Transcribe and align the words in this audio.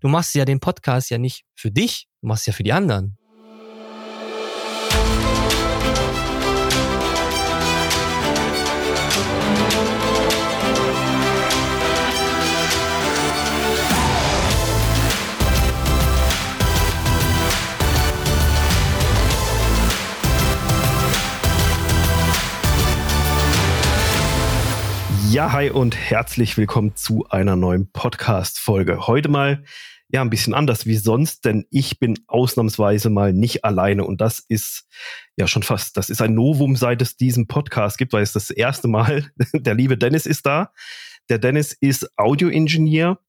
du 0.00 0.08
machst 0.08 0.34
ja 0.34 0.44
den 0.44 0.60
Podcast 0.60 1.10
ja 1.10 1.18
nicht 1.18 1.44
für 1.54 1.70
dich, 1.70 2.08
du 2.20 2.28
machst 2.28 2.46
ja 2.46 2.52
für 2.52 2.62
die 2.62 2.72
anderen. 2.72 3.17
Ja, 25.30 25.52
hi 25.52 25.68
und 25.68 25.94
herzlich 25.94 26.56
willkommen 26.56 26.96
zu 26.96 27.26
einer 27.28 27.54
neuen 27.54 27.92
Podcast-Folge. 27.92 29.06
Heute 29.06 29.28
mal 29.28 29.62
ja 30.08 30.22
ein 30.22 30.30
bisschen 30.30 30.54
anders 30.54 30.86
wie 30.86 30.96
sonst, 30.96 31.44
denn 31.44 31.66
ich 31.70 31.98
bin 31.98 32.18
ausnahmsweise 32.28 33.10
mal 33.10 33.34
nicht 33.34 33.62
alleine 33.62 34.04
und 34.04 34.22
das 34.22 34.38
ist 34.38 34.88
ja 35.36 35.46
schon 35.46 35.62
fast, 35.62 35.98
das 35.98 36.08
ist 36.08 36.22
ein 36.22 36.32
Novum, 36.32 36.76
seit 36.76 37.02
es 37.02 37.18
diesen 37.18 37.46
Podcast 37.46 37.98
gibt, 37.98 38.14
weil 38.14 38.22
es 38.22 38.32
das 38.32 38.48
erste 38.48 38.88
Mal, 38.88 39.30
der 39.52 39.74
liebe 39.74 39.98
Dennis 39.98 40.24
ist 40.24 40.46
da. 40.46 40.72
Der 41.28 41.38
Dennis 41.38 41.74
ist 41.78 42.08
Audioingenieur 42.18 43.20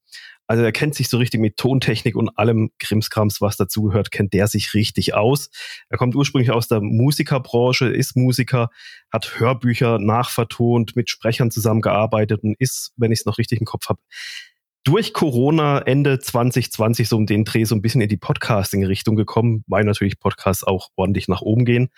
also 0.49 0.63
er 0.63 0.71
kennt 0.71 0.95
sich 0.95 1.09
so 1.09 1.19
richtig 1.19 1.39
mit 1.39 1.57
Tontechnik 1.57 2.15
und 2.15 2.35
allem 2.39 2.71
Krimskrams, 2.79 3.39
was 3.39 3.55
dazugehört, 3.55 4.09
kennt 4.09 4.33
der 4.33 4.47
sich 4.47 4.73
richtig 4.73 5.13
aus. 5.13 5.51
Er 5.89 5.99
kommt 5.99 6.15
ursprünglich 6.15 6.49
aus 6.49 6.67
der 6.67 6.81
Musikerbranche, 6.81 7.85
ist 7.85 8.17
Musiker, 8.17 8.71
hat 9.11 9.39
Hörbücher 9.39 9.99
nachvertont, 9.99 10.95
mit 10.95 11.07
Sprechern 11.07 11.51
zusammengearbeitet 11.51 12.41
und 12.41 12.55
ist, 12.57 12.93
wenn 12.97 13.11
ich 13.11 13.19
es 13.19 13.25
noch 13.27 13.37
richtig 13.37 13.59
im 13.59 13.67
Kopf 13.67 13.89
habe, 13.89 14.01
durch 14.83 15.13
Corona 15.13 15.81
Ende 15.81 16.17
2020 16.17 17.07
so 17.07 17.15
um 17.15 17.27
den 17.27 17.45
Dreh 17.45 17.65
so 17.65 17.75
ein 17.75 17.83
bisschen 17.83 18.01
in 18.01 18.09
die 18.09 18.17
Podcasting-Richtung 18.17 19.15
gekommen, 19.15 19.63
weil 19.67 19.83
natürlich 19.83 20.19
Podcasts 20.19 20.63
auch 20.63 20.89
ordentlich 20.95 21.27
nach 21.27 21.41
oben 21.41 21.63
gehen. 21.63 21.89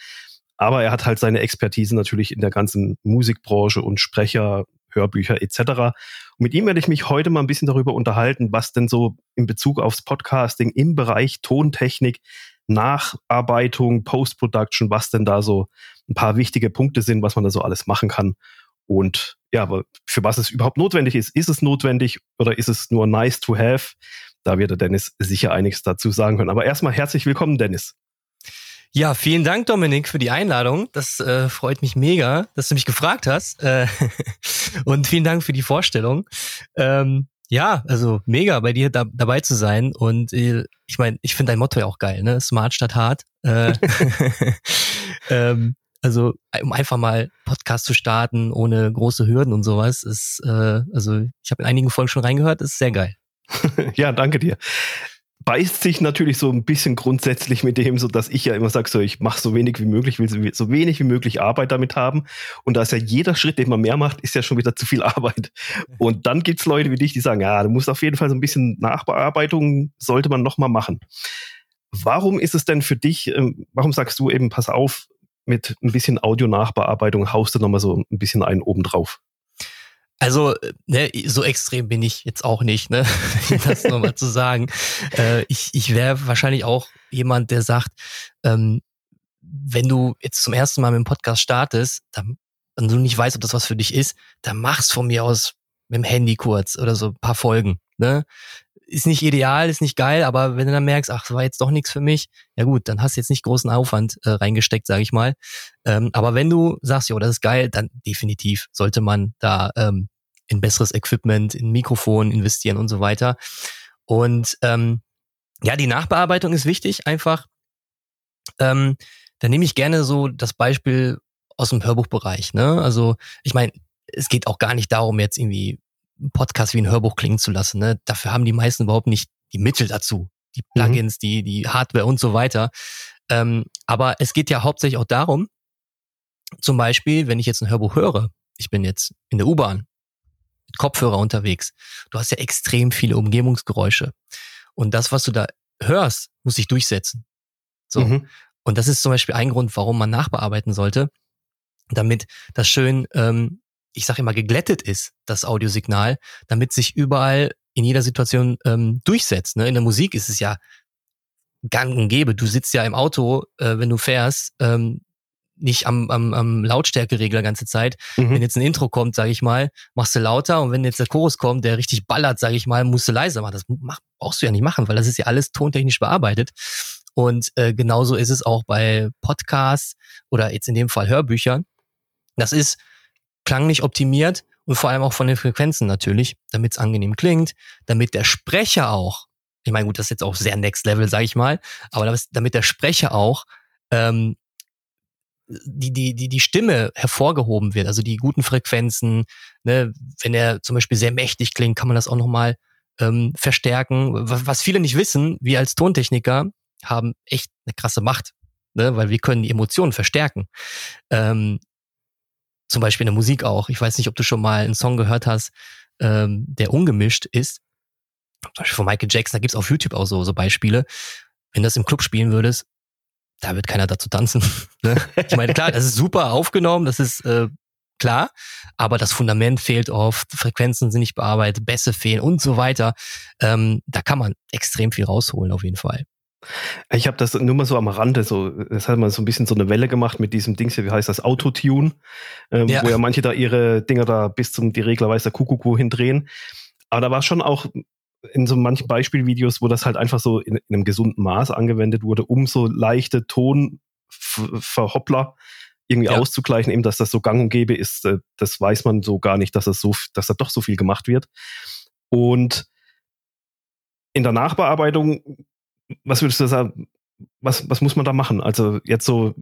Aber 0.57 0.83
er 0.83 0.91
hat 0.91 1.05
halt 1.05 1.19
seine 1.19 1.39
Expertise 1.39 1.95
natürlich 1.95 2.33
in 2.33 2.41
der 2.41 2.49
ganzen 2.49 2.97
Musikbranche 3.03 3.81
und 3.81 4.01
Sprecher, 4.01 4.65
Hörbücher 4.93 5.41
etc. 5.41 5.59
Und 5.59 5.93
mit 6.39 6.53
ihm 6.53 6.65
werde 6.65 6.79
ich 6.79 6.87
mich 6.87 7.09
heute 7.09 7.29
mal 7.29 7.39
ein 7.41 7.47
bisschen 7.47 7.67
darüber 7.67 7.93
unterhalten, 7.93 8.51
was 8.51 8.71
denn 8.71 8.87
so 8.87 9.17
in 9.35 9.45
Bezug 9.45 9.79
aufs 9.79 10.01
Podcasting 10.01 10.71
im 10.71 10.95
Bereich 10.95 11.41
Tontechnik, 11.41 12.19
Nacharbeitung, 12.67 14.03
Post-Production, 14.03 14.89
was 14.89 15.09
denn 15.09 15.25
da 15.25 15.41
so 15.41 15.67
ein 16.09 16.13
paar 16.13 16.35
wichtige 16.35 16.69
Punkte 16.69 17.01
sind, 17.01 17.21
was 17.21 17.35
man 17.35 17.43
da 17.43 17.49
so 17.49 17.61
alles 17.61 17.87
machen 17.87 18.09
kann. 18.09 18.35
Und 18.87 19.37
ja, 19.53 19.67
für 20.07 20.23
was 20.23 20.37
es 20.37 20.49
überhaupt 20.49 20.77
notwendig 20.77 21.15
ist. 21.15 21.35
Ist 21.35 21.49
es 21.49 21.61
notwendig 21.61 22.19
oder 22.37 22.57
ist 22.57 22.69
es 22.69 22.91
nur 22.91 23.07
nice 23.07 23.39
to 23.39 23.57
have? 23.57 23.93
Da 24.43 24.57
wird 24.57 24.71
der 24.71 24.77
Dennis 24.77 25.15
sicher 25.19 25.51
einiges 25.51 25.83
dazu 25.83 26.11
sagen 26.11 26.37
können. 26.37 26.49
Aber 26.49 26.65
erstmal 26.65 26.93
herzlich 26.93 27.25
willkommen, 27.25 27.57
Dennis. 27.57 27.95
Ja, 28.93 29.13
vielen 29.13 29.45
Dank, 29.45 29.67
Dominik, 29.67 30.09
für 30.09 30.19
die 30.19 30.31
Einladung. 30.31 30.89
Das 30.91 31.21
äh, 31.21 31.47
freut 31.47 31.81
mich 31.81 31.95
mega, 31.95 32.47
dass 32.55 32.67
du 32.67 32.75
mich 32.75 32.85
gefragt 32.85 33.25
hast. 33.25 33.63
Äh, 33.63 33.87
und 34.85 35.07
vielen 35.07 35.23
Dank 35.23 35.43
für 35.43 35.53
die 35.53 35.61
Vorstellung. 35.61 36.25
Ähm, 36.75 37.27
ja, 37.47 37.83
also 37.87 38.19
mega, 38.25 38.59
bei 38.59 38.73
dir 38.73 38.89
da, 38.89 39.05
dabei 39.13 39.39
zu 39.39 39.55
sein. 39.55 39.93
Und 39.95 40.33
äh, 40.33 40.65
ich 40.87 40.97
meine, 40.97 41.17
ich 41.21 41.35
finde 41.35 41.53
dein 41.53 41.59
Motto 41.59 41.79
ja 41.79 41.85
auch 41.85 41.99
geil, 41.99 42.21
ne? 42.21 42.41
Smart 42.41 42.73
statt 42.73 42.93
hart. 42.93 43.21
Äh, 43.43 43.71
ähm, 45.29 45.75
also 46.01 46.33
um 46.61 46.73
einfach 46.73 46.97
mal 46.97 47.29
Podcast 47.45 47.85
zu 47.85 47.93
starten 47.93 48.51
ohne 48.51 48.91
große 48.91 49.25
Hürden 49.25 49.53
und 49.53 49.63
sowas 49.63 50.03
ist, 50.03 50.41
äh, 50.43 50.81
also 50.93 51.27
ich 51.43 51.51
habe 51.51 51.63
in 51.63 51.65
einigen 51.65 51.89
Folgen 51.89 52.09
schon 52.09 52.25
reingehört, 52.25 52.61
ist 52.61 52.77
sehr 52.77 52.91
geil. 52.91 53.15
ja, 53.95 54.11
danke 54.11 54.39
dir 54.39 54.57
beißt 55.45 55.81
sich 55.81 56.01
natürlich 56.01 56.37
so 56.37 56.51
ein 56.51 56.63
bisschen 56.63 56.95
grundsätzlich 56.95 57.63
mit 57.63 57.77
dem, 57.77 57.97
so 57.97 58.07
dass 58.07 58.29
ich 58.29 58.45
ja 58.45 58.55
immer 58.55 58.69
sage, 58.69 58.89
so 58.89 58.99
ich 58.99 59.19
mache 59.19 59.41
so 59.41 59.55
wenig 59.55 59.79
wie 59.79 59.85
möglich, 59.85 60.19
will 60.19 60.53
so 60.53 60.69
wenig 60.69 60.99
wie 60.99 61.03
möglich 61.03 61.41
Arbeit 61.41 61.71
damit 61.71 61.95
haben. 61.95 62.25
Und 62.63 62.75
da 62.75 62.81
ist 62.81 62.91
ja 62.91 62.97
jeder 62.97 63.35
Schritt, 63.35 63.57
den 63.57 63.69
man 63.69 63.81
mehr 63.81 63.97
macht, 63.97 64.21
ist 64.21 64.35
ja 64.35 64.43
schon 64.43 64.57
wieder 64.57 64.75
zu 64.75 64.85
viel 64.85 65.03
Arbeit. 65.03 65.51
Und 65.97 66.27
dann 66.27 66.41
gibt's 66.41 66.65
Leute 66.65 66.91
wie 66.91 66.95
dich, 66.95 67.13
die 67.13 67.21
sagen, 67.21 67.41
ja, 67.41 67.63
du 67.63 67.69
musst 67.69 67.89
auf 67.89 68.01
jeden 68.01 68.17
Fall 68.17 68.29
so 68.29 68.35
ein 68.35 68.41
bisschen 68.41 68.77
Nachbearbeitung, 68.79 69.91
sollte 69.97 70.29
man 70.29 70.43
noch 70.43 70.57
mal 70.57 70.69
machen. 70.69 70.99
Warum 71.91 72.39
ist 72.39 72.55
es 72.55 72.65
denn 72.65 72.81
für 72.81 72.95
dich, 72.95 73.27
ähm, 73.27 73.65
warum 73.73 73.93
sagst 73.93 74.19
du 74.19 74.29
eben, 74.29 74.49
pass 74.49 74.69
auf, 74.69 75.07
mit 75.45 75.75
ein 75.81 75.91
bisschen 75.91 76.23
Audio-Nachbearbeitung 76.23 77.33
haust 77.33 77.55
du 77.55 77.59
noch 77.59 77.67
mal 77.67 77.79
so 77.79 77.97
ein 77.97 78.19
bisschen 78.19 78.43
einen 78.43 78.61
oben 78.61 78.83
drauf? 78.83 79.19
Also, 80.21 80.53
ne, 80.85 81.09
so 81.25 81.43
extrem 81.43 81.87
bin 81.87 82.03
ich 82.03 82.25
jetzt 82.25 82.45
auch 82.45 82.61
nicht, 82.61 82.91
ne? 82.91 83.07
das 83.65 83.85
nochmal 83.85 84.13
zu 84.13 84.27
sagen. 84.27 84.67
Äh, 85.17 85.45
ich 85.47 85.71
ich 85.73 85.95
wäre 85.95 86.27
wahrscheinlich 86.27 86.63
auch 86.63 86.87
jemand, 87.09 87.49
der 87.49 87.63
sagt, 87.63 87.89
ähm, 88.43 88.81
wenn 89.41 89.87
du 89.87 90.13
jetzt 90.21 90.43
zum 90.43 90.53
ersten 90.53 90.81
Mal 90.81 90.91
mit 90.91 90.99
dem 90.99 91.05
Podcast 91.05 91.41
startest, 91.41 92.01
dann, 92.11 92.37
und 92.77 92.89
du 92.89 92.97
nicht 92.97 93.17
weißt, 93.17 93.35
ob 93.35 93.41
das 93.41 93.55
was 93.55 93.65
für 93.65 93.75
dich 93.75 93.93
ist, 93.95 94.15
dann 94.43 94.57
mach's 94.57 94.91
von 94.91 95.07
mir 95.07 95.23
aus 95.23 95.53
mit 95.89 95.97
dem 95.97 96.03
Handy 96.03 96.35
kurz 96.35 96.77
oder 96.77 96.95
so 96.95 97.07
ein 97.07 97.17
paar 97.19 97.35
Folgen. 97.35 97.79
Ne? 98.01 98.25
ist 98.91 99.07
nicht 99.07 99.21
ideal, 99.21 99.69
ist 99.69 99.81
nicht 99.81 99.95
geil, 99.95 100.23
aber 100.23 100.57
wenn 100.57 100.67
du 100.67 100.73
dann 100.73 100.83
merkst, 100.83 101.09
ach, 101.09 101.21
das 101.21 101.33
war 101.33 101.43
jetzt 101.43 101.61
doch 101.61 101.71
nichts 101.71 101.91
für 101.91 102.01
mich, 102.01 102.27
ja 102.57 102.65
gut, 102.65 102.89
dann 102.89 103.01
hast 103.01 103.15
du 103.15 103.21
jetzt 103.21 103.29
nicht 103.29 103.43
großen 103.43 103.69
Aufwand 103.69 104.17
äh, 104.25 104.31
reingesteckt, 104.31 104.85
sage 104.85 105.01
ich 105.01 105.13
mal. 105.13 105.33
Ähm, 105.85 106.09
aber 106.13 106.33
wenn 106.33 106.49
du 106.49 106.77
sagst, 106.81 107.09
ja, 107.09 107.17
das 107.17 107.29
ist 107.29 107.41
geil, 107.41 107.69
dann 107.69 107.89
definitiv 108.05 108.67
sollte 108.73 108.99
man 108.99 109.33
da 109.39 109.71
ähm, 109.77 110.09
in 110.47 110.59
besseres 110.59 110.93
Equipment, 110.93 111.55
in 111.55 111.71
Mikrofon 111.71 112.31
investieren 112.31 112.75
und 112.75 112.89
so 112.89 112.99
weiter. 112.99 113.37
Und 114.05 114.57
ähm, 114.61 115.01
ja, 115.63 115.77
die 115.77 115.87
Nachbearbeitung 115.87 116.51
ist 116.51 116.65
wichtig, 116.65 117.07
einfach. 117.07 117.47
Ähm, 118.59 118.97
da 119.39 119.47
nehme 119.47 119.63
ich 119.63 119.75
gerne 119.75 120.03
so 120.03 120.27
das 120.27 120.53
Beispiel 120.53 121.17
aus 121.55 121.69
dem 121.69 121.83
Hörbuchbereich. 121.83 122.53
Ne? 122.53 122.81
Also 122.81 123.15
ich 123.43 123.53
meine, 123.53 123.71
es 124.07 124.27
geht 124.27 124.47
auch 124.47 124.57
gar 124.57 124.73
nicht 124.75 124.91
darum, 124.91 125.19
jetzt 125.19 125.37
irgendwie 125.37 125.79
Podcast 126.33 126.73
wie 126.73 126.79
ein 126.79 126.89
Hörbuch 126.89 127.15
klingen 127.15 127.39
zu 127.39 127.51
lassen. 127.51 127.79
Ne? 127.79 127.99
Dafür 128.05 128.33
haben 128.33 128.45
die 128.45 128.53
meisten 128.53 128.83
überhaupt 128.83 129.07
nicht 129.07 129.29
die 129.53 129.59
Mittel 129.59 129.87
dazu. 129.87 130.29
Die 130.55 130.61
mhm. 130.61 130.81
Plugins, 130.81 131.15
mhm. 131.15 131.19
die, 131.21 131.43
die 131.43 131.67
Hardware 131.67 132.05
und 132.05 132.19
so 132.19 132.33
weiter. 132.33 132.69
Ähm, 133.29 133.65
aber 133.85 134.15
es 134.19 134.33
geht 134.33 134.49
ja 134.49 134.63
hauptsächlich 134.63 134.97
auch 134.97 135.05
darum, 135.05 135.47
zum 136.61 136.77
Beispiel, 136.77 137.27
wenn 137.27 137.39
ich 137.39 137.45
jetzt 137.45 137.61
ein 137.61 137.69
Hörbuch 137.69 137.95
höre, 137.95 138.29
ich 138.57 138.69
bin 138.69 138.83
jetzt 138.83 139.13
in 139.29 139.37
der 139.37 139.47
U-Bahn, 139.47 139.87
mit 140.67 140.77
Kopfhörer 140.77 141.17
unterwegs, 141.17 141.71
du 142.11 142.19
hast 142.19 142.31
ja 142.31 142.37
extrem 142.37 142.91
viele 142.91 143.17
Umgebungsgeräusche. 143.17 144.11
Und 144.73 144.93
das, 144.93 145.11
was 145.11 145.23
du 145.23 145.31
da 145.31 145.47
hörst, 145.81 146.29
muss 146.43 146.55
sich 146.55 146.67
durchsetzen. 146.67 147.25
So. 147.87 148.01
Mhm. 148.01 148.27
Und 148.63 148.77
das 148.77 148.87
ist 148.87 149.01
zum 149.01 149.11
Beispiel 149.11 149.35
ein 149.35 149.49
Grund, 149.49 149.75
warum 149.75 149.97
man 149.97 150.09
nachbearbeiten 150.09 150.73
sollte, 150.73 151.09
damit 151.89 152.25
das 152.53 152.67
schön 152.67 153.07
ähm, 153.13 153.60
ich 153.93 154.05
sage 154.05 154.21
immer, 154.21 154.33
geglättet 154.33 154.81
ist, 154.81 155.11
das 155.25 155.45
Audiosignal, 155.45 156.17
damit 156.47 156.73
sich 156.73 156.95
überall 156.95 157.51
in 157.73 157.83
jeder 157.83 158.01
Situation 158.01 158.57
ähm, 158.65 159.01
durchsetzt. 159.03 159.57
Ne? 159.57 159.67
In 159.67 159.73
der 159.73 159.83
Musik 159.83 160.13
ist 160.13 160.29
es 160.29 160.39
ja 160.39 160.57
gang 161.69 161.95
und 161.95 162.09
gäbe. 162.09 162.35
Du 162.35 162.47
sitzt 162.47 162.73
ja 162.73 162.83
im 162.85 162.95
Auto, 162.95 163.43
äh, 163.57 163.77
wenn 163.77 163.89
du 163.89 163.97
fährst, 163.97 164.53
ähm, 164.59 165.01
nicht 165.55 165.85
am, 165.85 166.09
am, 166.09 166.33
am 166.33 166.65
Lautstärkeregler 166.65 167.43
ganze 167.43 167.65
Zeit. 167.65 167.95
Mhm. 168.17 168.31
Wenn 168.31 168.41
jetzt 168.41 168.57
ein 168.57 168.63
Intro 168.63 168.89
kommt, 168.89 169.15
sage 169.15 169.29
ich 169.29 169.41
mal, 169.41 169.69
machst 169.93 170.15
du 170.15 170.19
lauter 170.19 170.61
und 170.61 170.71
wenn 170.71 170.83
jetzt 170.83 170.99
der 170.99 171.05
Chorus 171.05 171.37
kommt, 171.37 171.63
der 171.63 171.77
richtig 171.77 172.07
ballert, 172.07 172.39
sage 172.39 172.55
ich 172.55 172.65
mal, 172.65 172.83
musst 172.83 173.07
du 173.07 173.11
leiser 173.11 173.41
machen. 173.41 173.53
Das 173.53 173.63
mach, 173.67 173.99
brauchst 174.19 174.41
du 174.41 174.47
ja 174.47 174.51
nicht 174.51 174.63
machen, 174.63 174.87
weil 174.87 174.95
das 174.95 175.07
ist 175.07 175.17
ja 175.17 175.25
alles 175.25 175.51
tontechnisch 175.51 175.99
bearbeitet. 175.99 176.49
Und 177.13 177.49
äh, 177.55 177.73
genauso 177.73 178.15
ist 178.15 178.29
es 178.29 178.43
auch 178.43 178.63
bei 178.65 179.09
Podcasts 179.21 179.93
oder 180.29 180.51
jetzt 180.51 180.67
in 180.67 180.75
dem 180.75 180.89
Fall 180.89 181.07
Hörbüchern. 181.07 181.65
Das 182.37 182.53
ist 182.53 182.77
klanglich 183.45 183.83
optimiert 183.83 184.43
und 184.65 184.75
vor 184.75 184.89
allem 184.89 185.01
auch 185.01 185.13
von 185.13 185.27
den 185.27 185.37
Frequenzen 185.37 185.87
natürlich, 185.87 186.37
damit 186.51 186.73
es 186.73 186.77
angenehm 186.77 187.15
klingt, 187.15 187.53
damit 187.85 188.13
der 188.13 188.23
Sprecher 188.23 188.91
auch, 188.91 189.27
ich 189.63 189.71
meine, 189.71 189.85
gut, 189.85 189.99
das 189.99 190.07
ist 190.07 190.11
jetzt 190.11 190.23
auch 190.23 190.35
sehr 190.35 190.55
Next 190.55 190.85
Level, 190.85 191.07
sage 191.07 191.25
ich 191.25 191.35
mal, 191.35 191.59
aber 191.91 192.15
damit 192.31 192.53
der 192.53 192.61
Sprecher 192.61 193.13
auch 193.13 193.45
ähm, 193.91 194.35
die, 195.65 195.91
die, 195.91 196.15
die, 196.15 196.29
die 196.29 196.39
Stimme 196.39 196.91
hervorgehoben 196.95 197.73
wird, 197.73 197.87
also 197.87 198.01
die 198.01 198.17
guten 198.17 198.43
Frequenzen, 198.43 199.25
ne, 199.63 199.93
wenn 200.21 200.33
er 200.33 200.61
zum 200.61 200.75
Beispiel 200.75 200.97
sehr 200.97 201.11
mächtig 201.11 201.53
klingt, 201.53 201.77
kann 201.77 201.87
man 201.87 201.95
das 201.95 202.07
auch 202.07 202.15
nochmal 202.15 202.55
ähm, 202.99 203.33
verstärken. 203.35 204.13
Was 204.13 204.61
viele 204.61 204.79
nicht 204.79 204.95
wissen, 204.95 205.37
wir 205.41 205.59
als 205.59 205.75
Tontechniker 205.75 206.45
haben 206.83 207.13
echt 207.25 207.49
eine 207.65 207.73
krasse 207.75 208.01
Macht, 208.01 208.31
ne, 208.73 208.95
weil 208.95 209.09
wir 209.09 209.19
können 209.19 209.43
die 209.43 209.49
Emotionen 209.49 209.91
verstärken. 209.91 210.47
Ähm, 211.09 211.59
zum 212.71 212.81
Beispiel 212.81 213.03
in 213.05 213.13
der 213.13 213.15
Musik 213.15 213.43
auch. 213.43 213.69
Ich 213.69 213.79
weiß 213.79 213.97
nicht, 213.97 214.07
ob 214.07 214.15
du 214.15 214.23
schon 214.23 214.41
mal 214.41 214.63
einen 214.63 214.75
Song 214.75 214.97
gehört 214.97 215.27
hast, 215.27 215.51
ähm, 215.99 216.45
der 216.47 216.73
ungemischt 216.73 217.25
ist. 217.25 217.59
Zum 218.43 218.51
Beispiel 218.57 218.75
von 218.75 218.85
Michael 218.85 219.09
Jackson, 219.11 219.37
da 219.37 219.39
gibt's 219.39 219.55
auf 219.55 219.69
YouTube 219.69 219.93
auch 219.93 220.05
so, 220.05 220.23
so 220.23 220.33
Beispiele. 220.33 220.85
Wenn 221.53 221.63
du 221.63 221.67
das 221.67 221.75
im 221.75 221.85
Club 221.85 222.01
spielen 222.01 222.31
würdest, 222.31 222.65
da 223.41 223.55
wird 223.55 223.67
keiner 223.67 223.87
dazu 223.87 224.09
tanzen. 224.09 224.41
ne? 224.83 224.95
Ich 225.15 225.35
meine, 225.35 225.53
klar, 225.53 225.71
das 225.71 225.85
ist 225.85 225.95
super 225.95 226.31
aufgenommen, 226.31 226.85
das 226.85 226.99
ist 226.99 227.25
äh, 227.25 227.49
klar, 227.99 228.31
aber 228.77 228.97
das 228.97 229.11
Fundament 229.11 229.59
fehlt 229.59 229.89
oft, 229.89 230.31
Frequenzen 230.31 230.91
sind 230.91 231.01
nicht 231.01 231.15
bearbeitet, 231.15 231.65
Bässe 231.65 231.93
fehlen 231.93 232.21
und 232.21 232.41
so 232.41 232.57
weiter. 232.57 232.93
Ähm, 233.39 233.81
da 233.85 234.01
kann 234.01 234.17
man 234.17 234.33
extrem 234.51 234.91
viel 234.91 235.05
rausholen, 235.05 235.51
auf 235.51 235.63
jeden 235.63 235.77
Fall. 235.77 236.05
Ich 236.91 237.07
habe 237.07 237.17
das 237.17 237.33
nur 237.33 237.55
mal 237.55 237.65
so 237.65 237.77
am 237.77 237.87
Rande, 237.87 238.23
so, 238.23 238.49
das 238.49 238.87
hat 238.87 238.97
mal 238.97 239.11
so 239.11 239.21
ein 239.21 239.25
bisschen 239.25 239.45
so 239.45 239.55
eine 239.55 239.69
Welle 239.69 239.87
gemacht 239.87 240.19
mit 240.19 240.33
diesem 240.33 240.55
Dings 240.55 240.75
hier, 240.75 240.85
wie 240.85 240.91
heißt 240.91 241.09
das, 241.09 241.23
Autotune, 241.23 241.91
ähm, 242.51 242.67
ja. 242.67 242.83
wo 242.83 242.89
ja 242.89 242.97
manche 242.97 243.21
da 243.21 243.31
ihre 243.31 243.83
Dinger 243.83 244.05
da 244.05 244.27
bis 244.27 244.51
zum 244.51 244.73
die 244.73 244.81
Regler 244.81 245.09
weiß 245.09 245.23
der 245.23 245.31
Kuckuck 245.31 245.65
wohin 245.65 245.89
drehen. 245.89 246.27
Aber 246.89 247.01
da 247.01 247.11
war 247.11 247.21
schon 247.21 247.41
auch 247.41 247.67
in 248.33 248.47
so 248.47 248.55
manchen 248.55 248.87
Beispielvideos, 248.87 249.61
wo 249.61 249.67
das 249.67 249.85
halt 249.85 249.97
einfach 249.97 250.19
so 250.19 250.39
in, 250.39 250.57
in 250.67 250.75
einem 250.75 250.83
gesunden 250.83 251.23
Maß 251.23 251.51
angewendet 251.51 252.03
wurde, 252.03 252.25
um 252.25 252.47
so 252.47 252.67
leichte 252.67 253.27
Tonverhoppler 253.27 255.35
irgendwie 255.87 256.09
ja. 256.09 256.17
auszugleichen, 256.17 256.71
eben, 256.71 256.83
dass 256.83 256.97
das 256.97 257.09
so 257.11 257.19
gang 257.19 257.41
und 257.41 257.49
gäbe 257.49 257.75
ist, 257.75 258.05
äh, 258.05 258.19
das 258.37 258.61
weiß 258.61 258.85
man 258.85 259.01
so 259.01 259.19
gar 259.19 259.37
nicht, 259.37 259.55
dass 259.55 259.65
das 259.65 259.81
so, 259.81 259.93
dass 260.13 260.27
da 260.27 260.33
doch 260.33 260.49
so 260.49 260.61
viel 260.61 260.77
gemacht 260.77 261.07
wird. 261.07 261.27
Und 262.09 262.67
in 264.13 264.23
der 264.23 264.31
Nachbearbeitung, 264.31 265.21
was 266.03 266.21
würdest 266.21 266.39
du 266.39 266.47
sagen, 266.47 266.87
was, 267.39 267.69
was 267.69 267.81
muss 267.81 267.95
man 267.95 268.05
da 268.05 268.13
machen? 268.13 268.41
Also 268.41 268.79
jetzt 268.83 269.05
so, 269.05 269.35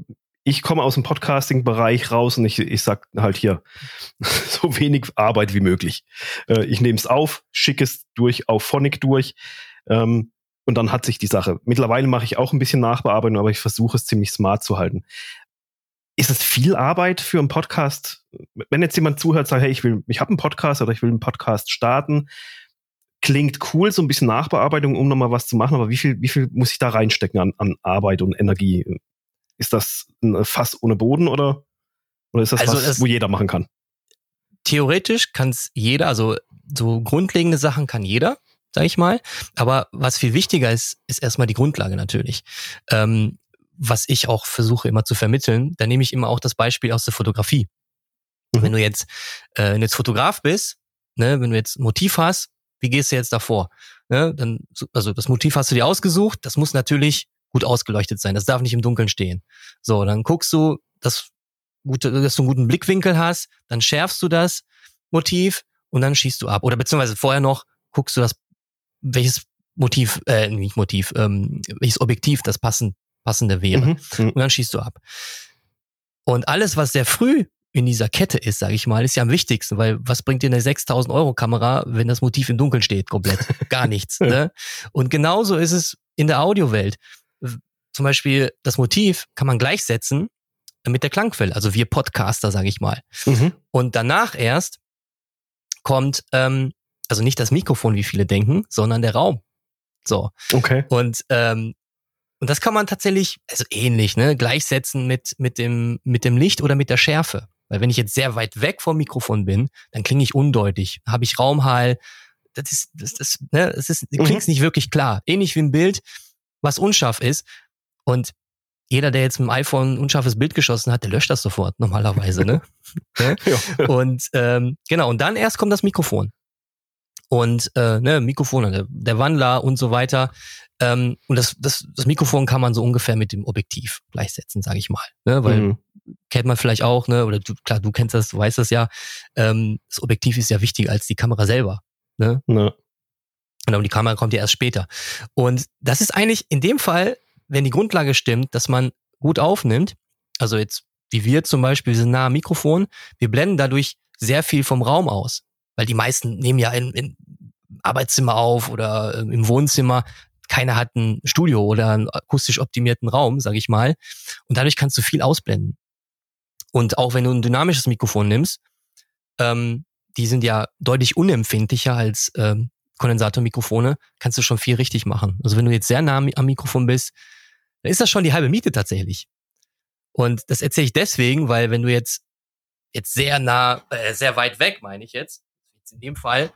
ich 0.44 0.62
komme 0.62 0.84
aus 0.84 0.96
dem 0.96 1.04
Podcasting-Bereich 1.04 2.12
raus 2.12 2.38
und 2.38 2.46
ich, 2.46 2.60
ich 2.60 2.82
sag 2.82 3.08
halt 3.16 3.38
hier, 3.38 3.62
so 4.20 4.78
wenig 4.78 5.08
Arbeit 5.16 5.54
wie 5.54 5.62
möglich. 5.62 6.04
Äh, 6.48 6.66
ich 6.66 6.82
nehme 6.82 6.98
es 6.98 7.08
auf, 7.08 7.44
schicke 7.52 7.84
es 7.84 8.06
durch 8.16 8.50
auf 8.50 8.64
Phonic 8.64 9.02
durch 9.02 9.36
ähm, 9.88 10.32
und 10.66 10.78
dann 10.78 10.92
hat 10.92 11.06
sich 11.06 11.18
die 11.18 11.28
Sache. 11.28 11.60
Mittlerweile 11.64 12.08
mache 12.08 12.26
ich 12.26 12.38
auch 12.38 12.54
ein 12.54 12.60
bisschen 12.60 12.80
Nachbearbeitung, 12.80 13.38
aber 13.38 13.52
ich 13.52 13.60
versuche 13.60 13.98
es 13.98 14.06
ziemlich 14.06 14.32
smart 14.32 14.64
zu 14.64 14.78
halten 14.78 15.04
ist 16.20 16.30
es 16.30 16.44
viel 16.44 16.76
Arbeit 16.76 17.22
für 17.22 17.40
einen 17.40 17.48
Podcast? 17.48 18.26
Wenn 18.70 18.82
jetzt 18.82 18.98
jemand 18.98 19.22
zuhört, 19.22 19.48
sagt, 19.48 19.62
hey, 19.62 19.72
ich 19.72 19.86
will, 19.86 20.04
ich 20.08 20.20
habe 20.20 20.28
einen 20.28 20.38
Podcast 20.38 20.82
oder 20.82 20.92
ich 20.92 21.02
will 21.02 21.10
einen 21.10 21.22
Podcast 21.22 21.72
starten, 21.72 22.28
klingt 23.22 23.74
cool, 23.74 23.92
so 23.92 24.02
ein 24.02 24.08
bisschen 24.08 24.28
Nachbearbeitung, 24.28 24.96
um 24.96 25.08
nochmal 25.08 25.32
was 25.32 25.48
zu 25.48 25.56
machen, 25.56 25.76
aber 25.76 25.90
wie 25.90 25.98
viel, 25.98 26.22
wie 26.22 26.28
viel 26.30 26.50
muss 26.52 26.72
ich 26.72 26.80
da 26.80 26.90
reinstecken 26.90 27.40
an, 27.40 27.54
an 27.58 27.76
Arbeit 27.82 28.22
und 28.22 28.40
Energie? 28.40 28.86
Ist 29.58 29.74
das 29.74 30.08
ein 30.22 30.46
Fass 30.46 30.78
ohne 30.82 30.96
Boden 30.96 31.28
oder, 31.28 31.64
oder 32.32 32.44
ist 32.44 32.54
das 32.54 32.62
also 32.62 32.76
was, 32.76 32.86
das 32.86 33.02
wo 33.02 33.06
jeder 33.06 33.28
machen 33.28 33.48
kann? 33.48 33.68
Theoretisch 34.64 35.34
kann 35.34 35.50
es 35.50 35.70
jeder, 35.74 36.08
also 36.08 36.38
so 36.78 37.02
grundlegende 37.02 37.58
Sachen 37.58 37.88
kann 37.88 38.04
jeder, 38.04 38.38
sag 38.74 38.86
ich 38.86 38.98
mal. 38.98 39.20
Aber 39.56 39.88
was 39.92 40.18
viel 40.18 40.34
wichtiger 40.34 40.72
ist, 40.72 40.98
ist 41.08 41.22
erstmal 41.22 41.48
die 41.48 41.54
Grundlage 41.54 41.96
natürlich. 41.96 42.44
Ähm, 42.90 43.40
was 43.80 44.06
ich 44.08 44.28
auch 44.28 44.46
versuche 44.46 44.88
immer 44.88 45.06
zu 45.06 45.16
vermitteln, 45.16 45.74
da 45.78 45.88
nehme 45.88 46.04
ich 46.04 46.14
immer 46.14 46.28
auch 46.28 46.40
das 46.40 46.54
Beispiel 46.54 46.92
aus 46.92 47.06
der 47.06 47.14
Fotografie. 47.14 47.68
Mhm. 48.54 48.62
Wenn 48.62 48.72
du 48.74 48.80
jetzt, 48.80 49.08
äh, 49.58 49.78
jetzt 49.78 49.96
Fotograf 49.96 50.42
bist, 50.42 50.78
ne, 51.16 51.40
wenn 51.42 51.50
du 51.50 51.56
jetzt 51.56 51.80
ein 51.80 51.84
Motiv 51.84 52.18
hast, 52.18 52.50
wie 52.80 52.90
gehst 52.90 53.12
du 53.12 53.16
jetzt 53.16 53.34
davor? 53.34 53.70
Ne, 54.10 54.34
dann, 54.36 54.60
also 54.94 55.14
das 55.14 55.30
Motiv 55.30 55.56
hast 55.56 55.72
du 55.72 55.76
dir 55.76 55.86
ausgesucht, 55.86 56.40
das 56.44 56.58
muss 56.58 56.74
natürlich 56.74 57.28
gut 57.52 57.64
ausgeleuchtet 57.64 58.20
sein, 58.20 58.36
das 58.36 58.46
darf 58.46 58.62
nicht 58.62 58.74
im 58.74 58.82
Dunkeln 58.82 59.08
stehen. 59.08 59.44
So, 59.82 60.06
dann 60.06 60.24
guckst 60.24 60.52
du, 60.54 60.78
dass, 61.00 61.30
gute, 61.86 62.12
dass 62.12 62.36
du 62.36 62.44
einen 62.44 62.48
guten 62.48 62.68
Blickwinkel 62.68 63.18
hast, 63.18 63.50
dann 63.68 63.82
schärfst 63.82 64.22
du 64.22 64.28
das 64.28 64.62
Motiv 65.12 65.64
und 65.90 66.02
dann 66.02 66.16
schießt 66.16 66.42
du 66.42 66.48
ab. 66.48 66.64
Oder 66.64 66.76
beziehungsweise 66.76 67.16
vorher 67.16 67.42
noch 67.42 67.66
guckst 67.92 68.18
du 68.18 68.22
das, 68.22 68.36
welches 69.02 69.44
Motiv, 69.76 70.22
äh, 70.28 70.50
nicht 70.50 70.76
Motiv, 70.76 71.14
ähm, 71.16 71.62
welches 71.80 72.02
Objektiv 72.02 72.42
das 72.44 72.58
passend 72.58 72.96
passende 73.24 73.62
wäre. 73.62 73.86
Mhm. 73.86 74.00
mhm. 74.18 74.30
Und 74.30 74.40
dann 74.40 74.50
schießt 74.50 74.74
du 74.74 74.80
ab. 74.80 74.98
Und 76.24 76.48
alles, 76.48 76.78
was 76.78 76.92
sehr 76.92 77.06
früh 77.06 77.46
in 77.72 77.86
dieser 77.86 78.10
Kette 78.10 78.38
ist, 78.38 78.60
sage 78.60 78.74
ich 78.74 78.88
mal, 78.88 79.04
ist 79.06 79.16
ja 79.16 79.24
am 79.24 79.30
wichtigsten, 79.30 79.78
weil 79.78 79.98
was 80.02 80.24
bringt 80.24 80.42
dir 80.42 80.48
eine 80.48 80.62
6000 80.62 81.14
Euro 81.14 81.34
Kamera, 81.34 81.84
wenn 81.86 82.08
das 82.08 82.22
Motiv 82.22 82.50
im 82.50 82.58
Dunkeln 82.58 82.82
steht, 82.82 83.10
komplett? 83.10 83.40
Gar 83.70 83.88
nichts. 83.88 84.20
ne? 84.20 84.52
Und 84.92 85.10
genauso 85.10 85.56
ist 85.58 85.72
es 85.72 85.98
in 86.16 86.28
der 86.28 86.42
Audiowelt. 86.42 86.96
Zum 87.94 88.04
Beispiel 88.04 88.52
das 88.64 88.78
Motiv 88.78 89.26
kann 89.36 89.48
man 89.48 89.60
gleichsetzen 89.60 90.30
mit 90.88 91.04
der 91.04 91.10
Klangquelle, 91.10 91.54
also 91.54 91.74
wir 91.74 91.86
Podcaster, 91.86 92.52
sage 92.52 92.68
ich 92.68 92.80
mal. 92.80 93.02
Mhm. 93.26 93.54
Und 93.72 93.96
danach 93.96 94.36
erst 94.36 94.80
kommt, 95.84 96.24
ähm, 96.32 96.72
also 97.10 97.22
nicht 97.22 97.40
das 97.40 97.52
Mikrofon, 97.52 97.96
wie 97.96 98.04
viele 98.04 98.26
denken, 98.26 98.64
sondern 98.70 99.02
der 99.02 99.14
Raum. 99.14 99.42
So. 100.06 100.30
Okay. 100.54 100.86
Und 100.90 101.24
ähm, 101.30 101.76
und 102.40 102.50
das 102.50 102.62
kann 102.62 102.74
man 102.74 102.88
tatsächlich, 102.88 103.38
also 103.50 103.66
ähnlich, 103.70 104.16
ne, 104.16 104.36
gleichsetzen 104.36 105.08
mit, 105.08 105.36
mit, 105.38 105.58
dem, 105.58 106.00
mit 106.04 106.24
dem 106.24 106.38
Licht 106.38 106.62
oder 106.62 106.76
mit 106.76 106.90
der 106.90 106.98
Schärfe. 106.98 107.48
Weil 107.70 107.82
wenn 107.82 107.90
ich 107.90 107.98
jetzt 107.98 108.14
sehr 108.14 108.36
weit 108.36 108.62
weg 108.62 108.82
vom 108.82 108.98
Mikrofon 108.98 109.46
bin, 109.46 109.70
dann 109.92 110.04
klinge 110.04 110.24
ich 110.24 110.36
undeutlich. 110.36 111.00
Habe 111.08 111.24
ich 111.24 111.40
Raumhall, 111.40 111.98
das 112.54 112.72
ist, 112.72 112.90
das, 112.94 113.14
das, 113.14 113.38
ne, 113.52 113.72
das 113.76 113.90
ist, 113.90 114.12
mhm. 114.12 114.24
klingt 114.24 114.48
nicht 114.48 114.62
wirklich 114.62 114.92
klar. 114.92 115.22
Ähnlich 115.26 115.56
wie 115.56 115.60
ein 115.62 115.72
Bild, 115.72 116.02
was 116.62 116.80
unscharf 116.80 117.22
ist. 117.22 117.46
Und 118.04 118.32
jeder, 118.90 119.12
der 119.12 119.22
jetzt 119.22 119.40
mit 119.40 119.48
dem 119.48 119.52
iPhone 119.52 119.94
ein 119.94 119.98
unscharfes 120.00 120.38
Bild 120.38 120.56
geschossen 120.56 120.92
hat, 120.92 121.04
der 121.04 121.12
löscht 121.12 121.30
das 121.30 121.44
sofort 121.44 121.80
normalerweise, 121.80 122.44
ne? 122.44 122.62
ja. 123.20 123.86
Und 123.88 124.24
ähm, 124.34 124.78
genau, 124.90 125.10
und 125.10 125.22
dann 125.22 125.36
erst 125.36 125.60
kommt 125.60 125.72
das 125.72 125.84
Mikrofon. 125.84 126.32
Und 127.30 127.72
äh, 127.76 128.00
ne, 128.00 128.20
Mikrofon, 128.20 128.72
der, 128.72 128.88
der 128.90 129.20
Wandler 129.20 129.64
und 129.64 129.78
so 129.78 129.92
weiter. 129.92 130.32
Ähm, 130.82 131.18
und 131.28 131.36
das, 131.36 131.56
das, 131.60 131.86
das 131.96 132.08
Mikrofon 132.08 132.48
kann 132.48 132.62
man 132.62 132.74
so 132.74 132.84
ungefähr 132.84 133.16
mit 133.16 133.32
dem 133.32 133.46
Objektiv 133.46 134.00
gleichsetzen, 134.12 134.64
sage 134.64 134.80
ich 134.80 134.90
mal. 134.90 135.04
Ne? 135.26 135.44
Weil 135.44 135.60
mhm. 135.60 135.78
Kennt 136.30 136.46
man 136.46 136.58
vielleicht 136.58 136.82
auch, 136.82 137.08
ne? 137.08 137.26
Oder 137.26 137.40
du, 137.40 137.54
klar, 137.64 137.80
du 137.80 137.92
kennst 137.92 138.14
das, 138.14 138.30
du 138.30 138.38
weißt 138.38 138.58
das 138.58 138.70
ja. 138.70 138.88
Ähm, 139.36 139.80
das 139.90 140.02
Objektiv 140.02 140.38
ist 140.38 140.50
ja 140.50 140.62
wichtiger 140.62 140.92
als 140.92 141.08
die 141.08 141.16
Kamera 141.16 141.46
selber. 141.46 141.82
Ne? 142.18 142.42
Ja. 142.48 142.74
Und 143.68 143.84
die 143.84 143.90
Kamera 143.90 144.16
kommt 144.16 144.34
ja 144.34 144.40
erst 144.40 144.54
später. 144.54 144.88
Und 145.34 145.66
das 145.80 146.02
ist 146.02 146.14
eigentlich 146.14 146.46
in 146.50 146.62
dem 146.62 146.80
Fall, 146.80 147.18
wenn 147.48 147.64
die 147.64 147.70
Grundlage 147.70 148.14
stimmt, 148.14 148.56
dass 148.56 148.70
man 148.70 148.92
gut 149.20 149.40
aufnimmt, 149.40 149.96
also 150.40 150.58
jetzt 150.58 150.84
wie 151.12 151.26
wir 151.26 151.44
zum 151.44 151.62
Beispiel, 151.62 151.94
wir 151.94 152.00
sind 152.00 152.12
nah 152.12 152.28
am 152.28 152.34
Mikrofon, 152.34 152.88
wir 153.18 153.30
blenden 153.30 153.58
dadurch 153.58 153.98
sehr 154.18 154.44
viel 154.44 154.64
vom 154.64 154.82
Raum 154.82 155.10
aus. 155.10 155.44
Weil 155.76 155.86
die 155.86 155.94
meisten 155.94 156.38
nehmen 156.38 156.60
ja 156.60 156.72
in, 156.72 156.92
in 156.92 157.18
Arbeitszimmer 157.84 158.36
auf 158.36 158.70
oder 158.70 159.16
äh, 159.16 159.22
im 159.22 159.48
Wohnzimmer 159.48 160.04
keiner 160.50 160.76
hat 160.76 160.96
ein 160.96 161.22
Studio 161.24 161.64
oder 161.64 161.92
einen 161.92 162.10
akustisch 162.10 162.60
optimierten 162.60 163.08
Raum, 163.08 163.40
sage 163.40 163.58
ich 163.58 163.70
mal. 163.70 163.96
Und 164.48 164.58
dadurch 164.58 164.76
kannst 164.76 164.98
du 164.98 165.02
viel 165.02 165.22
ausblenden. 165.22 165.78
Und 166.72 166.98
auch 166.98 167.14
wenn 167.14 167.24
du 167.24 167.32
ein 167.32 167.42
dynamisches 167.42 167.88
Mikrofon 167.88 168.28
nimmst, 168.28 168.60
ähm, 169.40 169.86
die 170.18 170.28
sind 170.28 170.44
ja 170.44 170.68
deutlich 170.80 171.18
unempfindlicher 171.18 171.96
als 171.96 172.32
ähm, 172.36 172.72
Kondensatormikrofone, 172.98 173.96
kannst 174.20 174.38
du 174.38 174.42
schon 174.42 174.58
viel 174.58 174.76
richtig 174.76 175.06
machen. 175.06 175.40
Also 175.44 175.56
wenn 175.56 175.66
du 175.66 175.72
jetzt 175.72 175.88
sehr 175.88 176.02
nah 176.02 176.18
am 176.18 176.46
Mikrofon 176.46 176.86
bist, 176.86 177.12
dann 177.82 177.92
ist 177.92 178.02
das 178.02 178.10
schon 178.10 178.24
die 178.24 178.34
halbe 178.34 178.50
Miete 178.50 178.72
tatsächlich. 178.72 179.28
Und 180.12 180.44
das 180.48 180.62
erzähle 180.62 180.86
ich 180.86 180.94
deswegen, 180.94 181.48
weil 181.48 181.72
wenn 181.72 181.82
du 181.82 181.90
jetzt 181.90 182.24
jetzt 182.94 183.14
sehr 183.14 183.40
nah, 183.40 183.84
äh, 183.90 184.14
sehr 184.14 184.36
weit 184.36 184.60
weg, 184.60 184.80
meine 184.82 185.04
ich 185.04 185.14
jetzt, 185.14 185.44
in 185.92 186.00
dem 186.02 186.16
Fall, 186.16 186.52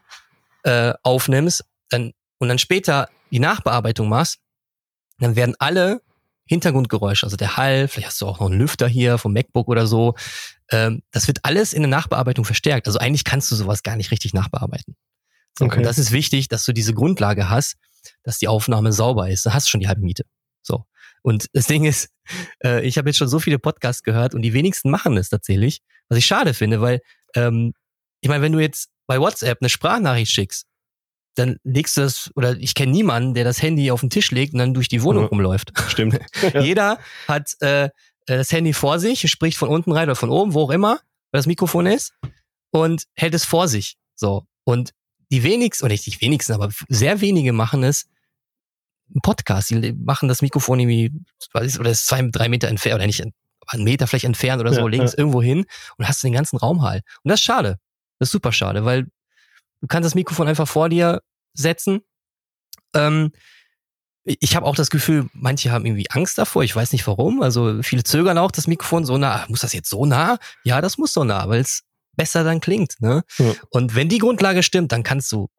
äh, 0.63 0.93
aufnimmst, 1.03 1.63
dann 1.89 2.13
und 2.39 2.49
dann 2.49 2.59
später 2.59 3.09
die 3.31 3.39
Nachbearbeitung 3.39 4.09
machst, 4.09 4.39
dann 5.19 5.35
werden 5.35 5.55
alle 5.59 6.01
Hintergrundgeräusche, 6.45 7.25
also 7.25 7.37
der 7.37 7.57
Hall, 7.57 7.87
vielleicht 7.87 8.09
hast 8.09 8.21
du 8.21 8.27
auch 8.27 8.39
noch 8.39 8.49
einen 8.49 8.59
Lüfter 8.59 8.87
hier 8.87 9.17
vom 9.17 9.33
MacBook 9.33 9.67
oder 9.67 9.87
so, 9.87 10.15
ähm, 10.71 11.01
das 11.11 11.27
wird 11.27 11.39
alles 11.43 11.73
in 11.73 11.81
der 11.81 11.89
Nachbearbeitung 11.89 12.45
verstärkt. 12.45 12.87
Also 12.87 12.99
eigentlich 12.99 13.23
kannst 13.23 13.51
du 13.51 13.55
sowas 13.55 13.83
gar 13.83 13.95
nicht 13.95 14.11
richtig 14.11 14.33
nachbearbeiten. 14.33 14.95
So, 15.57 15.65
okay. 15.65 15.77
Und 15.77 15.83
das 15.83 15.97
ist 15.97 16.11
wichtig, 16.11 16.47
dass 16.47 16.65
du 16.65 16.73
diese 16.73 16.93
Grundlage 16.93 17.49
hast, 17.49 17.75
dass 18.23 18.39
die 18.39 18.47
Aufnahme 18.47 18.91
sauber 18.91 19.29
ist. 19.29 19.45
Dann 19.45 19.53
hast 19.53 19.67
du 19.67 19.71
schon 19.71 19.79
die 19.79 19.87
halbe 19.87 20.01
Miete. 20.01 20.25
So. 20.61 20.85
Und 21.21 21.47
das 21.53 21.67
Ding 21.67 21.85
ist, 21.85 22.09
äh, 22.63 22.85
ich 22.85 22.97
habe 22.97 23.09
jetzt 23.09 23.17
schon 23.17 23.29
so 23.29 23.39
viele 23.39 23.59
Podcasts 23.59 24.03
gehört 24.03 24.33
und 24.33 24.41
die 24.41 24.53
wenigsten 24.53 24.89
machen 24.89 25.15
es 25.17 25.29
tatsächlich, 25.29 25.81
was 26.09 26.17
ich 26.17 26.25
schade 26.25 26.53
finde, 26.53 26.81
weil 26.81 26.99
ähm, 27.35 27.73
ich 28.21 28.29
meine, 28.29 28.41
wenn 28.41 28.51
du 28.51 28.59
jetzt 28.59 28.89
bei 29.07 29.19
WhatsApp 29.19 29.59
eine 29.61 29.69
Sprachnachricht 29.69 30.31
schickst, 30.31 30.65
dann 31.35 31.57
legst 31.63 31.97
du 31.97 32.01
das, 32.01 32.31
oder 32.35 32.57
ich 32.57 32.75
kenne 32.75 32.91
niemanden, 32.91 33.33
der 33.33 33.43
das 33.43 33.61
Handy 33.61 33.91
auf 33.91 34.01
den 34.01 34.09
Tisch 34.09 34.31
legt 34.31 34.53
und 34.53 34.59
dann 34.59 34.73
durch 34.73 34.87
die 34.87 35.03
Wohnung 35.03 35.23
ja, 35.23 35.29
rumläuft. 35.29 35.71
Stimmt. 35.87 36.19
Jeder 36.59 36.99
hat 37.27 37.59
äh, 37.61 37.89
das 38.25 38.51
Handy 38.51 38.73
vor 38.73 38.99
sich, 38.99 39.29
spricht 39.29 39.57
von 39.57 39.69
unten 39.69 39.91
rein 39.91 40.09
oder 40.09 40.15
von 40.15 40.29
oben, 40.29 40.53
wo 40.53 40.63
auch 40.63 40.69
immer, 40.69 40.99
weil 41.31 41.39
das 41.39 41.47
Mikrofon 41.47 41.85
ist, 41.85 42.13
und 42.71 43.03
hält 43.15 43.33
es 43.33 43.45
vor 43.45 43.67
sich. 43.67 43.97
So. 44.15 44.45
Und 44.63 44.91
die 45.31 45.43
wenigsten, 45.43 45.85
oder 45.85 45.93
nicht 45.93 46.05
die 46.05 46.21
wenigsten, 46.21 46.53
aber 46.53 46.69
sehr 46.89 47.21
wenige 47.21 47.53
machen 47.53 47.83
es 47.83 48.05
im 49.13 49.21
Podcast. 49.21 49.69
Die 49.69 49.93
machen 49.93 50.27
das 50.27 50.41
Mikrofon 50.41 50.79
irgendwie, 50.79 51.11
oder 51.53 51.89
ist 51.89 52.07
zwei, 52.07 52.21
drei 52.31 52.49
Meter 52.49 52.67
entfernt, 52.67 52.95
oder 52.95 53.07
nicht, 53.07 53.23
einen 53.67 53.83
Meter 53.83 54.07
vielleicht 54.07 54.25
entfernt 54.25 54.61
oder 54.61 54.73
so, 54.73 54.81
ja, 54.81 54.87
legen 54.87 55.03
es 55.03 55.13
ja. 55.13 55.19
irgendwo 55.19 55.41
hin 55.41 55.65
und 55.97 56.07
hast 56.07 56.23
den 56.23 56.33
ganzen 56.33 56.57
Raum 56.57 56.81
halt. 56.81 57.03
Und 57.23 57.29
das 57.29 57.39
ist 57.39 57.45
schade. 57.45 57.79
Das 58.19 58.29
ist 58.29 58.33
super 58.33 58.51
schade, 58.51 58.85
weil 58.85 59.07
Du 59.83 59.87
kannst 59.87 60.05
das 60.05 60.15
Mikrofon 60.15 60.47
einfach 60.47 60.67
vor 60.67 60.87
dir 60.87 61.21
setzen. 61.53 61.99
Ähm, 62.95 63.33
ich 64.23 64.55
habe 64.55 64.65
auch 64.65 64.77
das 64.77 64.89
Gefühl, 64.89 65.27
manche 65.33 65.71
haben 65.71 65.85
irgendwie 65.85 66.09
Angst 66.09 66.37
davor. 66.37 66.63
Ich 66.63 66.73
weiß 66.73 66.93
nicht 66.93 67.05
warum. 67.05 67.41
Also 67.41 67.83
viele 67.83 68.05
zögern 68.05 68.37
auch 68.37 68.51
das 68.51 68.65
Mikrofon 68.65 69.03
so 69.03 69.17
nah. 69.17 69.45
Muss 69.49 69.59
das 69.59 69.73
jetzt 69.73 69.89
so 69.89 70.05
nah? 70.05 70.37
Ja, 70.63 70.79
das 70.79 70.97
muss 70.97 71.11
so 71.11 71.25
nah, 71.25 71.49
weil 71.49 71.59
es 71.59 71.83
besser 72.15 72.45
dann 72.45 72.61
klingt. 72.61 72.95
Ne? 73.01 73.23
Ja. 73.37 73.55
Und 73.71 73.93
wenn 73.93 74.07
die 74.07 74.19
Grundlage 74.19 74.63
stimmt, 74.63 74.93
dann 74.93 75.03
kannst 75.03 75.29
du 75.33 75.49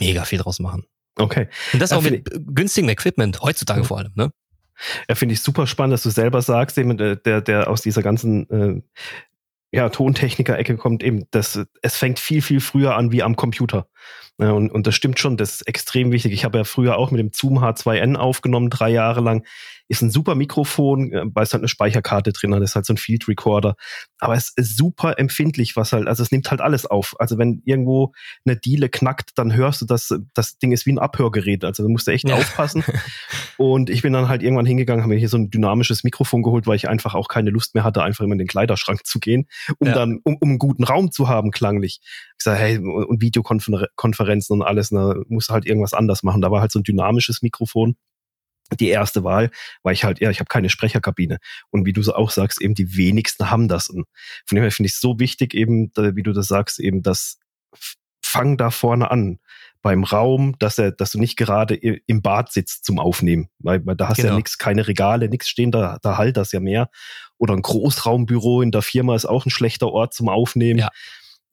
mega 0.00 0.24
viel 0.24 0.40
draus 0.40 0.58
machen. 0.58 0.86
Okay. 1.14 1.48
Und 1.72 1.80
das 1.80 1.92
auch 1.92 2.02
mit 2.02 2.28
günstigem 2.52 2.90
Equipment, 2.90 3.40
heutzutage 3.40 3.82
ja. 3.82 3.86
vor 3.86 3.98
allem. 3.98 4.12
Ne? 4.16 4.32
Ja, 5.08 5.14
finde 5.14 5.34
ich 5.34 5.42
super 5.42 5.68
spannend, 5.68 5.92
dass 5.92 6.02
du 6.02 6.10
selber 6.10 6.42
sagst, 6.42 6.76
eben 6.76 6.96
der, 6.96 7.14
der, 7.14 7.40
der 7.40 7.68
aus 7.68 7.82
dieser 7.82 8.02
ganzen 8.02 8.50
äh, 8.50 8.82
ja, 9.70 9.88
Tontechniker-Ecke 9.88 10.76
kommt, 10.76 11.02
eben, 11.02 11.26
das, 11.30 11.60
es 11.82 11.96
fängt 11.96 12.18
viel, 12.18 12.40
viel 12.40 12.60
früher 12.60 12.96
an 12.96 13.12
wie 13.12 13.22
am 13.22 13.36
Computer. 13.36 13.86
Und, 14.38 14.70
und 14.70 14.86
das 14.86 14.94
stimmt 14.94 15.18
schon, 15.18 15.36
das 15.36 15.56
ist 15.56 15.68
extrem 15.68 16.12
wichtig. 16.12 16.32
Ich 16.32 16.44
habe 16.44 16.58
ja 16.58 16.64
früher 16.64 16.96
auch 16.96 17.10
mit 17.10 17.18
dem 17.18 17.32
Zoom 17.32 17.58
H2N 17.58 18.16
aufgenommen, 18.16 18.70
drei 18.70 18.88
Jahre 18.88 19.20
lang. 19.20 19.44
Ist 19.88 20.02
ein 20.02 20.10
super 20.10 20.34
Mikrofon, 20.34 21.12
äh, 21.12 21.24
weil 21.34 21.44
es 21.44 21.52
halt 21.52 21.62
eine 21.62 21.68
Speicherkarte 21.68 22.32
drin 22.32 22.54
hat, 22.54 22.62
ist 22.62 22.74
halt 22.74 22.86
so 22.86 22.92
ein 22.92 22.98
Field 22.98 23.26
Recorder. 23.28 23.76
Aber 24.18 24.34
es 24.34 24.52
ist 24.56 24.76
super 24.76 25.18
empfindlich, 25.18 25.76
was 25.76 25.92
halt, 25.92 26.06
also 26.06 26.22
es 26.22 26.30
nimmt 26.30 26.50
halt 26.50 26.60
alles 26.60 26.86
auf. 26.86 27.14
Also 27.18 27.38
wenn 27.38 27.62
irgendwo 27.64 28.12
eine 28.44 28.56
Diele 28.56 28.88
knackt, 28.88 29.30
dann 29.36 29.54
hörst 29.54 29.80
du, 29.80 29.86
dass 29.86 30.14
das 30.34 30.58
Ding 30.58 30.72
ist 30.72 30.86
wie 30.86 30.92
ein 30.92 30.98
Abhörgerät. 30.98 31.64
Also 31.64 31.82
da 31.82 31.88
musst 31.88 32.06
du 32.06 32.12
echt 32.12 32.28
ja. 32.28 32.34
aufpassen. 32.34 32.84
Und 33.56 33.90
ich 33.90 34.02
bin 34.02 34.12
dann 34.12 34.28
halt 34.28 34.42
irgendwann 34.42 34.66
hingegangen, 34.66 35.02
habe 35.02 35.14
mir 35.14 35.18
hier 35.18 35.28
so 35.28 35.38
ein 35.38 35.50
dynamisches 35.50 36.04
Mikrofon 36.04 36.42
geholt, 36.42 36.66
weil 36.66 36.76
ich 36.76 36.88
einfach 36.88 37.14
auch 37.14 37.28
keine 37.28 37.50
Lust 37.50 37.74
mehr 37.74 37.84
hatte, 37.84 38.02
einfach 38.02 38.24
immer 38.24 38.32
in 38.32 38.38
den 38.38 38.48
Kleiderschrank 38.48 39.06
zu 39.06 39.18
gehen, 39.18 39.48
um 39.78 39.88
ja. 39.88 39.94
dann, 39.94 40.20
um, 40.24 40.36
um 40.40 40.48
einen 40.50 40.58
guten 40.58 40.84
Raum 40.84 41.10
zu 41.10 41.28
haben, 41.28 41.50
klanglich. 41.50 42.00
Ich 42.38 42.44
sage, 42.44 42.58
hey, 42.58 42.78
und 42.78 43.20
Videokonferenzen 43.20 44.54
und 44.54 44.62
alles, 44.62 44.90
da 44.90 45.14
ne, 45.14 45.24
musst 45.28 45.48
du 45.48 45.54
halt 45.54 45.66
irgendwas 45.66 45.92
anders 45.92 46.22
machen. 46.22 46.40
Da 46.40 46.50
war 46.50 46.60
halt 46.60 46.72
so 46.72 46.78
ein 46.78 46.84
dynamisches 46.84 47.42
Mikrofon 47.42 47.96
die 48.76 48.88
erste 48.88 49.24
Wahl, 49.24 49.50
weil 49.82 49.94
ich 49.94 50.04
halt, 50.04 50.20
ja, 50.20 50.30
ich 50.30 50.40
habe 50.40 50.48
keine 50.48 50.68
Sprecherkabine. 50.68 51.38
Und 51.70 51.86
wie 51.86 51.92
du 51.92 52.02
so 52.02 52.14
auch 52.14 52.30
sagst, 52.30 52.60
eben 52.60 52.74
die 52.74 52.96
wenigsten 52.96 53.50
haben 53.50 53.68
das. 53.68 53.88
Und 53.88 54.06
von 54.46 54.56
dem 54.56 54.62
her 54.62 54.70
finde 54.70 54.88
ich 54.88 54.94
es 54.94 55.00
so 55.00 55.18
wichtig, 55.18 55.54
eben, 55.54 55.90
wie 55.96 56.22
du 56.22 56.32
das 56.32 56.48
sagst, 56.48 56.78
eben 56.78 57.02
das 57.02 57.38
fang 58.24 58.56
da 58.56 58.70
vorne 58.70 59.10
an 59.10 59.38
beim 59.80 60.04
Raum, 60.04 60.56
dass 60.58 60.76
er, 60.78 60.92
dass 60.92 61.12
du 61.12 61.18
nicht 61.18 61.36
gerade 61.36 61.74
im 61.74 62.20
Bad 62.20 62.52
sitzt 62.52 62.84
zum 62.84 62.98
Aufnehmen, 62.98 63.48
weil, 63.58 63.84
weil 63.86 63.96
da 63.96 64.08
hast 64.08 64.16
genau. 64.16 64.30
ja 64.30 64.36
nichts, 64.36 64.58
keine 64.58 64.86
Regale, 64.86 65.28
nichts 65.28 65.48
stehen, 65.48 65.70
da, 65.70 65.98
da 66.02 66.18
halt 66.18 66.36
das 66.36 66.52
ja 66.52 66.60
mehr. 66.60 66.90
Oder 67.38 67.54
ein 67.54 67.62
Großraumbüro 67.62 68.60
in 68.60 68.72
der 68.72 68.82
Firma 68.82 69.14
ist 69.14 69.24
auch 69.24 69.46
ein 69.46 69.50
schlechter 69.50 69.88
Ort 69.88 70.14
zum 70.14 70.28
Aufnehmen. 70.28 70.80
Ja. 70.80 70.88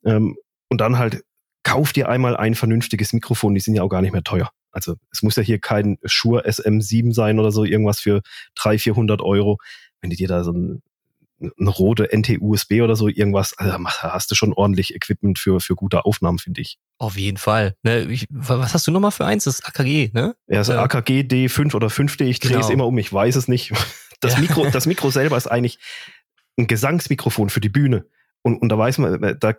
Ähm, 0.04 0.36
und 0.68 0.80
dann 0.80 0.98
halt, 0.98 1.24
kauf 1.62 1.92
dir 1.92 2.08
einmal 2.08 2.36
ein 2.36 2.54
vernünftiges 2.54 3.12
Mikrofon, 3.12 3.54
die 3.54 3.60
sind 3.60 3.74
ja 3.74 3.82
auch 3.82 3.88
gar 3.88 4.02
nicht 4.02 4.12
mehr 4.12 4.22
teuer. 4.22 4.50
Also 4.76 4.96
es 5.10 5.22
muss 5.22 5.36
ja 5.36 5.42
hier 5.42 5.58
kein 5.58 5.96
Shure 6.04 6.46
SM7 6.46 7.14
sein 7.14 7.38
oder 7.38 7.50
so, 7.50 7.64
irgendwas 7.64 7.98
für 7.98 8.20
300, 8.56 8.82
400 8.82 9.22
Euro. 9.22 9.56
Wenn 10.02 10.10
du 10.10 10.16
dir 10.16 10.28
da 10.28 10.44
so 10.44 10.52
ein, 10.52 10.82
eine 11.40 11.70
rote 11.70 12.10
NT-USB 12.14 12.82
oder 12.82 12.94
so 12.94 13.08
irgendwas, 13.08 13.56
also 13.56 13.72
hast 13.86 14.30
du 14.30 14.34
schon 14.34 14.52
ordentlich 14.52 14.94
Equipment 14.94 15.38
für, 15.38 15.60
für 15.60 15.74
gute 15.76 16.04
Aufnahmen, 16.04 16.38
finde 16.38 16.60
ich. 16.60 16.76
Auf 16.98 17.16
jeden 17.16 17.38
Fall. 17.38 17.74
Ne, 17.84 18.02
ich, 18.04 18.26
was 18.28 18.74
hast 18.74 18.86
du 18.86 18.90
nochmal 18.90 19.12
für 19.12 19.24
eins? 19.24 19.44
Das 19.44 19.64
AKG, 19.64 20.10
ne? 20.12 20.36
Ja, 20.46 20.58
das 20.58 20.68
äh, 20.68 20.74
AKG 20.74 21.20
D5 21.22 21.74
oder 21.74 21.86
5D, 21.86 22.24
ich 22.24 22.40
drehe 22.40 22.52
genau. 22.52 22.66
es 22.66 22.70
immer 22.70 22.86
um, 22.86 22.98
ich 22.98 23.10
weiß 23.10 23.36
es 23.36 23.48
nicht. 23.48 23.72
Das, 24.20 24.32
ja. 24.32 24.40
Mikro, 24.40 24.64
das 24.70 24.86
Mikro 24.86 25.10
selber 25.10 25.36
ist 25.36 25.46
eigentlich 25.46 25.78
ein 26.56 26.66
Gesangsmikrofon 26.66 27.50
für 27.50 27.60
die 27.60 27.68
Bühne. 27.68 28.06
Und, 28.46 28.58
und 28.58 28.68
da 28.68 28.78
weiß 28.78 28.98
man, 28.98 29.20
äh, 29.24 29.36
da, 29.40 29.54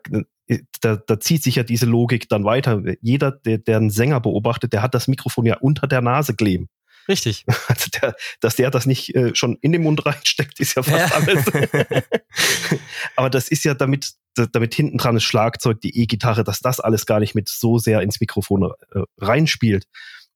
da, 0.80 0.96
da 0.96 1.20
zieht 1.20 1.44
sich 1.44 1.56
ja 1.56 1.64
diese 1.64 1.86
Logik 1.86 2.30
dann 2.30 2.46
weiter. 2.46 2.82
Jeder, 3.02 3.32
der, 3.32 3.58
der 3.58 3.76
einen 3.76 3.90
Sänger 3.90 4.22
beobachtet, 4.22 4.72
der 4.72 4.82
hat 4.82 4.96
das 4.96 5.10
Mikrofon 5.10 5.46
ja 5.46 5.58
unter 5.58 5.88
der 5.88 6.00
Nase 6.00 6.34
kleben. 6.36 6.70
Richtig. 7.10 7.46
Also 7.68 7.90
der, 8.02 8.16
dass 8.40 8.56
der 8.56 8.72
das 8.72 8.86
nicht 8.86 9.14
äh, 9.14 9.36
schon 9.36 9.58
in 9.60 9.74
den 9.74 9.84
Mund 9.84 10.06
reinsteckt, 10.06 10.62
ist 10.62 10.76
ja 10.76 10.84
fast 10.84 11.12
ja. 11.12 11.18
alles. 11.18 11.46
Aber 13.18 13.30
das 13.30 13.50
ist 13.50 13.66
ja 13.66 13.74
damit, 13.74 14.14
damit 14.54 14.74
hinten 14.74 14.98
dran 14.98 15.16
das 15.16 15.24
Schlagzeug, 15.24 15.82
die 15.82 16.02
E-Gitarre, 16.02 16.46
dass 16.46 16.62
das 16.62 16.80
alles 16.80 17.06
gar 17.06 17.20
nicht 17.20 17.36
mit 17.36 17.50
so 17.50 17.80
sehr 17.80 18.00
ins 18.00 18.22
Mikrofon 18.22 18.72
äh, 18.94 19.02
reinspielt. 19.18 19.86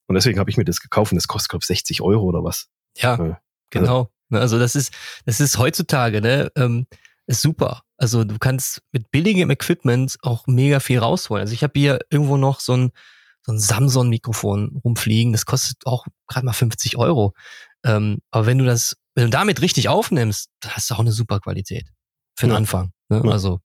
Und 0.08 0.16
deswegen 0.16 0.40
habe 0.40 0.50
ich 0.50 0.58
mir 0.58 0.66
das 0.66 0.82
gekauft 0.82 1.14
und 1.14 1.16
das 1.16 1.30
kostet, 1.30 1.52
glaube 1.52 1.64
ich, 1.64 1.68
60 1.68 2.02
Euro 2.02 2.26
oder 2.26 2.44
was. 2.44 2.68
Ja, 2.98 3.16
äh, 3.16 3.36
genau. 3.70 4.12
Also, 4.30 4.42
also 4.42 4.60
das 4.60 4.76
ist, 4.76 4.94
das 5.26 5.40
ist 5.40 5.58
heutzutage, 5.58 6.20
ne? 6.20 6.52
Ähm, 6.58 6.86
ist 7.28 7.42
super. 7.42 7.84
Also 8.02 8.24
du 8.24 8.40
kannst 8.40 8.82
mit 8.92 9.12
billigem 9.12 9.52
Equipment 9.52 10.18
auch 10.24 10.48
mega 10.48 10.80
viel 10.80 10.98
rausholen. 10.98 11.42
Also 11.42 11.54
ich 11.54 11.62
habe 11.62 11.80
hier 11.80 12.00
irgendwo 12.10 12.36
noch 12.36 12.60
so 12.60 12.76
ein, 12.76 12.92
so 13.46 13.52
ein 13.52 13.60
Samsung-Mikrofon 13.60 14.82
rumfliegen. 14.84 15.34
Das 15.34 15.46
kostet 15.46 15.86
auch 15.86 16.08
gerade 16.28 16.48
mal 16.48 16.54
50 16.54 16.98
Euro. 16.98 17.36
Ähm, 17.86 18.18
aber 18.32 18.48
wenn 18.48 18.58
du 18.58 18.66
das, 18.66 18.98
wenn 19.14 19.26
du 19.26 19.30
damit 19.30 19.62
richtig 19.62 19.88
aufnimmst, 19.88 20.50
hast 20.66 20.90
du 20.90 20.96
auch 20.96 21.00
eine 21.00 21.12
super 21.12 21.40
Qualität. 21.42 21.90
Für 22.36 22.48
den 22.48 22.54
ja. 22.54 22.58
Anfang. 22.58 22.92
Ne? 23.10 23.22
Ja. 23.24 23.32
Also. 23.32 23.60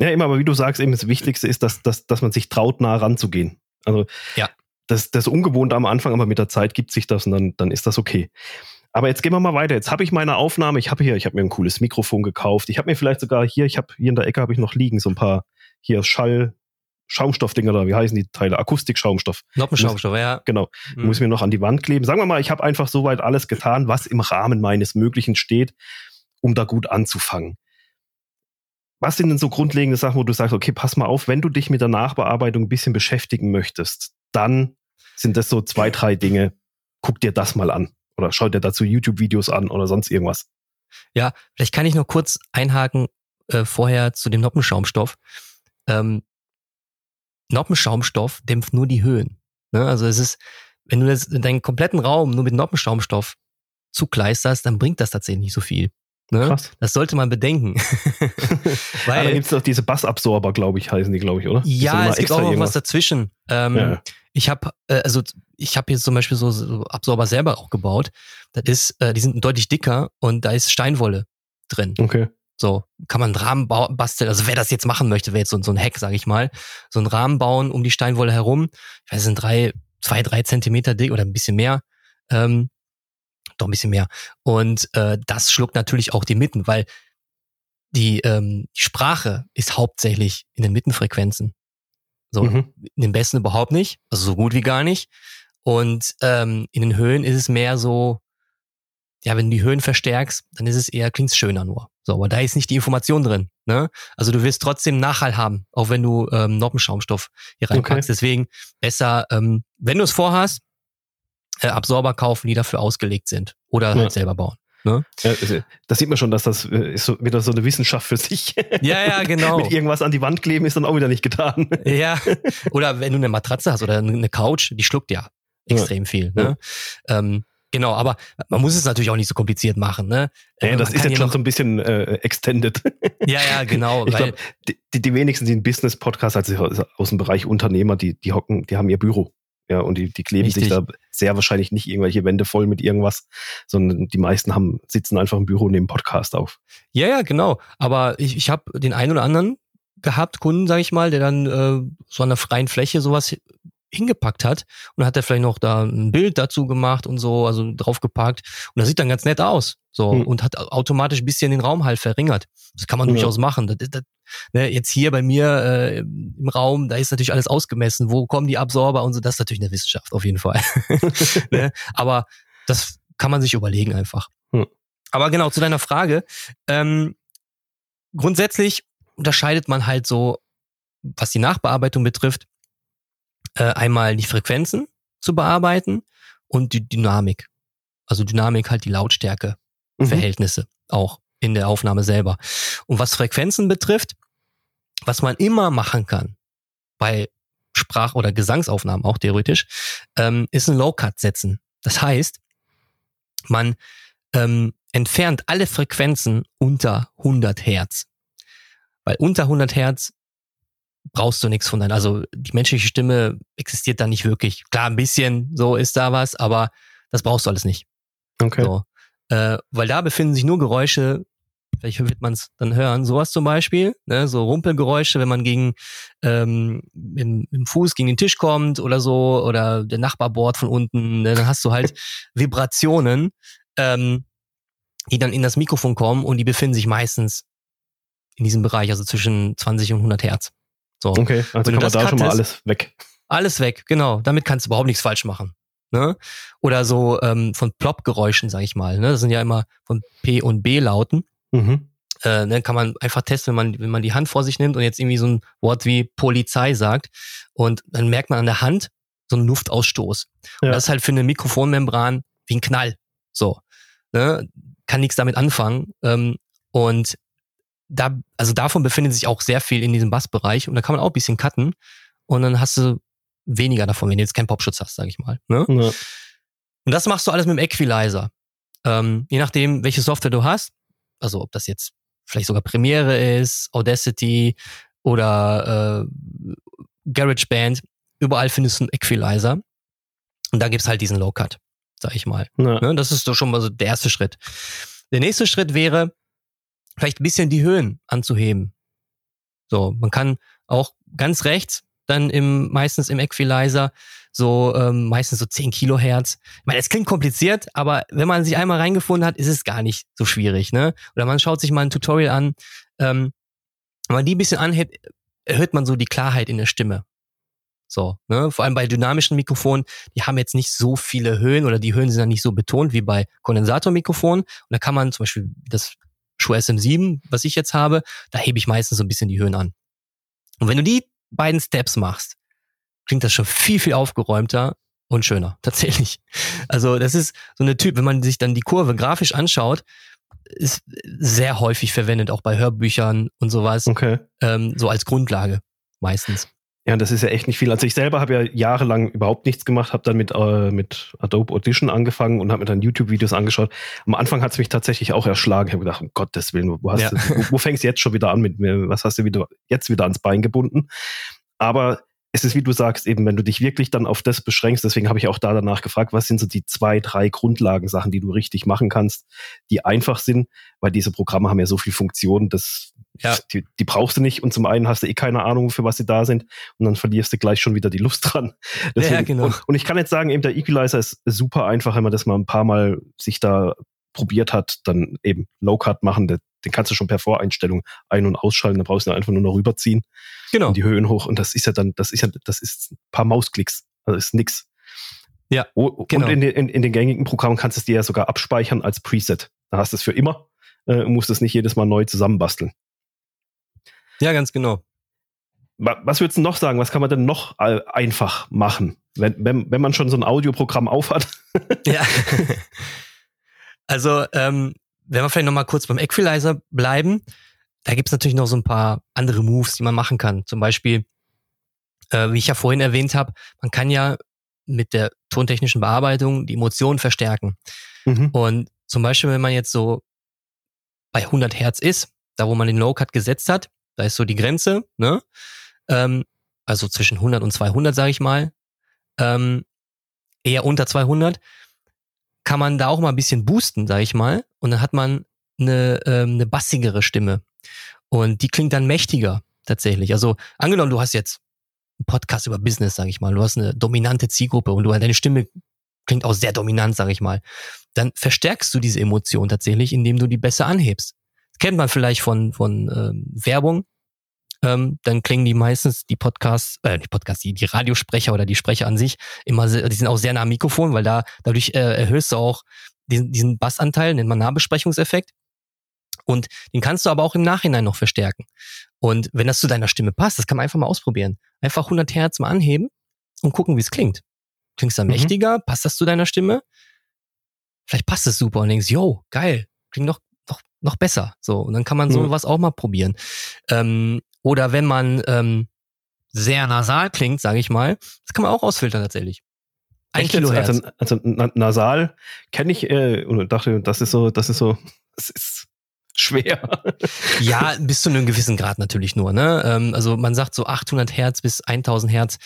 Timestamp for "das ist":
68.52-69.00, 130.76-131.04, 169.20-169.38, 260.68-260.88, 292.94-293.28, 336.98-337.34, 346.96-347.22, 391.38-391.66, 391.96-392.20, 392.44-392.92, 503.80-504.10, 504.30-504.58, 505.16-505.66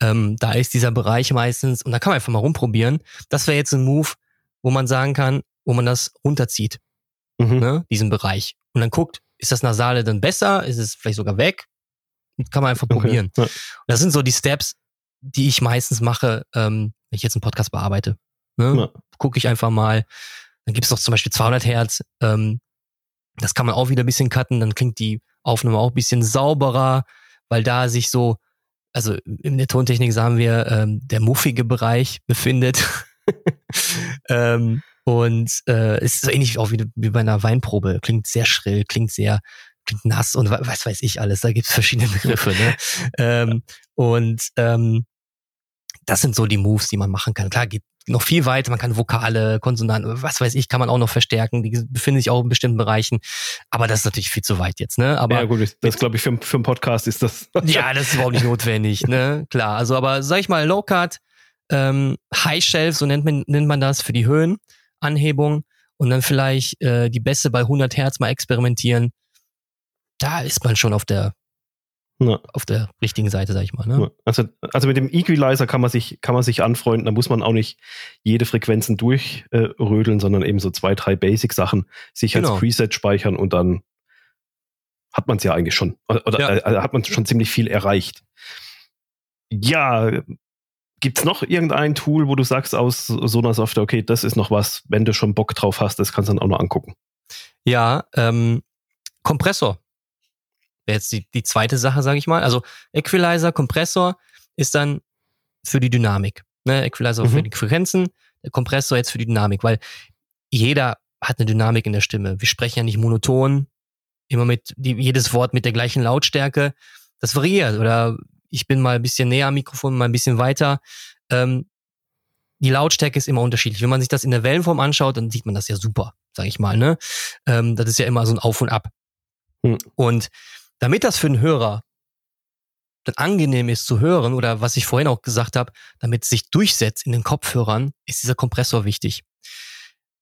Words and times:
ähm, 0.00 0.36
da 0.38 0.52
ist 0.52 0.72
dieser 0.72 0.90
Bereich 0.90 1.32
meistens 1.32 1.82
und 1.82 1.92
da 1.92 1.98
kann 1.98 2.12
man 2.12 2.16
einfach 2.16 2.32
mal 2.32 2.38
rumprobieren. 2.38 3.00
Das 3.28 3.46
wäre 3.46 3.56
jetzt 3.56 3.72
ein 3.72 3.84
Move, 3.84 4.12
wo 4.62 4.70
man 4.70 4.86
sagen 4.86 5.12
kann, 5.12 5.42
wo 5.64 5.74
man 5.74 5.84
das 5.84 6.12
runterzieht, 6.24 6.78
mhm. 7.40 7.58
ne? 7.58 7.84
diesen 7.90 8.10
Bereich. 8.10 8.54
Und 8.74 8.80
dann 8.80 8.90
guckt, 8.90 9.20
ist 9.38 9.52
das 9.52 9.62
Nasale 9.62 10.04
dann 10.04 10.20
besser? 10.20 10.64
Ist 10.64 10.78
es 10.78 10.94
vielleicht 10.94 11.16
sogar 11.16 11.36
weg? 11.36 11.66
Kann 12.50 12.62
man 12.62 12.70
einfach 12.70 12.86
okay. 12.90 13.00
probieren. 13.00 13.30
Ja. 13.36 13.44
Und 13.44 13.50
das 13.86 14.00
sind 14.00 14.12
so 14.12 14.22
die 14.22 14.32
Steps, 14.32 14.74
die 15.20 15.48
ich 15.48 15.60
meistens 15.60 16.00
mache, 16.00 16.44
ähm, 16.54 16.92
wenn 17.10 17.16
ich 17.16 17.22
jetzt 17.22 17.36
einen 17.36 17.42
Podcast 17.42 17.70
bearbeite. 17.70 18.16
Ne? 18.56 18.74
Ja. 18.76 19.02
Gucke 19.18 19.38
ich 19.38 19.48
einfach 19.48 19.70
mal. 19.70 20.04
Dann 20.64 20.74
gibt 20.74 20.84
es 20.84 20.90
noch 20.90 20.98
zum 20.98 21.12
Beispiel 21.12 21.32
200 21.32 21.64
Hertz. 21.64 22.02
Ähm, 22.22 22.60
das 23.36 23.54
kann 23.54 23.66
man 23.66 23.74
auch 23.74 23.88
wieder 23.88 24.02
ein 24.02 24.06
bisschen 24.06 24.28
cutten, 24.28 24.60
dann 24.60 24.74
klingt 24.74 24.98
die 24.98 25.20
Aufnahme 25.42 25.78
auch 25.78 25.90
ein 25.90 25.94
bisschen 25.94 26.22
sauberer, 26.22 27.04
weil 27.48 27.62
da 27.62 27.88
sich 27.88 28.10
so, 28.10 28.36
also 28.92 29.16
in 29.24 29.56
der 29.56 29.66
Tontechnik 29.66 30.12
sagen 30.12 30.36
wir, 30.36 30.66
ähm, 30.66 31.00
der 31.02 31.20
muffige 31.20 31.64
Bereich 31.64 32.20
befindet. 32.26 32.86
ähm, 34.28 34.82
und 35.10 35.50
äh, 35.68 36.02
ist 36.04 36.20
so 36.20 36.30
ähnlich 36.30 36.56
auch 36.58 36.70
wie, 36.70 36.84
wie 36.94 37.10
bei 37.10 37.20
einer 37.20 37.42
Weinprobe. 37.42 37.98
Klingt 38.00 38.28
sehr 38.28 38.44
schrill, 38.44 38.84
klingt 38.86 39.10
sehr, 39.10 39.40
klingt 39.84 40.04
nass 40.04 40.36
und 40.36 40.50
was 40.50 40.86
weiß 40.86 41.02
ich 41.02 41.20
alles. 41.20 41.40
Da 41.40 41.52
gibt's 41.52 41.72
verschiedene 41.72 42.08
Begriffe. 42.12 42.50
Ne? 42.50 42.76
ähm, 43.18 43.62
und 43.94 44.48
ähm, 44.56 45.04
das 46.06 46.20
sind 46.20 46.36
so 46.36 46.46
die 46.46 46.58
Moves, 46.58 46.88
die 46.88 46.96
man 46.96 47.10
machen 47.10 47.34
kann. 47.34 47.50
Klar, 47.50 47.66
geht 47.66 47.82
noch 48.06 48.22
viel 48.22 48.44
weiter. 48.44 48.70
Man 48.70 48.78
kann 48.78 48.96
Vokale, 48.96 49.58
Konsonanten, 49.60 50.22
was 50.22 50.40
weiß 50.40 50.54
ich, 50.54 50.68
kann 50.68 50.80
man 50.80 50.88
auch 50.88 50.98
noch 50.98 51.08
verstärken. 51.08 51.62
Die 51.62 51.84
befinden 51.88 52.20
sich 52.20 52.30
auch 52.30 52.42
in 52.42 52.48
bestimmten 52.48 52.78
Bereichen. 52.78 53.18
Aber 53.70 53.86
das 53.86 54.00
ist 54.00 54.04
natürlich 54.04 54.30
viel 54.30 54.42
zu 54.42 54.58
weit 54.58 54.80
jetzt, 54.80 54.98
ne? 54.98 55.20
Aber 55.20 55.36
ja, 55.36 55.44
gut, 55.44 55.76
das 55.80 55.98
glaube 55.98 56.16
ich 56.16 56.22
für, 56.22 56.38
für 56.40 56.56
einen 56.56 56.62
Podcast 56.62 57.06
ist 57.06 57.22
das. 57.22 57.48
ja, 57.64 57.92
das 57.92 58.08
ist 58.08 58.14
überhaupt 58.14 58.34
nicht 58.34 58.44
notwendig, 58.44 59.06
ne? 59.06 59.46
Klar. 59.50 59.76
Also, 59.76 59.96
aber 59.96 60.22
sag 60.22 60.38
ich 60.38 60.48
mal, 60.48 60.66
Low 60.66 60.82
Cut, 60.82 61.18
ähm, 61.70 62.16
High 62.34 62.62
Shelf, 62.64 62.96
so 62.96 63.06
nennt 63.06 63.24
man, 63.24 63.44
nennt 63.46 63.66
man 63.66 63.80
das 63.80 64.02
für 64.02 64.12
die 64.12 64.26
Höhenanhebung 65.02 65.64
und 65.96 66.10
dann 66.10 66.22
vielleicht 66.22 66.80
äh, 66.82 67.10
die 67.10 67.20
Bässe 67.20 67.50
bei 67.50 67.60
100 67.60 67.96
Hertz 67.96 68.20
mal 68.20 68.28
experimentieren. 68.28 69.10
Da 70.18 70.40
ist 70.40 70.64
man 70.64 70.76
schon 70.76 70.92
auf 70.92 71.04
der 71.04 71.34
ja. 72.22 72.38
auf 72.52 72.66
der 72.66 72.90
richtigen 73.02 73.30
Seite, 73.30 73.54
sag 73.54 73.62
ich 73.62 73.72
mal. 73.72 73.86
Ne? 73.86 74.10
Also, 74.26 74.44
also 74.74 74.86
mit 74.86 74.96
dem 74.98 75.08
Equalizer 75.10 75.66
kann 75.66 75.80
man 75.80 75.88
sich, 75.90 76.20
kann 76.20 76.34
man 76.34 76.42
sich 76.42 76.62
anfreunden, 76.62 77.06
da 77.06 77.12
muss 77.12 77.30
man 77.30 77.42
auch 77.42 77.52
nicht 77.52 77.80
jede 78.22 78.44
Frequenzen 78.44 78.98
durchrödeln, 78.98 80.18
äh, 80.18 80.20
sondern 80.20 80.42
eben 80.42 80.58
so 80.58 80.70
zwei, 80.70 80.94
drei 80.94 81.16
Basic-Sachen 81.16 81.86
sich 82.12 82.32
genau. 82.32 82.52
als 82.52 82.60
Preset 82.60 82.92
speichern 82.92 83.36
und 83.36 83.54
dann 83.54 83.80
hat 85.14 85.28
man 85.28 85.38
es 85.38 85.44
ja 85.44 85.54
eigentlich 85.54 85.74
schon. 85.74 85.96
Oder 86.08 86.38
ja. 86.38 86.56
Äh, 86.56 86.82
hat 86.82 86.92
man 86.92 87.04
schon 87.04 87.24
ziemlich 87.24 87.50
viel 87.50 87.66
erreicht. 87.66 88.22
Ja, 89.50 90.22
gibt's 91.00 91.24
noch 91.24 91.42
irgendein 91.42 91.94
Tool, 91.94 92.28
wo 92.28 92.36
du 92.36 92.42
sagst 92.42 92.74
aus 92.74 93.06
so 93.06 93.38
einer 93.38 93.54
Software, 93.54 93.82
okay, 93.82 94.02
das 94.02 94.24
ist 94.24 94.36
noch 94.36 94.50
was, 94.50 94.82
wenn 94.88 95.04
du 95.04 95.12
schon 95.12 95.34
Bock 95.34 95.54
drauf 95.54 95.80
hast, 95.80 95.98
das 95.98 96.12
kannst 96.12 96.28
du 96.28 96.34
dann 96.34 96.42
auch 96.42 96.48
noch 96.48 96.60
angucken. 96.60 96.94
Ja, 97.64 98.04
ähm, 98.14 98.62
Kompressor 99.22 99.78
wäre 100.86 100.96
jetzt 100.96 101.12
die, 101.12 101.26
die 101.32 101.42
zweite 101.42 101.78
Sache, 101.78 102.02
sage 102.02 102.18
ich 102.18 102.26
mal. 102.26 102.42
Also 102.42 102.62
Equalizer, 102.92 103.52
Kompressor 103.52 104.16
ist 104.56 104.74
dann 104.74 105.00
für 105.64 105.80
die 105.80 105.90
Dynamik. 105.90 106.44
Ne? 106.64 106.84
Equalizer 106.84 107.24
mhm. 107.24 107.30
für 107.30 107.42
die 107.42 107.56
Frequenzen, 107.56 108.08
der 108.42 108.50
Kompressor 108.50 108.98
jetzt 108.98 109.10
für 109.10 109.18
die 109.18 109.26
Dynamik, 109.26 109.62
weil 109.62 109.78
jeder 110.50 110.98
hat 111.22 111.38
eine 111.38 111.46
Dynamik 111.46 111.86
in 111.86 111.92
der 111.92 112.00
Stimme. 112.00 112.40
Wir 112.40 112.48
sprechen 112.48 112.80
ja 112.80 112.82
nicht 112.82 112.98
monoton, 112.98 113.66
immer 114.28 114.44
mit 114.44 114.74
die, 114.76 114.94
jedes 114.94 115.32
Wort 115.32 115.54
mit 115.54 115.64
der 115.64 115.72
gleichen 115.72 116.02
Lautstärke. 116.02 116.74
Das 117.20 117.36
variiert. 117.36 117.78
Oder 117.78 118.16
ich 118.50 118.66
bin 118.66 118.80
mal 118.80 118.96
ein 118.96 119.02
bisschen 119.02 119.28
näher 119.28 119.48
am 119.48 119.54
Mikrofon, 119.54 119.96
mal 119.96 120.06
ein 120.06 120.12
bisschen 120.12 120.38
weiter. 120.38 120.80
Ähm, 121.30 121.68
die 122.58 122.70
Lautstärke 122.70 123.18
ist 123.18 123.28
immer 123.28 123.40
unterschiedlich. 123.40 123.82
Wenn 123.82 123.90
man 123.90 124.00
sich 124.00 124.08
das 124.08 124.24
in 124.24 124.30
der 124.30 124.42
Wellenform 124.42 124.80
anschaut, 124.80 125.16
dann 125.16 125.30
sieht 125.30 125.46
man 125.46 125.54
das 125.54 125.68
ja 125.68 125.76
super, 125.76 126.14
sag 126.32 126.46
ich 126.46 126.58
mal. 126.58 126.76
Ne? 126.76 126.98
Ähm, 127.46 127.74
das 127.76 127.88
ist 127.88 127.98
ja 127.98 128.06
immer 128.06 128.26
so 128.26 128.34
ein 128.34 128.38
Auf 128.38 128.60
und 128.60 128.68
Ab. 128.68 128.88
Hm. 129.64 129.78
Und 129.94 130.28
damit 130.78 131.04
das 131.04 131.16
für 131.16 131.28
den 131.28 131.40
Hörer 131.40 131.82
dann 133.04 133.14
angenehm 133.16 133.68
ist 133.68 133.86
zu 133.86 134.00
hören 134.00 134.34
oder 134.34 134.60
was 134.60 134.76
ich 134.76 134.86
vorhin 134.86 135.08
auch 135.08 135.22
gesagt 135.22 135.56
habe, 135.56 135.72
damit 136.00 136.24
es 136.24 136.30
sich 136.30 136.50
durchsetzt 136.50 137.06
in 137.06 137.12
den 137.12 137.24
Kopfhörern, 137.24 137.92
ist 138.04 138.22
dieser 138.22 138.34
Kompressor 138.34 138.84
wichtig. 138.84 139.22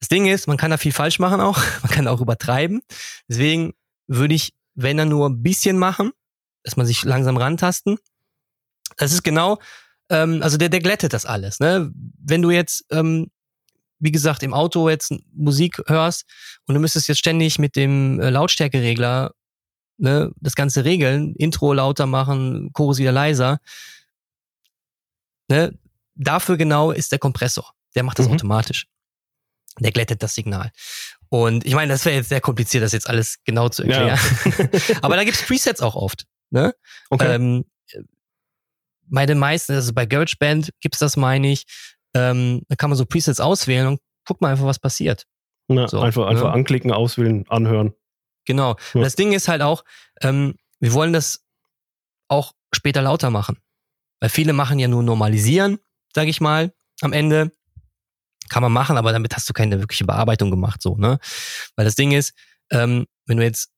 Das 0.01 0.09
Ding 0.09 0.27
ist, 0.27 0.47
man 0.47 0.57
kann 0.57 0.71
da 0.71 0.77
viel 0.77 0.93
falsch 0.93 1.19
machen 1.19 1.41
auch, 1.41 1.59
man 1.83 1.91
kann 1.91 2.09
auch 2.09 2.21
übertreiben. 2.21 2.83
Deswegen 3.29 3.75
würde 4.07 4.35
ich, 4.35 4.55
wenn 4.75 4.97
dann 4.97 5.09
nur 5.09 5.29
ein 5.29 5.43
bisschen 5.43 5.77
machen, 5.77 6.13
dass 6.63 6.77
man 6.77 6.87
sich 6.87 7.03
langsam 7.03 7.37
rantasten. 7.37 7.99
Das 8.99 9.13
ist 9.13 9.23
genau, 9.23 9.59
ähm, 10.11 10.43
also 10.43 10.59
der, 10.59 10.69
der 10.69 10.81
glättet 10.81 11.13
das 11.13 11.25
alles. 11.25 11.61
Ne? 11.61 11.91
Wenn 11.95 12.43
du 12.43 12.51
jetzt, 12.51 12.85
ähm, 12.91 13.31
wie 13.99 14.13
gesagt, 14.13 14.43
im 14.43 14.55
Auto 14.55 14.89
jetzt 14.89 15.13
Musik 15.33 15.83
hörst 15.87 16.25
und 16.67 16.75
du 16.75 16.81
müsstest 16.81 17.09
jetzt 17.09 17.19
ständig 17.19 17.59
mit 17.59 17.77
dem 17.77 18.21
äh, 18.21 18.31
Lautstärkeregler 18.31 19.33
ne, 19.99 20.31
das 20.37 20.55
Ganze 20.55 20.85
regeln, 20.85 21.35
Intro 21.35 21.73
lauter 21.73 22.07
machen, 22.07 22.71
Chorus 22.73 22.99
wieder 22.99 23.13
leiser. 23.13 23.59
Ne, 25.49 25.77
dafür 26.15 26.57
genau 26.57 26.93
ist 26.93 27.13
der 27.13 27.19
Kompressor. 27.19 27.73
Der 27.95 28.03
macht 28.03 28.19
das 28.19 28.29
mhm. 28.29 28.35
automatisch. 28.35 28.87
Der 29.81 29.93
glättet 29.93 30.23
das 30.23 30.35
Signal. 30.35 30.73
Und 31.29 31.67
ich 31.67 31.75
meine, 31.75 31.93
das 31.93 32.05
wäre 32.05 32.17
jetzt 32.17 32.31
sehr 32.31 32.41
kompliziert, 32.41 32.83
das 32.83 32.93
jetzt 32.93 33.09
alles 33.09 33.39
genau 33.45 33.69
zu 33.69 33.83
erklären. 33.83 34.19
Ja. 34.45 34.97
Aber 35.03 35.17
da 35.17 35.25
gibt's 35.25 35.43
Presets 35.43 35.81
auch 35.81 35.95
oft. 35.95 36.27
Ne? 36.51 36.75
Okay. 37.11 37.35
Ähm, 37.35 37.65
bei 39.11 39.27
den 39.27 39.39
meisten, 39.39 39.73
also 39.73 39.93
bei 39.93 40.07
GarageBand 40.07 40.71
gibt's 40.81 40.99
das, 40.99 41.17
meine 41.17 41.51
ich. 41.51 41.65
Ähm, 42.15 42.63
da 42.69 42.77
kann 42.77 42.91
man 42.91 42.97
so 42.97 43.05
Presets 43.05 43.41
auswählen 43.41 43.87
und 43.87 44.01
guckt 44.25 44.41
mal 44.41 44.51
einfach, 44.51 44.67
was 44.67 44.79
passiert. 44.79 45.27
Na, 45.69 45.89
so, 45.89 46.01
einfach, 46.01 46.25
ne? 46.25 46.29
einfach 46.29 46.53
anklicken, 46.53 46.93
auswählen, 46.93 47.45
anhören. 47.49 47.95
Genau. 48.47 48.77
Und 48.95 49.03
das 49.03 49.15
Ding 49.15 49.33
ist 49.33 49.49
halt 49.49 49.61
auch, 49.61 49.85
ähm, 50.23 50.55
wir 50.81 50.93
wollen 50.95 51.13
das 51.13 51.45
auch 52.29 52.55
später 52.75 53.03
lauter 53.03 53.31
machen. 53.31 53.59
Weil 54.21 54.31
viele 54.31 54.53
machen 54.53 54.79
ja 54.79 54.89
nur 54.89 55.03
normalisieren, 55.03 55.79
sage 56.15 56.31
ich 56.31 56.41
mal, 56.41 56.73
am 57.01 57.13
Ende. 57.13 57.53
Kann 58.49 58.63
man 58.63 58.73
machen, 58.73 58.97
aber 58.97 59.13
damit 59.13 59.37
hast 59.37 59.49
du 59.49 59.53
keine 59.53 59.79
wirkliche 59.79 60.07
Bearbeitung 60.07 60.51
gemacht, 60.51 60.81
so, 60.81 60.97
ne? 60.97 61.19
Weil 61.77 61.85
das 61.85 61.97
Ding 61.97 62.13
ist, 62.13 62.33
ähm, 62.71 63.07
wenn 63.27 63.37
du 63.37 63.45
jetzt, 63.45 63.71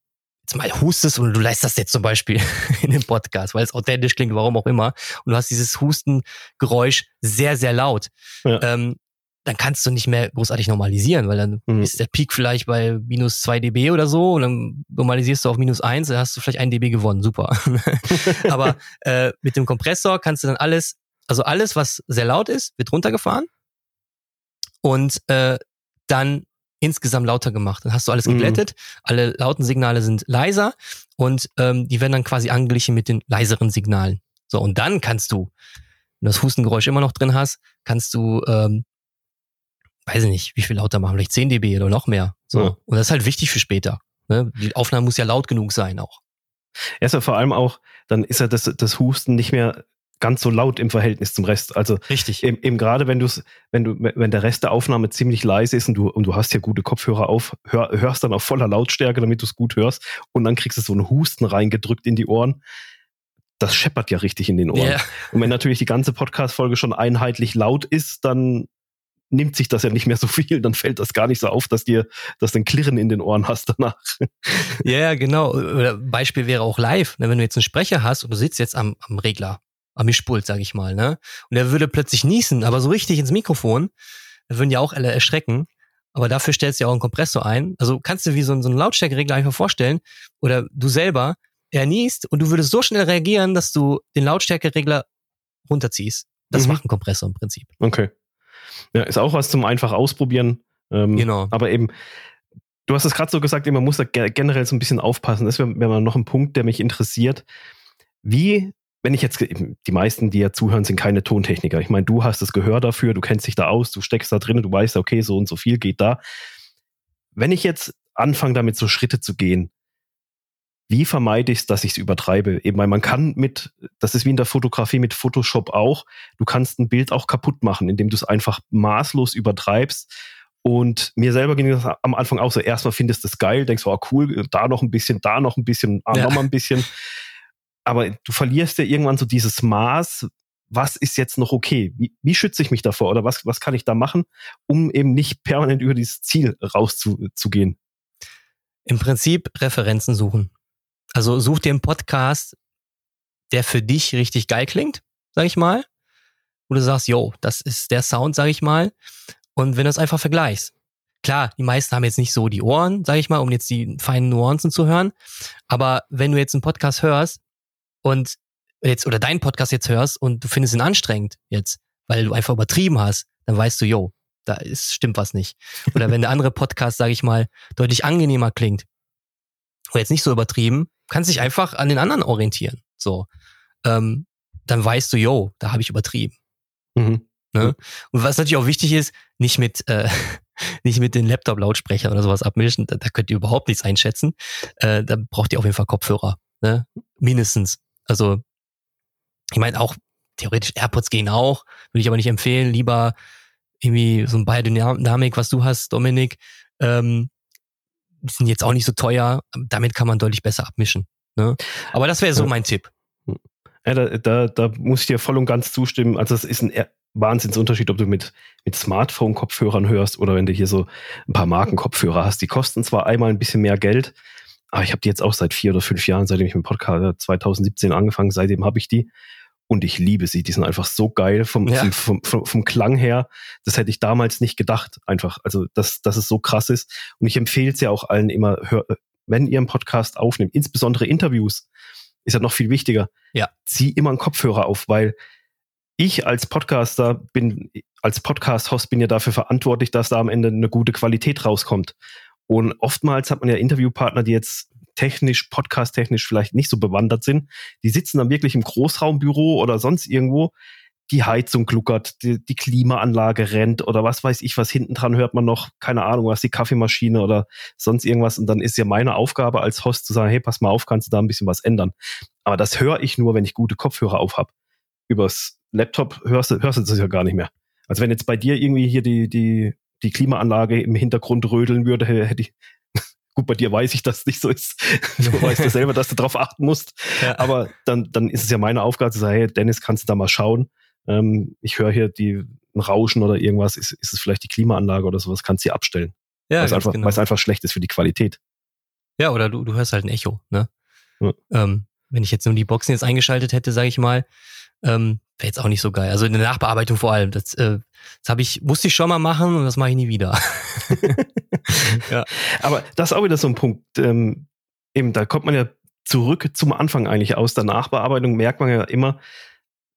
jetzt 0.50 0.56
mal 0.56 0.80
hustest 0.80 1.18
und 1.18 1.32
du 1.34 1.40
leistest 1.40 1.64
das 1.64 1.76
jetzt 1.76 1.92
zum 1.92 2.02
Beispiel 2.02 2.40
in 2.82 2.90
dem 2.90 3.02
Podcast, 3.02 3.54
weil 3.54 3.64
es 3.64 3.74
authentisch 3.74 4.14
klingt, 4.14 4.34
warum 4.34 4.56
auch 4.56 4.66
immer, 4.66 4.92
und 5.24 5.32
du 5.32 5.36
hast 5.36 5.50
dieses 5.50 5.80
Hustengeräusch 5.80 7.04
sehr, 7.20 7.56
sehr 7.56 7.72
laut, 7.72 8.08
ja. 8.44 8.60
ähm, 8.62 8.96
dann 9.44 9.56
kannst 9.56 9.86
du 9.86 9.90
nicht 9.90 10.06
mehr 10.06 10.30
großartig 10.30 10.68
normalisieren, 10.68 11.26
weil 11.26 11.38
dann 11.38 11.62
mhm. 11.66 11.82
ist 11.82 11.98
der 11.98 12.06
Peak 12.12 12.32
vielleicht 12.32 12.66
bei 12.66 12.98
minus 13.06 13.40
zwei 13.40 13.58
dB 13.58 13.90
oder 13.90 14.06
so 14.06 14.34
und 14.34 14.42
dann 14.42 14.84
normalisierst 14.88 15.44
du 15.44 15.48
auf 15.48 15.56
minus 15.56 15.80
eins, 15.80 16.08
dann 16.08 16.18
hast 16.18 16.36
du 16.36 16.40
vielleicht 16.40 16.58
ein 16.58 16.70
dB 16.70 16.90
gewonnen, 16.90 17.22
super. 17.22 17.56
Aber 18.50 18.76
äh, 19.00 19.32
mit 19.40 19.56
dem 19.56 19.66
Kompressor 19.66 20.20
kannst 20.20 20.42
du 20.42 20.48
dann 20.48 20.56
alles, 20.56 20.96
also 21.26 21.42
alles, 21.42 21.74
was 21.74 22.02
sehr 22.06 22.26
laut 22.26 22.48
ist, 22.48 22.74
wird 22.76 22.92
runtergefahren 22.92 23.46
und 24.82 25.18
äh, 25.28 25.58
dann 26.06 26.42
insgesamt 26.80 27.26
lauter 27.26 27.52
gemacht. 27.52 27.84
Dann 27.84 27.92
hast 27.92 28.08
du 28.08 28.12
alles 28.12 28.24
geglättet, 28.24 28.70
mhm. 28.70 29.00
alle 29.04 29.30
lauten 29.38 29.64
Signale 29.64 30.02
sind 30.02 30.24
leiser 30.26 30.74
und 31.16 31.48
ähm, 31.58 31.86
die 31.86 32.00
werden 32.00 32.12
dann 32.12 32.24
quasi 32.24 32.50
angeglichen 32.50 32.94
mit 32.94 33.08
den 33.08 33.22
leiseren 33.28 33.70
Signalen. 33.70 34.20
So, 34.48 34.60
und 34.60 34.78
dann 34.78 35.00
kannst 35.00 35.32
du, 35.32 35.52
wenn 36.20 36.26
du 36.26 36.30
das 36.30 36.42
Hustengeräusch 36.42 36.86
immer 36.88 37.00
noch 37.00 37.12
drin 37.12 37.34
hast, 37.34 37.58
kannst 37.84 38.14
du, 38.14 38.42
ähm, 38.46 38.84
weiß 40.06 40.24
ich 40.24 40.30
nicht, 40.30 40.56
wie 40.56 40.62
viel 40.62 40.76
lauter 40.76 40.98
machen, 40.98 41.14
vielleicht 41.14 41.32
10 41.32 41.50
dB 41.50 41.76
oder 41.76 41.88
noch 41.88 42.06
mehr. 42.06 42.34
So. 42.48 42.60
Ja. 42.60 42.76
Und 42.86 42.96
das 42.96 43.06
ist 43.06 43.10
halt 43.12 43.26
wichtig 43.26 43.50
für 43.50 43.60
später. 43.60 44.00
Ne? 44.28 44.50
Die 44.60 44.74
Aufnahme 44.74 45.04
muss 45.04 45.16
ja 45.16 45.24
laut 45.24 45.46
genug 45.46 45.72
sein 45.72 45.98
auch. 45.98 46.20
Ja 47.00 47.08
vor 47.20 47.36
allem 47.36 47.52
auch, 47.52 47.80
dann 48.08 48.24
ist 48.24 48.40
ja 48.40 48.46
das, 48.46 48.64
das 48.76 48.98
Husten 48.98 49.34
nicht 49.34 49.52
mehr 49.52 49.84
ganz 50.20 50.42
so 50.42 50.50
laut 50.50 50.78
im 50.78 50.90
Verhältnis 50.90 51.34
zum 51.34 51.44
Rest. 51.44 51.76
Also 51.76 51.98
richtig. 52.08 52.44
Eben, 52.44 52.58
eben 52.62 52.78
gerade 52.78 53.06
wenn 53.06 53.18
du 53.18 53.26
wenn 53.72 53.84
du 53.84 53.96
wenn 53.98 54.30
der 54.30 54.42
Rest 54.42 54.62
der 54.62 54.70
Aufnahme 54.70 55.08
ziemlich 55.08 55.42
leise 55.42 55.76
ist 55.76 55.88
und 55.88 55.94
du 55.94 56.08
und 56.08 56.24
du 56.24 56.34
hast 56.34 56.52
ja 56.52 56.60
gute 56.60 56.82
Kopfhörer 56.82 57.28
auf, 57.28 57.56
hör, 57.66 57.90
hörst 57.92 58.22
dann 58.22 58.32
auf 58.32 58.44
voller 58.44 58.68
Lautstärke, 58.68 59.20
damit 59.20 59.40
du 59.40 59.46
es 59.46 59.56
gut 59.56 59.76
hörst 59.76 60.04
und 60.32 60.44
dann 60.44 60.54
kriegst 60.54 60.78
du 60.78 60.82
so 60.82 60.92
einen 60.92 61.08
Husten 61.10 61.44
reingedrückt 61.44 62.06
in 62.06 62.14
die 62.14 62.26
Ohren. 62.26 62.62
Das 63.58 63.74
scheppert 63.74 64.10
ja 64.10 64.18
richtig 64.18 64.48
in 64.48 64.56
den 64.56 64.70
Ohren. 64.70 64.88
Yeah. 64.88 65.00
Und 65.32 65.40
wenn 65.40 65.50
natürlich 65.50 65.78
die 65.78 65.84
ganze 65.84 66.12
Podcast 66.12 66.54
Folge 66.54 66.76
schon 66.76 66.92
einheitlich 66.92 67.54
laut 67.54 67.84
ist, 67.84 68.24
dann 68.24 68.66
nimmt 69.28 69.54
sich 69.54 69.68
das 69.68 69.82
ja 69.82 69.90
nicht 69.90 70.06
mehr 70.06 70.16
so 70.16 70.26
viel, 70.26 70.60
dann 70.60 70.74
fällt 70.74 70.98
das 70.98 71.12
gar 71.12 71.26
nicht 71.28 71.40
so 71.40 71.48
auf, 71.48 71.68
dass 71.68 71.84
dir 71.84 72.06
dass 72.38 72.52
du 72.52 72.58
ein 72.58 72.64
Klirren 72.64 72.98
in 72.98 73.08
den 73.08 73.20
Ohren 73.20 73.48
hast 73.48 73.72
danach. 73.76 73.96
Ja, 74.84 74.92
yeah, 74.92 75.14
genau. 75.14 75.52
Oder 75.52 75.96
Beispiel 75.96 76.46
wäre 76.46 76.62
auch 76.62 76.78
live. 76.78 77.18
Ne? 77.18 77.28
Wenn 77.28 77.38
du 77.38 77.44
jetzt 77.44 77.56
einen 77.56 77.62
Sprecher 77.62 78.02
hast 78.02 78.24
und 78.24 78.30
du 78.30 78.36
sitzt 78.36 78.58
jetzt 78.58 78.74
am, 78.74 78.96
am 79.00 79.18
Regler 79.18 79.60
am 79.94 80.06
Mischpult, 80.06 80.46
sag 80.46 80.60
ich 80.60 80.74
mal, 80.74 80.94
ne? 80.94 81.18
Und 81.50 81.56
er 81.56 81.70
würde 81.70 81.88
plötzlich 81.88 82.24
niesen, 82.24 82.64
aber 82.64 82.80
so 82.80 82.90
richtig 82.90 83.18
ins 83.18 83.30
Mikrofon, 83.30 83.90
da 84.48 84.58
würden 84.58 84.70
ja 84.70 84.80
auch 84.80 84.92
alle 84.92 85.12
erschrecken. 85.12 85.66
Aber 86.12 86.28
dafür 86.28 86.52
stellst 86.52 86.80
du 86.80 86.84
ja 86.84 86.88
auch 86.88 86.92
einen 86.92 87.00
Kompressor 87.00 87.46
ein. 87.46 87.76
Also 87.78 88.00
kannst 88.00 88.26
du 88.26 88.34
wie 88.34 88.42
so, 88.42 88.60
so 88.60 88.68
einen 88.68 88.78
Lautstärkeregler 88.78 89.36
einfach 89.36 89.54
vorstellen. 89.54 90.00
Oder 90.40 90.66
du 90.72 90.88
selber, 90.88 91.36
er 91.70 91.86
niest 91.86 92.30
und 92.30 92.42
du 92.42 92.50
würdest 92.50 92.70
so 92.70 92.82
schnell 92.82 93.04
reagieren, 93.04 93.54
dass 93.54 93.70
du 93.72 94.00
den 94.16 94.24
Lautstärkeregler 94.24 95.04
runterziehst. 95.68 96.26
Das 96.50 96.62
mhm. 96.62 96.72
macht 96.72 96.84
ein 96.84 96.88
Kompressor 96.88 97.28
im 97.28 97.34
Prinzip. 97.34 97.68
Okay. 97.78 98.10
Ja, 98.92 99.04
ist 99.04 99.18
auch 99.18 99.32
was 99.32 99.50
zum 99.50 99.64
einfach 99.64 99.92
ausprobieren. 99.92 100.64
Ähm, 100.90 101.16
genau. 101.16 101.46
Aber 101.52 101.70
eben, 101.70 101.88
du 102.86 102.94
hast 102.94 103.04
es 103.04 103.14
gerade 103.14 103.30
so 103.30 103.40
gesagt, 103.40 103.66
man 103.66 103.84
muss 103.84 103.98
da 103.98 104.04
generell 104.04 104.66
so 104.66 104.74
ein 104.74 104.80
bisschen 104.80 104.98
aufpassen. 104.98 105.46
Das 105.46 105.60
wäre 105.60 105.78
wär 105.78 106.00
noch 106.00 106.16
ein 106.16 106.24
Punkt, 106.24 106.56
der 106.56 106.64
mich 106.64 106.80
interessiert. 106.80 107.44
Wie 108.22 108.72
wenn 109.02 109.14
ich 109.14 109.22
jetzt, 109.22 109.40
die 109.40 109.92
meisten, 109.92 110.30
die 110.30 110.40
ja 110.40 110.52
zuhören, 110.52 110.84
sind 110.84 110.96
keine 110.96 111.22
Tontechniker. 111.22 111.80
Ich 111.80 111.88
meine, 111.88 112.04
du 112.04 112.22
hast 112.22 112.42
das 112.42 112.52
Gehör 112.52 112.80
dafür, 112.80 113.14
du 113.14 113.20
kennst 113.20 113.46
dich 113.46 113.54
da 113.54 113.68
aus, 113.68 113.90
du 113.90 114.02
steckst 114.02 114.30
da 114.30 114.38
drin, 114.38 114.62
du 114.62 114.70
weißt, 114.70 114.96
okay, 114.96 115.22
so 115.22 115.38
und 115.38 115.48
so 115.48 115.56
viel 115.56 115.78
geht 115.78 116.00
da. 116.00 116.20
Wenn 117.32 117.52
ich 117.52 117.64
jetzt 117.64 117.94
anfange, 118.14 118.54
damit 118.54 118.76
so 118.76 118.88
Schritte 118.88 119.20
zu 119.20 119.36
gehen, 119.36 119.70
wie 120.88 121.04
vermeide 121.04 121.52
ich 121.52 121.60
es, 121.60 121.66
dass 121.66 121.84
ich 121.84 121.92
es 121.92 121.98
übertreibe? 121.98 122.64
Eben, 122.64 122.76
weil 122.76 122.88
man 122.88 123.00
kann 123.00 123.32
mit, 123.36 123.72
das 124.00 124.16
ist 124.16 124.24
wie 124.24 124.30
in 124.30 124.36
der 124.36 124.44
Fotografie 124.44 124.98
mit 124.98 125.14
Photoshop 125.14 125.70
auch, 125.70 126.04
du 126.36 126.44
kannst 126.44 126.80
ein 126.80 126.88
Bild 126.88 127.12
auch 127.12 127.28
kaputt 127.28 127.62
machen, 127.62 127.88
indem 127.88 128.10
du 128.10 128.16
es 128.16 128.24
einfach 128.24 128.58
maßlos 128.70 129.34
übertreibst. 129.34 130.12
Und 130.62 131.12
mir 131.14 131.32
selber 131.32 131.56
ging 131.56 131.70
das 131.70 131.86
am 132.02 132.14
Anfang 132.14 132.38
auch 132.38 132.52
so, 132.52 132.60
erstmal 132.60 132.92
findest 132.92 133.24
du 133.24 133.28
es 133.28 133.38
geil, 133.38 133.64
denkst, 133.64 133.86
oh 133.86 133.98
cool, 134.10 134.44
da 134.50 134.68
noch 134.68 134.82
ein 134.82 134.90
bisschen, 134.90 135.20
da 135.22 135.40
noch 135.40 135.56
ein 135.56 135.64
bisschen, 135.64 136.02
da 136.04 136.18
ja. 136.18 136.24
noch 136.24 136.34
mal 136.34 136.40
ein 136.40 136.50
bisschen 136.50 136.84
aber 137.84 138.10
du 138.10 138.32
verlierst 138.32 138.78
ja 138.78 138.84
irgendwann 138.84 139.18
so 139.18 139.24
dieses 139.24 139.62
Maß, 139.62 140.28
was 140.70 140.96
ist 140.96 141.16
jetzt 141.18 141.36
noch 141.36 141.52
okay? 141.52 141.92
Wie, 141.96 142.14
wie 142.22 142.34
schütze 142.34 142.62
ich 142.62 142.70
mich 142.70 142.82
davor 142.82 143.10
oder 143.10 143.24
was, 143.24 143.44
was 143.44 143.60
kann 143.60 143.74
ich 143.74 143.84
da 143.84 143.94
machen, 143.94 144.24
um 144.66 144.90
eben 144.90 145.12
nicht 145.12 145.42
permanent 145.42 145.82
über 145.82 145.94
dieses 145.94 146.22
Ziel 146.22 146.56
rauszugehen? 146.62 147.78
Im 148.84 148.98
Prinzip 148.98 149.50
Referenzen 149.58 150.14
suchen. 150.14 150.50
Also 151.12 151.40
such 151.40 151.58
dir 151.58 151.70
einen 151.70 151.80
Podcast, 151.80 152.56
der 153.52 153.64
für 153.64 153.82
dich 153.82 154.14
richtig 154.14 154.46
geil 154.46 154.66
klingt, 154.66 155.02
sag 155.32 155.44
ich 155.44 155.56
mal. 155.56 155.84
Wo 156.68 156.76
du 156.76 156.82
sagst, 156.82 157.08
yo, 157.08 157.34
das 157.40 157.60
ist 157.60 157.90
der 157.90 158.02
Sound, 158.02 158.36
sag 158.36 158.46
ich 158.46 158.62
mal. 158.62 158.92
Und 159.54 159.76
wenn 159.76 159.84
du 159.84 159.90
es 159.90 159.98
einfach 159.98 160.20
vergleichst. 160.20 160.72
Klar, 161.22 161.52
die 161.58 161.64
meisten 161.64 161.94
haben 161.94 162.04
jetzt 162.04 162.16
nicht 162.16 162.32
so 162.32 162.48
die 162.48 162.62
Ohren, 162.62 163.04
sag 163.04 163.16
ich 163.16 163.28
mal, 163.28 163.38
um 163.38 163.50
jetzt 163.50 163.68
die 163.68 163.96
feinen 164.00 164.28
Nuancen 164.30 164.70
zu 164.70 164.86
hören. 164.86 165.12
Aber 165.66 166.04
wenn 166.08 166.32
du 166.32 166.38
jetzt 166.38 166.54
einen 166.54 166.62
Podcast 166.62 167.02
hörst, 167.02 167.40
und 168.02 168.34
jetzt 168.82 169.06
oder 169.06 169.18
deinen 169.18 169.40
Podcast 169.40 169.72
jetzt 169.72 169.88
hörst 169.88 170.20
und 170.20 170.42
du 170.44 170.48
findest 170.48 170.74
ihn 170.74 170.80
anstrengend 170.80 171.36
jetzt, 171.48 171.78
weil 172.08 172.24
du 172.24 172.32
einfach 172.32 172.54
übertrieben 172.54 172.98
hast, 172.98 173.26
dann 173.46 173.56
weißt 173.56 173.80
du, 173.80 173.84
yo, 173.84 174.12
da 174.44 174.54
ist, 174.54 174.94
stimmt 174.94 175.16
was 175.16 175.34
nicht. 175.34 175.56
Oder 175.94 176.10
wenn 176.10 176.22
der 176.22 176.30
andere 176.30 176.50
Podcast, 176.50 176.96
sage 176.96 177.12
ich 177.12 177.22
mal, 177.22 177.46
deutlich 177.76 178.04
angenehmer 178.04 178.50
klingt 178.50 178.84
oder 179.90 180.00
jetzt 180.00 180.10
nicht 180.10 180.22
so 180.22 180.32
übertrieben, 180.32 180.88
kannst 181.08 181.28
dich 181.28 181.40
einfach 181.40 181.74
an 181.74 181.88
den 181.88 181.98
anderen 181.98 182.22
orientieren. 182.22 182.82
So, 182.96 183.26
ähm, 183.84 184.26
dann 184.66 184.84
weißt 184.84 185.12
du, 185.12 185.16
yo, 185.16 185.52
da 185.58 185.72
habe 185.72 185.82
ich 185.82 185.90
übertrieben. 185.90 186.36
Mhm. 186.94 187.28
Ne? 187.52 187.74
Und 188.12 188.22
was 188.22 188.38
natürlich 188.38 188.56
auch 188.56 188.66
wichtig 188.66 188.92
ist, 188.92 189.12
nicht 189.38 189.58
mit 189.58 189.86
äh, 189.88 190.08
nicht 190.84 191.00
mit 191.00 191.14
den 191.14 191.26
Laptop-Lautsprechern 191.26 192.12
oder 192.12 192.22
sowas 192.22 192.42
abmischen. 192.42 192.86
Da, 192.86 192.96
da 192.96 193.08
könnt 193.08 193.30
ihr 193.30 193.36
überhaupt 193.36 193.68
nichts 193.68 193.82
einschätzen. 193.82 194.34
Äh, 194.76 195.04
da 195.04 195.16
braucht 195.30 195.52
ihr 195.52 195.58
auf 195.58 195.64
jeden 195.64 195.74
Fall 195.74 195.86
Kopfhörer, 195.86 196.36
ne? 196.60 196.86
mindestens. 197.18 197.78
Also, 198.10 198.42
ich 199.52 199.58
meine 199.58 199.80
auch, 199.80 199.94
theoretisch 200.36 200.72
AirPods 200.74 201.10
gehen 201.10 201.28
auch, 201.28 201.64
würde 201.92 202.00
ich 202.00 202.08
aber 202.08 202.16
nicht 202.16 202.26
empfehlen. 202.26 202.72
Lieber 202.72 203.14
irgendwie 203.78 204.26
so 204.26 204.36
ein 204.36 204.44
Biodynamik, 204.44 205.36
was 205.36 205.48
du 205.48 205.62
hast, 205.62 205.92
Dominik. 205.92 206.36
Ähm, 206.80 207.30
sind 208.28 208.48
jetzt 208.48 208.64
auch 208.64 208.72
nicht 208.72 208.84
so 208.84 208.92
teuer. 208.92 209.42
Damit 209.68 209.94
kann 209.94 210.08
man 210.08 210.18
deutlich 210.18 210.42
besser 210.42 210.66
abmischen. 210.66 211.06
Ne? 211.36 211.56
Aber 211.92 212.08
das 212.08 212.20
wäre 212.20 212.34
so 212.34 212.46
mein 212.46 212.64
Tipp. 212.64 212.90
Ja, 213.86 213.94
da, 213.94 214.18
da, 214.18 214.46
da 214.48 214.72
muss 214.76 215.02
ich 215.02 215.06
dir 215.06 215.20
voll 215.20 215.38
und 215.38 215.46
ganz 215.46 215.72
zustimmen. 215.72 216.18
Also 216.18 216.34
es 216.34 216.44
ist 216.44 216.62
ein 216.62 216.72
Wahnsinnsunterschied, 217.14 217.90
ob 217.90 217.98
du 217.98 218.06
mit, 218.06 218.32
mit 218.64 218.74
Smartphone-Kopfhörern 218.74 219.88
hörst 219.88 220.18
oder 220.18 220.34
wenn 220.34 220.46
du 220.46 220.52
hier 220.52 220.66
so 220.66 220.86
ein 221.28 221.32
paar 221.32 221.46
Markenkopfhörer 221.46 222.24
hast. 222.24 222.42
Die 222.42 222.48
kosten 222.48 222.82
zwar 222.82 223.06
einmal 223.06 223.30
ein 223.30 223.38
bisschen 223.38 223.62
mehr 223.62 223.78
Geld, 223.78 224.14
aber 224.70 224.84
ich 224.84 224.92
habe 224.92 225.00
die 225.00 225.08
jetzt 225.08 225.22
auch 225.22 225.32
seit 225.32 225.54
vier 225.54 225.72
oder 225.72 225.80
fünf 225.80 226.06
Jahren, 226.06 226.26
seitdem 226.26 226.46
ich 226.46 226.54
mit 226.54 226.64
Podcast 226.64 227.22
2017 227.22 227.92
angefangen, 227.92 228.30
seitdem 228.30 228.64
habe 228.64 228.78
ich 228.78 228.88
die. 228.88 229.10
Und 229.66 229.84
ich 229.84 229.98
liebe 229.98 230.26
sie. 230.26 230.42
Die 230.42 230.50
sind 230.50 230.64
einfach 230.64 230.84
so 230.84 231.10
geil 231.10 231.44
vom, 231.44 231.68
ja. 231.68 231.84
vom, 231.92 232.22
vom, 232.24 232.44
vom, 232.44 232.64
Klang 232.64 232.96
her. 232.96 233.28
Das 233.64 233.76
hätte 233.76 233.90
ich 233.90 234.00
damals 234.00 234.40
nicht 234.40 234.56
gedacht, 234.56 234.98
einfach. 235.06 235.38
Also, 235.44 235.66
dass, 235.74 236.02
dass 236.02 236.16
es 236.16 236.26
so 236.26 236.40
krass 236.40 236.70
ist. 236.70 236.92
Und 237.20 237.28
ich 237.28 237.36
empfehle 237.36 237.70
es 237.70 237.80
ja 237.80 237.90
auch 237.90 238.08
allen 238.08 238.30
immer, 238.30 238.58
hör, 238.64 238.84
wenn 239.26 239.46
ihr 239.46 239.58
einen 239.58 239.68
Podcast 239.68 240.16
aufnehmt, 240.18 240.54
insbesondere 240.54 241.06
Interviews, 241.06 241.68
ist 242.24 242.34
ja 242.34 242.40
noch 242.40 242.52
viel 242.52 242.68
wichtiger. 242.68 243.10
Ja. 243.32 243.48
Zieh 243.64 243.90
immer 243.90 244.10
einen 244.10 244.18
Kopfhörer 244.18 244.66
auf, 244.66 244.88
weil 244.88 245.14
ich 245.96 246.26
als 246.26 246.46
Podcaster 246.46 247.14
bin, 247.32 247.70
als 248.02 248.20
Podcast-Host 248.20 248.90
bin 248.90 249.00
ja 249.00 249.06
dafür 249.06 249.32
verantwortlich, 249.32 249.90
dass 249.90 250.08
da 250.08 250.18
am 250.18 250.28
Ende 250.28 250.48
eine 250.48 250.68
gute 250.68 250.92
Qualität 250.92 251.44
rauskommt. 251.44 251.94
Und 252.50 252.74
oftmals 252.80 253.30
hat 253.30 253.42
man 253.42 253.48
ja 253.48 253.54
Interviewpartner, 253.54 254.24
die 254.24 254.32
jetzt 254.32 254.72
technisch, 254.96 255.44
podcast-technisch 255.50 256.26
vielleicht 256.26 256.52
nicht 256.52 256.68
so 256.68 256.78
bewandert 256.78 257.22
sind. 257.22 257.48
Die 257.84 257.90
sitzen 257.90 258.18
dann 258.18 258.28
wirklich 258.28 258.56
im 258.56 258.62
Großraumbüro 258.62 259.62
oder 259.62 259.78
sonst 259.78 260.08
irgendwo. 260.08 260.50
Die 261.12 261.22
Heizung 261.22 261.64
gluckert, 261.64 262.20
die, 262.24 262.44
die 262.44 262.56
Klimaanlage 262.56 263.52
rennt 263.52 263.86
oder 263.86 264.02
was 264.02 264.24
weiß 264.24 264.42
ich, 264.42 264.56
was 264.56 264.68
hinten 264.68 264.94
dran 264.94 265.14
hört 265.14 265.32
man 265.32 265.44
noch, 265.44 265.68
keine 265.78 266.02
Ahnung, 266.04 266.26
was 266.26 266.40
die 266.40 266.48
Kaffeemaschine 266.48 267.20
oder 267.20 267.46
sonst 267.76 268.04
irgendwas. 268.04 268.36
Und 268.36 268.46
dann 268.46 268.60
ist 268.60 268.76
ja 268.76 268.84
meine 268.84 269.14
Aufgabe 269.14 269.60
als 269.60 269.84
Host 269.84 270.06
zu 270.06 270.12
sagen, 270.12 270.30
hey, 270.30 270.40
pass 270.40 270.60
mal 270.60 270.70
auf, 270.70 270.86
kannst 270.86 271.06
du 271.06 271.10
da 271.12 271.20
ein 271.20 271.28
bisschen 271.28 271.46
was 271.46 271.60
ändern. 271.60 271.92
Aber 272.42 272.56
das 272.56 272.80
höre 272.80 273.00
ich 273.00 273.16
nur, 273.16 273.32
wenn 273.34 273.44
ich 273.44 273.54
gute 273.54 273.76
Kopfhörer 273.76 274.18
auf 274.18 274.38
habe. 274.38 274.50
Übers 275.06 275.60
Laptop 275.70 276.20
hörst 276.24 276.50
du, 276.50 276.60
hörst 276.60 276.78
du 276.78 276.82
das 276.82 276.98
ja 276.98 277.06
gar 277.06 277.22
nicht 277.22 277.34
mehr. 277.34 277.50
Also 277.86 278.02
wenn 278.02 278.10
jetzt 278.10 278.26
bei 278.26 278.36
dir 278.36 278.56
irgendwie 278.56 278.88
hier 278.88 279.02
die, 279.02 279.28
die 279.28 279.74
die 280.02 280.10
Klimaanlage 280.10 280.80
im 280.80 280.94
Hintergrund 280.94 281.50
rödeln 281.50 281.86
würde, 281.86 282.06
hätte 282.06 282.42
ich, 282.42 282.54
gut, 283.34 283.46
bei 283.46 283.54
dir 283.54 283.70
weiß 283.70 283.94
ich, 283.94 284.02
dass 284.02 284.20
es 284.20 284.26
nicht 284.26 284.40
so 284.40 284.48
ist. 284.48 284.82
Du 285.18 285.42
weißt 285.42 285.60
ja 285.60 285.70
selber, 285.70 285.92
dass 285.92 286.08
du 286.08 286.14
darauf 286.14 286.36
achten 286.36 286.64
musst. 286.64 286.92
Ja. 287.22 287.38
Aber 287.38 287.70
dann, 287.84 288.08
dann 288.12 288.28
ist 288.28 288.44
es 288.44 288.50
ja 288.50 288.58
meine 288.58 288.82
Aufgabe 288.82 289.10
zu 289.10 289.18
sagen, 289.18 289.36
hey, 289.36 289.46
Dennis, 289.46 289.80
kannst 289.80 290.04
du 290.04 290.06
da 290.06 290.14
mal 290.14 290.28
schauen? 290.28 290.70
Ähm, 291.06 291.56
ich 291.60 291.78
höre 291.78 291.90
hier 291.90 292.08
die, 292.08 292.44
ein 292.74 292.80
Rauschen 292.80 293.22
oder 293.22 293.36
irgendwas. 293.36 293.76
Ist, 293.76 293.92
ist 293.92 294.12
es 294.12 294.20
vielleicht 294.20 294.44
die 294.44 294.48
Klimaanlage 294.48 295.04
oder 295.04 295.18
sowas? 295.18 295.42
Kannst 295.42 295.64
du 295.64 295.68
sie 295.68 295.72
abstellen. 295.72 296.14
Ja, 296.50 296.58
weil 296.58 296.66
es 296.66 296.72
einfach, 296.72 296.92
genau. 296.92 297.06
einfach 297.06 297.38
schlecht 297.38 297.64
ist 297.64 297.72
für 297.72 297.80
die 297.80 297.86
Qualität. 297.86 298.40
Ja, 299.18 299.30
oder 299.30 299.48
du, 299.48 299.64
du 299.64 299.74
hörst 299.74 299.92
halt 299.92 300.04
ein 300.04 300.08
Echo, 300.08 300.40
ne? 300.50 300.68
Ja. 301.20 301.32
Ähm, 301.52 301.86
wenn 302.08 302.22
ich 302.22 302.30
jetzt 302.30 302.46
nur 302.46 302.54
die 302.54 302.64
Boxen 302.64 302.92
jetzt 302.92 303.04
eingeschaltet 303.04 303.52
hätte, 303.52 303.70
sage 303.72 303.88
ich 303.88 303.98
mal, 303.98 304.26
ähm, 304.82 305.20
wäre 305.40 305.48
jetzt 305.48 305.60
auch 305.60 305.68
nicht 305.68 305.80
so 305.80 305.90
geil. 305.90 306.10
Also 306.10 306.26
in 306.26 306.32
der 306.32 306.42
Nachbearbeitung 306.42 306.96
vor 306.96 307.12
allem. 307.12 307.30
Das, 307.30 307.54
äh, 307.54 307.78
das 308.22 308.28
habe 308.28 308.42
ich, 308.42 308.62
musste 308.62 308.88
ich 308.88 308.94
schon 308.94 309.08
mal 309.08 309.18
machen 309.18 309.56
und 309.56 309.64
das 309.64 309.76
mache 309.76 309.90
ich 309.90 309.96
nie 309.96 310.08
wieder. 310.08 310.38
ja. 312.10 312.24
Aber 312.60 312.82
das 312.96 313.10
ist 313.10 313.16
auch 313.16 313.24
wieder 313.24 313.36
so 313.36 313.48
ein 313.48 313.54
Punkt. 313.54 313.84
Ähm, 313.98 314.46
eben, 314.94 315.12
da 315.12 315.24
kommt 315.26 315.44
man 315.44 315.54
ja 315.54 315.68
zurück 316.04 316.50
zum 316.54 316.72
Anfang 316.72 317.06
eigentlich 317.06 317.36
aus 317.36 317.54
der 317.54 317.64
Nachbearbeitung, 317.64 318.34
merkt 318.34 318.60
man 318.60 318.68
ja 318.68 318.84
immer, 318.84 319.20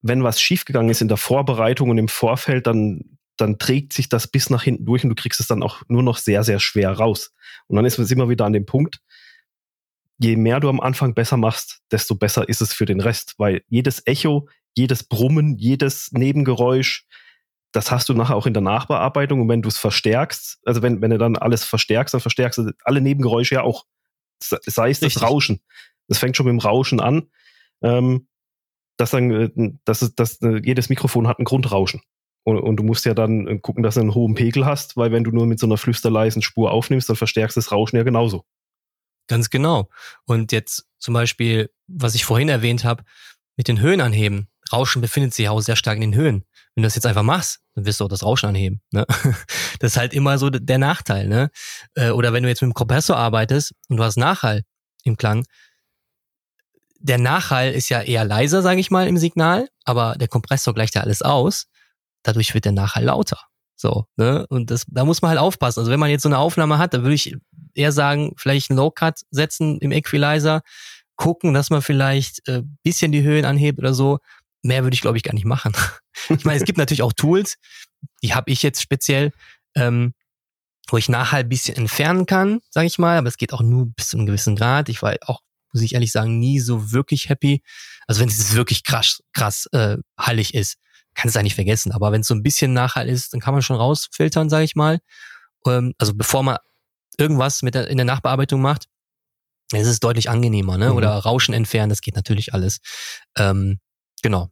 wenn 0.02 0.22
was 0.22 0.40
schiefgegangen 0.40 0.90
ist 0.90 1.00
in 1.00 1.08
der 1.08 1.16
Vorbereitung 1.16 1.90
und 1.90 1.98
im 1.98 2.08
Vorfeld, 2.08 2.66
dann 2.66 3.14
dann 3.36 3.58
trägt 3.58 3.92
sich 3.92 4.08
das 4.08 4.26
bis 4.28 4.50
nach 4.50 4.62
hinten 4.62 4.84
durch 4.84 5.02
und 5.02 5.10
du 5.10 5.14
kriegst 5.14 5.40
es 5.40 5.46
dann 5.46 5.62
auch 5.62 5.82
nur 5.88 6.02
noch 6.02 6.18
sehr, 6.18 6.44
sehr 6.44 6.60
schwer 6.60 6.92
raus. 6.92 7.32
Und 7.66 7.76
dann 7.76 7.84
ist 7.84 7.98
es 7.98 8.10
immer 8.10 8.28
wieder 8.28 8.44
an 8.44 8.52
dem 8.52 8.66
Punkt, 8.66 9.00
je 10.18 10.36
mehr 10.36 10.60
du 10.60 10.68
am 10.68 10.80
Anfang 10.80 11.14
besser 11.14 11.36
machst, 11.36 11.80
desto 11.90 12.14
besser 12.14 12.48
ist 12.48 12.62
es 12.62 12.72
für 12.72 12.86
den 12.86 13.00
Rest, 13.00 13.34
weil 13.38 13.62
jedes 13.68 14.06
Echo, 14.06 14.48
jedes 14.74 15.04
Brummen, 15.04 15.56
jedes 15.58 16.12
Nebengeräusch, 16.12 17.06
das 17.72 17.90
hast 17.90 18.08
du 18.08 18.14
nachher 18.14 18.36
auch 18.36 18.46
in 18.46 18.54
der 18.54 18.62
Nachbearbeitung 18.62 19.40
und 19.40 19.48
wenn 19.48 19.62
du 19.62 19.68
es 19.68 19.78
verstärkst, 19.78 20.60
also 20.64 20.82
wenn, 20.82 21.00
wenn 21.00 21.10
du 21.10 21.18
dann 21.18 21.36
alles 21.36 21.64
verstärkst, 21.64 22.14
dann 22.14 22.20
verstärkst 22.20 22.58
du 22.58 22.72
alle 22.84 23.00
Nebengeräusche 23.00 23.56
ja 23.56 23.62
auch. 23.62 23.84
Sei 24.40 24.90
es 24.90 25.00
das 25.00 25.22
Rauschen. 25.22 25.60
Das 26.06 26.18
fängt 26.18 26.36
schon 26.36 26.46
mit 26.46 26.52
dem 26.52 26.58
Rauschen 26.58 27.00
an. 27.00 27.30
Ähm, 27.82 28.28
dass 28.96 29.10
dann, 29.10 29.30
äh, 29.30 29.50
dass 29.84 30.02
es, 30.02 30.14
dass 30.14 30.40
äh, 30.42 30.60
jedes 30.64 30.88
Mikrofon 30.88 31.26
hat 31.26 31.38
ein 31.38 31.44
Grundrauschen. 31.44 32.02
Und, 32.44 32.58
und, 32.58 32.76
du 32.76 32.82
musst 32.82 33.06
ja 33.06 33.14
dann 33.14 33.46
äh, 33.46 33.58
gucken, 33.58 33.82
dass 33.82 33.94
du 33.94 34.00
einen 34.00 34.14
hohen 34.14 34.34
Pegel 34.34 34.66
hast, 34.66 34.96
weil 34.96 35.12
wenn 35.12 35.24
du 35.24 35.30
nur 35.30 35.46
mit 35.46 35.58
so 35.58 35.66
einer 35.66 35.78
flüsterleisen 35.78 36.42
Spur 36.42 36.70
aufnimmst, 36.70 37.08
dann 37.08 37.16
verstärkst 37.16 37.56
du 37.56 37.60
das 37.60 37.72
Rauschen 37.72 37.96
ja 37.96 38.02
genauso. 38.02 38.44
Ganz 39.26 39.48
genau. 39.48 39.88
Und 40.26 40.52
jetzt 40.52 40.86
zum 40.98 41.14
Beispiel, 41.14 41.70
was 41.86 42.14
ich 42.14 42.24
vorhin 42.24 42.50
erwähnt 42.50 42.84
habe, 42.84 43.04
mit 43.56 43.68
den 43.68 43.80
Höhen 43.80 44.00
anheben. 44.00 44.48
Rauschen 44.72 45.02
befindet 45.02 45.34
sich 45.34 45.44
ja 45.44 45.50
auch 45.50 45.60
sehr 45.60 45.76
stark 45.76 45.96
in 45.96 46.12
den 46.12 46.14
Höhen. 46.14 46.44
Wenn 46.74 46.82
du 46.82 46.86
das 46.86 46.94
jetzt 46.94 47.06
einfach 47.06 47.22
machst, 47.22 47.60
dann 47.74 47.86
wirst 47.86 48.00
du 48.00 48.04
auch 48.04 48.08
das 48.08 48.22
Rauschen 48.22 48.48
anheben. 48.48 48.80
Ne? 48.90 49.06
Das 49.80 49.92
ist 49.92 49.96
halt 49.98 50.14
immer 50.14 50.38
so 50.38 50.50
der 50.50 50.78
Nachteil. 50.78 51.28
Ne? 51.28 51.50
Oder 51.96 52.32
wenn 52.32 52.42
du 52.42 52.48
jetzt 52.48 52.62
mit 52.62 52.70
dem 52.70 52.74
Kompressor 52.74 53.16
arbeitest 53.16 53.74
und 53.88 53.98
du 53.98 54.04
hast 54.04 54.16
Nachhall 54.16 54.62
im 55.02 55.16
Klang, 55.16 55.44
der 56.98 57.18
Nachhall 57.18 57.72
ist 57.72 57.90
ja 57.90 58.00
eher 58.00 58.24
leiser, 58.24 58.62
sage 58.62 58.80
ich 58.80 58.90
mal, 58.90 59.06
im 59.06 59.18
Signal, 59.18 59.68
aber 59.84 60.14
der 60.16 60.28
Kompressor 60.28 60.72
gleicht 60.72 60.94
ja 60.94 61.02
alles 61.02 61.20
aus 61.20 61.66
dadurch 62.24 62.52
wird 62.54 62.64
der 62.64 62.72
Nachhall 62.72 63.04
lauter. 63.04 63.38
So, 63.76 64.06
ne? 64.16 64.46
Und 64.48 64.70
das, 64.70 64.84
da 64.88 65.04
muss 65.04 65.22
man 65.22 65.30
halt 65.30 65.40
aufpassen. 65.40 65.80
Also 65.80 65.92
wenn 65.92 66.00
man 66.00 66.10
jetzt 66.10 66.22
so 66.22 66.28
eine 66.28 66.38
Aufnahme 66.38 66.78
hat, 66.78 66.94
da 66.94 67.02
würde 67.02 67.14
ich 67.14 67.36
eher 67.74 67.92
sagen, 67.92 68.32
vielleicht 68.36 68.70
einen 68.70 68.78
Low-Cut 68.78 69.20
setzen 69.30 69.78
im 69.78 69.92
Equalizer, 69.92 70.62
gucken, 71.16 71.54
dass 71.54 71.70
man 71.70 71.82
vielleicht 71.82 72.46
äh, 72.48 72.62
bisschen 72.82 73.12
die 73.12 73.22
Höhen 73.22 73.44
anhebt 73.44 73.78
oder 73.78 73.94
so. 73.94 74.18
Mehr 74.62 74.82
würde 74.82 74.94
ich, 74.94 75.00
glaube 75.00 75.16
ich, 75.16 75.22
gar 75.22 75.34
nicht 75.34 75.44
machen. 75.44 75.72
ich 76.28 76.44
meine, 76.44 76.58
es 76.58 76.64
gibt 76.64 76.78
natürlich 76.78 77.02
auch 77.02 77.12
Tools, 77.12 77.56
die 78.22 78.34
habe 78.34 78.50
ich 78.50 78.62
jetzt 78.62 78.80
speziell, 78.80 79.32
ähm, 79.74 80.14
wo 80.88 80.96
ich 80.96 81.08
Nachhall 81.08 81.40
ein 81.40 81.48
bisschen 81.48 81.76
entfernen 81.76 82.26
kann, 82.26 82.60
sage 82.70 82.86
ich 82.86 82.98
mal, 82.98 83.18
aber 83.18 83.28
es 83.28 83.36
geht 83.36 83.52
auch 83.52 83.62
nur 83.62 83.86
bis 83.86 84.08
zu 84.08 84.16
einem 84.16 84.26
gewissen 84.26 84.56
Grad. 84.56 84.88
Ich 84.88 85.02
war 85.02 85.14
auch, 85.26 85.40
muss 85.72 85.82
ich 85.82 85.94
ehrlich 85.94 86.12
sagen, 86.12 86.38
nie 86.38 86.60
so 86.60 86.92
wirklich 86.92 87.28
happy. 87.28 87.62
Also 88.06 88.20
wenn 88.20 88.28
es 88.28 88.54
wirklich 88.54 88.84
krass, 88.84 89.22
krass 89.32 89.66
äh, 89.72 89.96
hallig 90.18 90.54
ist, 90.54 90.76
kann 91.14 91.28
es 91.28 91.36
eigentlich 91.36 91.54
vergessen. 91.54 91.92
Aber 91.92 92.12
wenn 92.12 92.20
es 92.20 92.26
so 92.26 92.34
ein 92.34 92.42
bisschen 92.42 92.72
Nachhall 92.72 93.08
ist, 93.08 93.32
dann 93.32 93.40
kann 93.40 93.54
man 93.54 93.62
schon 93.62 93.76
rausfiltern, 93.76 94.50
sage 94.50 94.64
ich 94.64 94.74
mal. 94.74 95.00
Ähm, 95.66 95.94
also 95.98 96.14
bevor 96.14 96.42
man 96.42 96.58
irgendwas 97.16 97.62
mit 97.62 97.74
der, 97.74 97.88
in 97.88 97.96
der 97.96 98.04
Nachbearbeitung 98.04 98.60
macht, 98.60 98.86
ist 99.80 99.88
es 99.88 100.00
deutlich 100.00 100.30
angenehmer, 100.30 100.78
ne? 100.78 100.90
Mhm. 100.90 100.96
Oder 100.96 101.10
Rauschen 101.10 101.54
entfernen, 101.54 101.90
das 101.90 102.00
geht 102.00 102.16
natürlich 102.16 102.54
alles. 102.54 102.78
Ähm, 103.36 103.78
genau. 104.22 104.50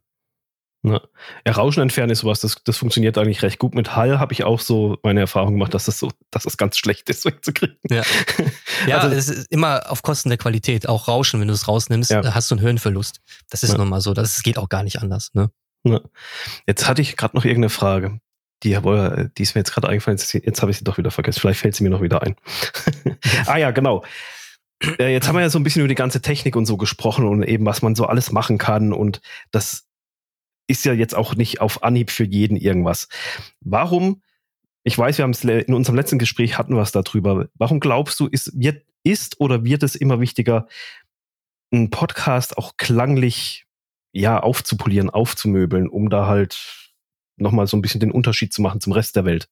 Ja. 0.85 0.99
ja, 1.47 1.53
Rauschen 1.53 1.81
entfernen 1.81 2.11
ist 2.11 2.19
sowas, 2.19 2.41
das, 2.41 2.57
das 2.65 2.75
funktioniert 2.75 3.17
eigentlich 3.17 3.41
recht 3.41 3.57
gut. 3.57 3.73
Mit 3.73 3.95
Hall 3.95 4.19
habe 4.19 4.33
ich 4.33 4.43
auch 4.43 4.59
so 4.59 4.97
meine 5.01 5.21
Erfahrung 5.21 5.53
gemacht, 5.53 5.73
dass 5.73 5.85
das 5.85 5.97
so, 5.97 6.11
dass 6.29 6.43
das 6.43 6.57
ganz 6.57 6.77
schlecht 6.77 7.09
ist, 7.09 7.23
wegzukriegen. 7.23 7.77
Ja, 7.89 8.03
ja 8.87 8.97
also, 8.97 9.15
es 9.15 9.29
ist 9.29 9.47
immer 9.49 9.89
auf 9.89 10.01
Kosten 10.01 10.27
der 10.27 10.37
Qualität. 10.37 10.89
Auch 10.89 11.07
Rauschen, 11.07 11.39
wenn 11.39 11.47
du 11.47 11.53
es 11.53 11.69
rausnimmst, 11.69 12.11
ja. 12.11 12.35
hast 12.35 12.51
du 12.51 12.55
einen 12.55 12.65
Höhenverlust. 12.65 13.21
Das 13.49 13.63
ist 13.63 13.71
ja. 13.71 13.77
nun 13.77 13.87
mal 13.87 14.01
so. 14.01 14.13
Das 14.13 14.43
geht 14.43 14.57
auch 14.57 14.67
gar 14.67 14.83
nicht 14.83 15.01
anders. 15.01 15.29
Ne? 15.33 15.49
Ja. 15.85 16.01
Jetzt 16.67 16.85
hatte 16.87 17.01
ich 17.01 17.15
gerade 17.15 17.35
noch 17.37 17.45
irgendeine 17.45 17.69
Frage. 17.69 18.19
Die, 18.63 18.77
die 19.37 19.43
ist 19.43 19.55
mir 19.55 19.59
jetzt 19.59 19.73
gerade 19.73 19.87
eingefallen. 19.87 20.17
Jetzt 20.17 20.61
habe 20.61 20.71
ich 20.71 20.77
sie 20.77 20.83
doch 20.83 20.97
wieder 20.97 21.11
vergessen. 21.11 21.39
Vielleicht 21.39 21.59
fällt 21.59 21.75
sie 21.75 21.83
mir 21.83 21.89
noch 21.89 22.01
wieder 22.01 22.23
ein. 22.23 22.35
ah 23.45 23.57
ja, 23.57 23.71
genau. 23.71 24.03
Äh, 24.99 25.13
jetzt 25.13 25.27
haben 25.27 25.35
wir 25.35 25.41
ja 25.41 25.49
so 25.49 25.59
ein 25.59 25.63
bisschen 25.63 25.81
über 25.81 25.89
die 25.89 25.95
ganze 25.95 26.21
Technik 26.21 26.55
und 26.55 26.65
so 26.65 26.77
gesprochen 26.77 27.25
und 27.27 27.43
eben, 27.43 27.65
was 27.65 27.81
man 27.81 27.95
so 27.95 28.05
alles 28.05 28.31
machen 28.31 28.57
kann. 28.57 28.93
Und 28.93 29.21
das 29.51 29.87
ist 30.67 30.85
ja 30.85 30.93
jetzt 30.93 31.15
auch 31.15 31.35
nicht 31.35 31.61
auf 31.61 31.83
Anhieb 31.83 32.11
für 32.11 32.23
jeden 32.23 32.57
irgendwas. 32.57 33.07
Warum, 33.61 34.21
ich 34.83 34.97
weiß, 34.97 35.17
wir 35.17 35.23
haben 35.23 35.31
es 35.31 35.43
in 35.43 35.73
unserem 35.73 35.95
letzten 35.95 36.19
Gespräch 36.19 36.57
hatten 36.57 36.75
wir 36.75 36.81
es 36.81 36.91
darüber. 36.91 37.47
Warum 37.55 37.79
glaubst 37.79 38.19
du, 38.19 38.27
ist, 38.27 38.51
wird, 38.59 38.85
ist 39.03 39.39
oder 39.39 39.63
wird 39.63 39.83
es 39.83 39.95
immer 39.95 40.19
wichtiger, 40.19 40.67
einen 41.71 41.89
Podcast 41.89 42.57
auch 42.57 42.77
klanglich 42.77 43.65
ja, 44.11 44.39
aufzupolieren, 44.39 45.09
aufzumöbeln, 45.09 45.89
um 45.89 46.09
da 46.09 46.27
halt 46.27 46.91
nochmal 47.37 47.67
so 47.67 47.75
ein 47.75 47.81
bisschen 47.81 47.99
den 47.99 48.11
Unterschied 48.11 48.53
zu 48.53 48.61
machen 48.61 48.79
zum 48.79 48.93
Rest 48.93 49.15
der 49.15 49.25
Welt. 49.25 49.49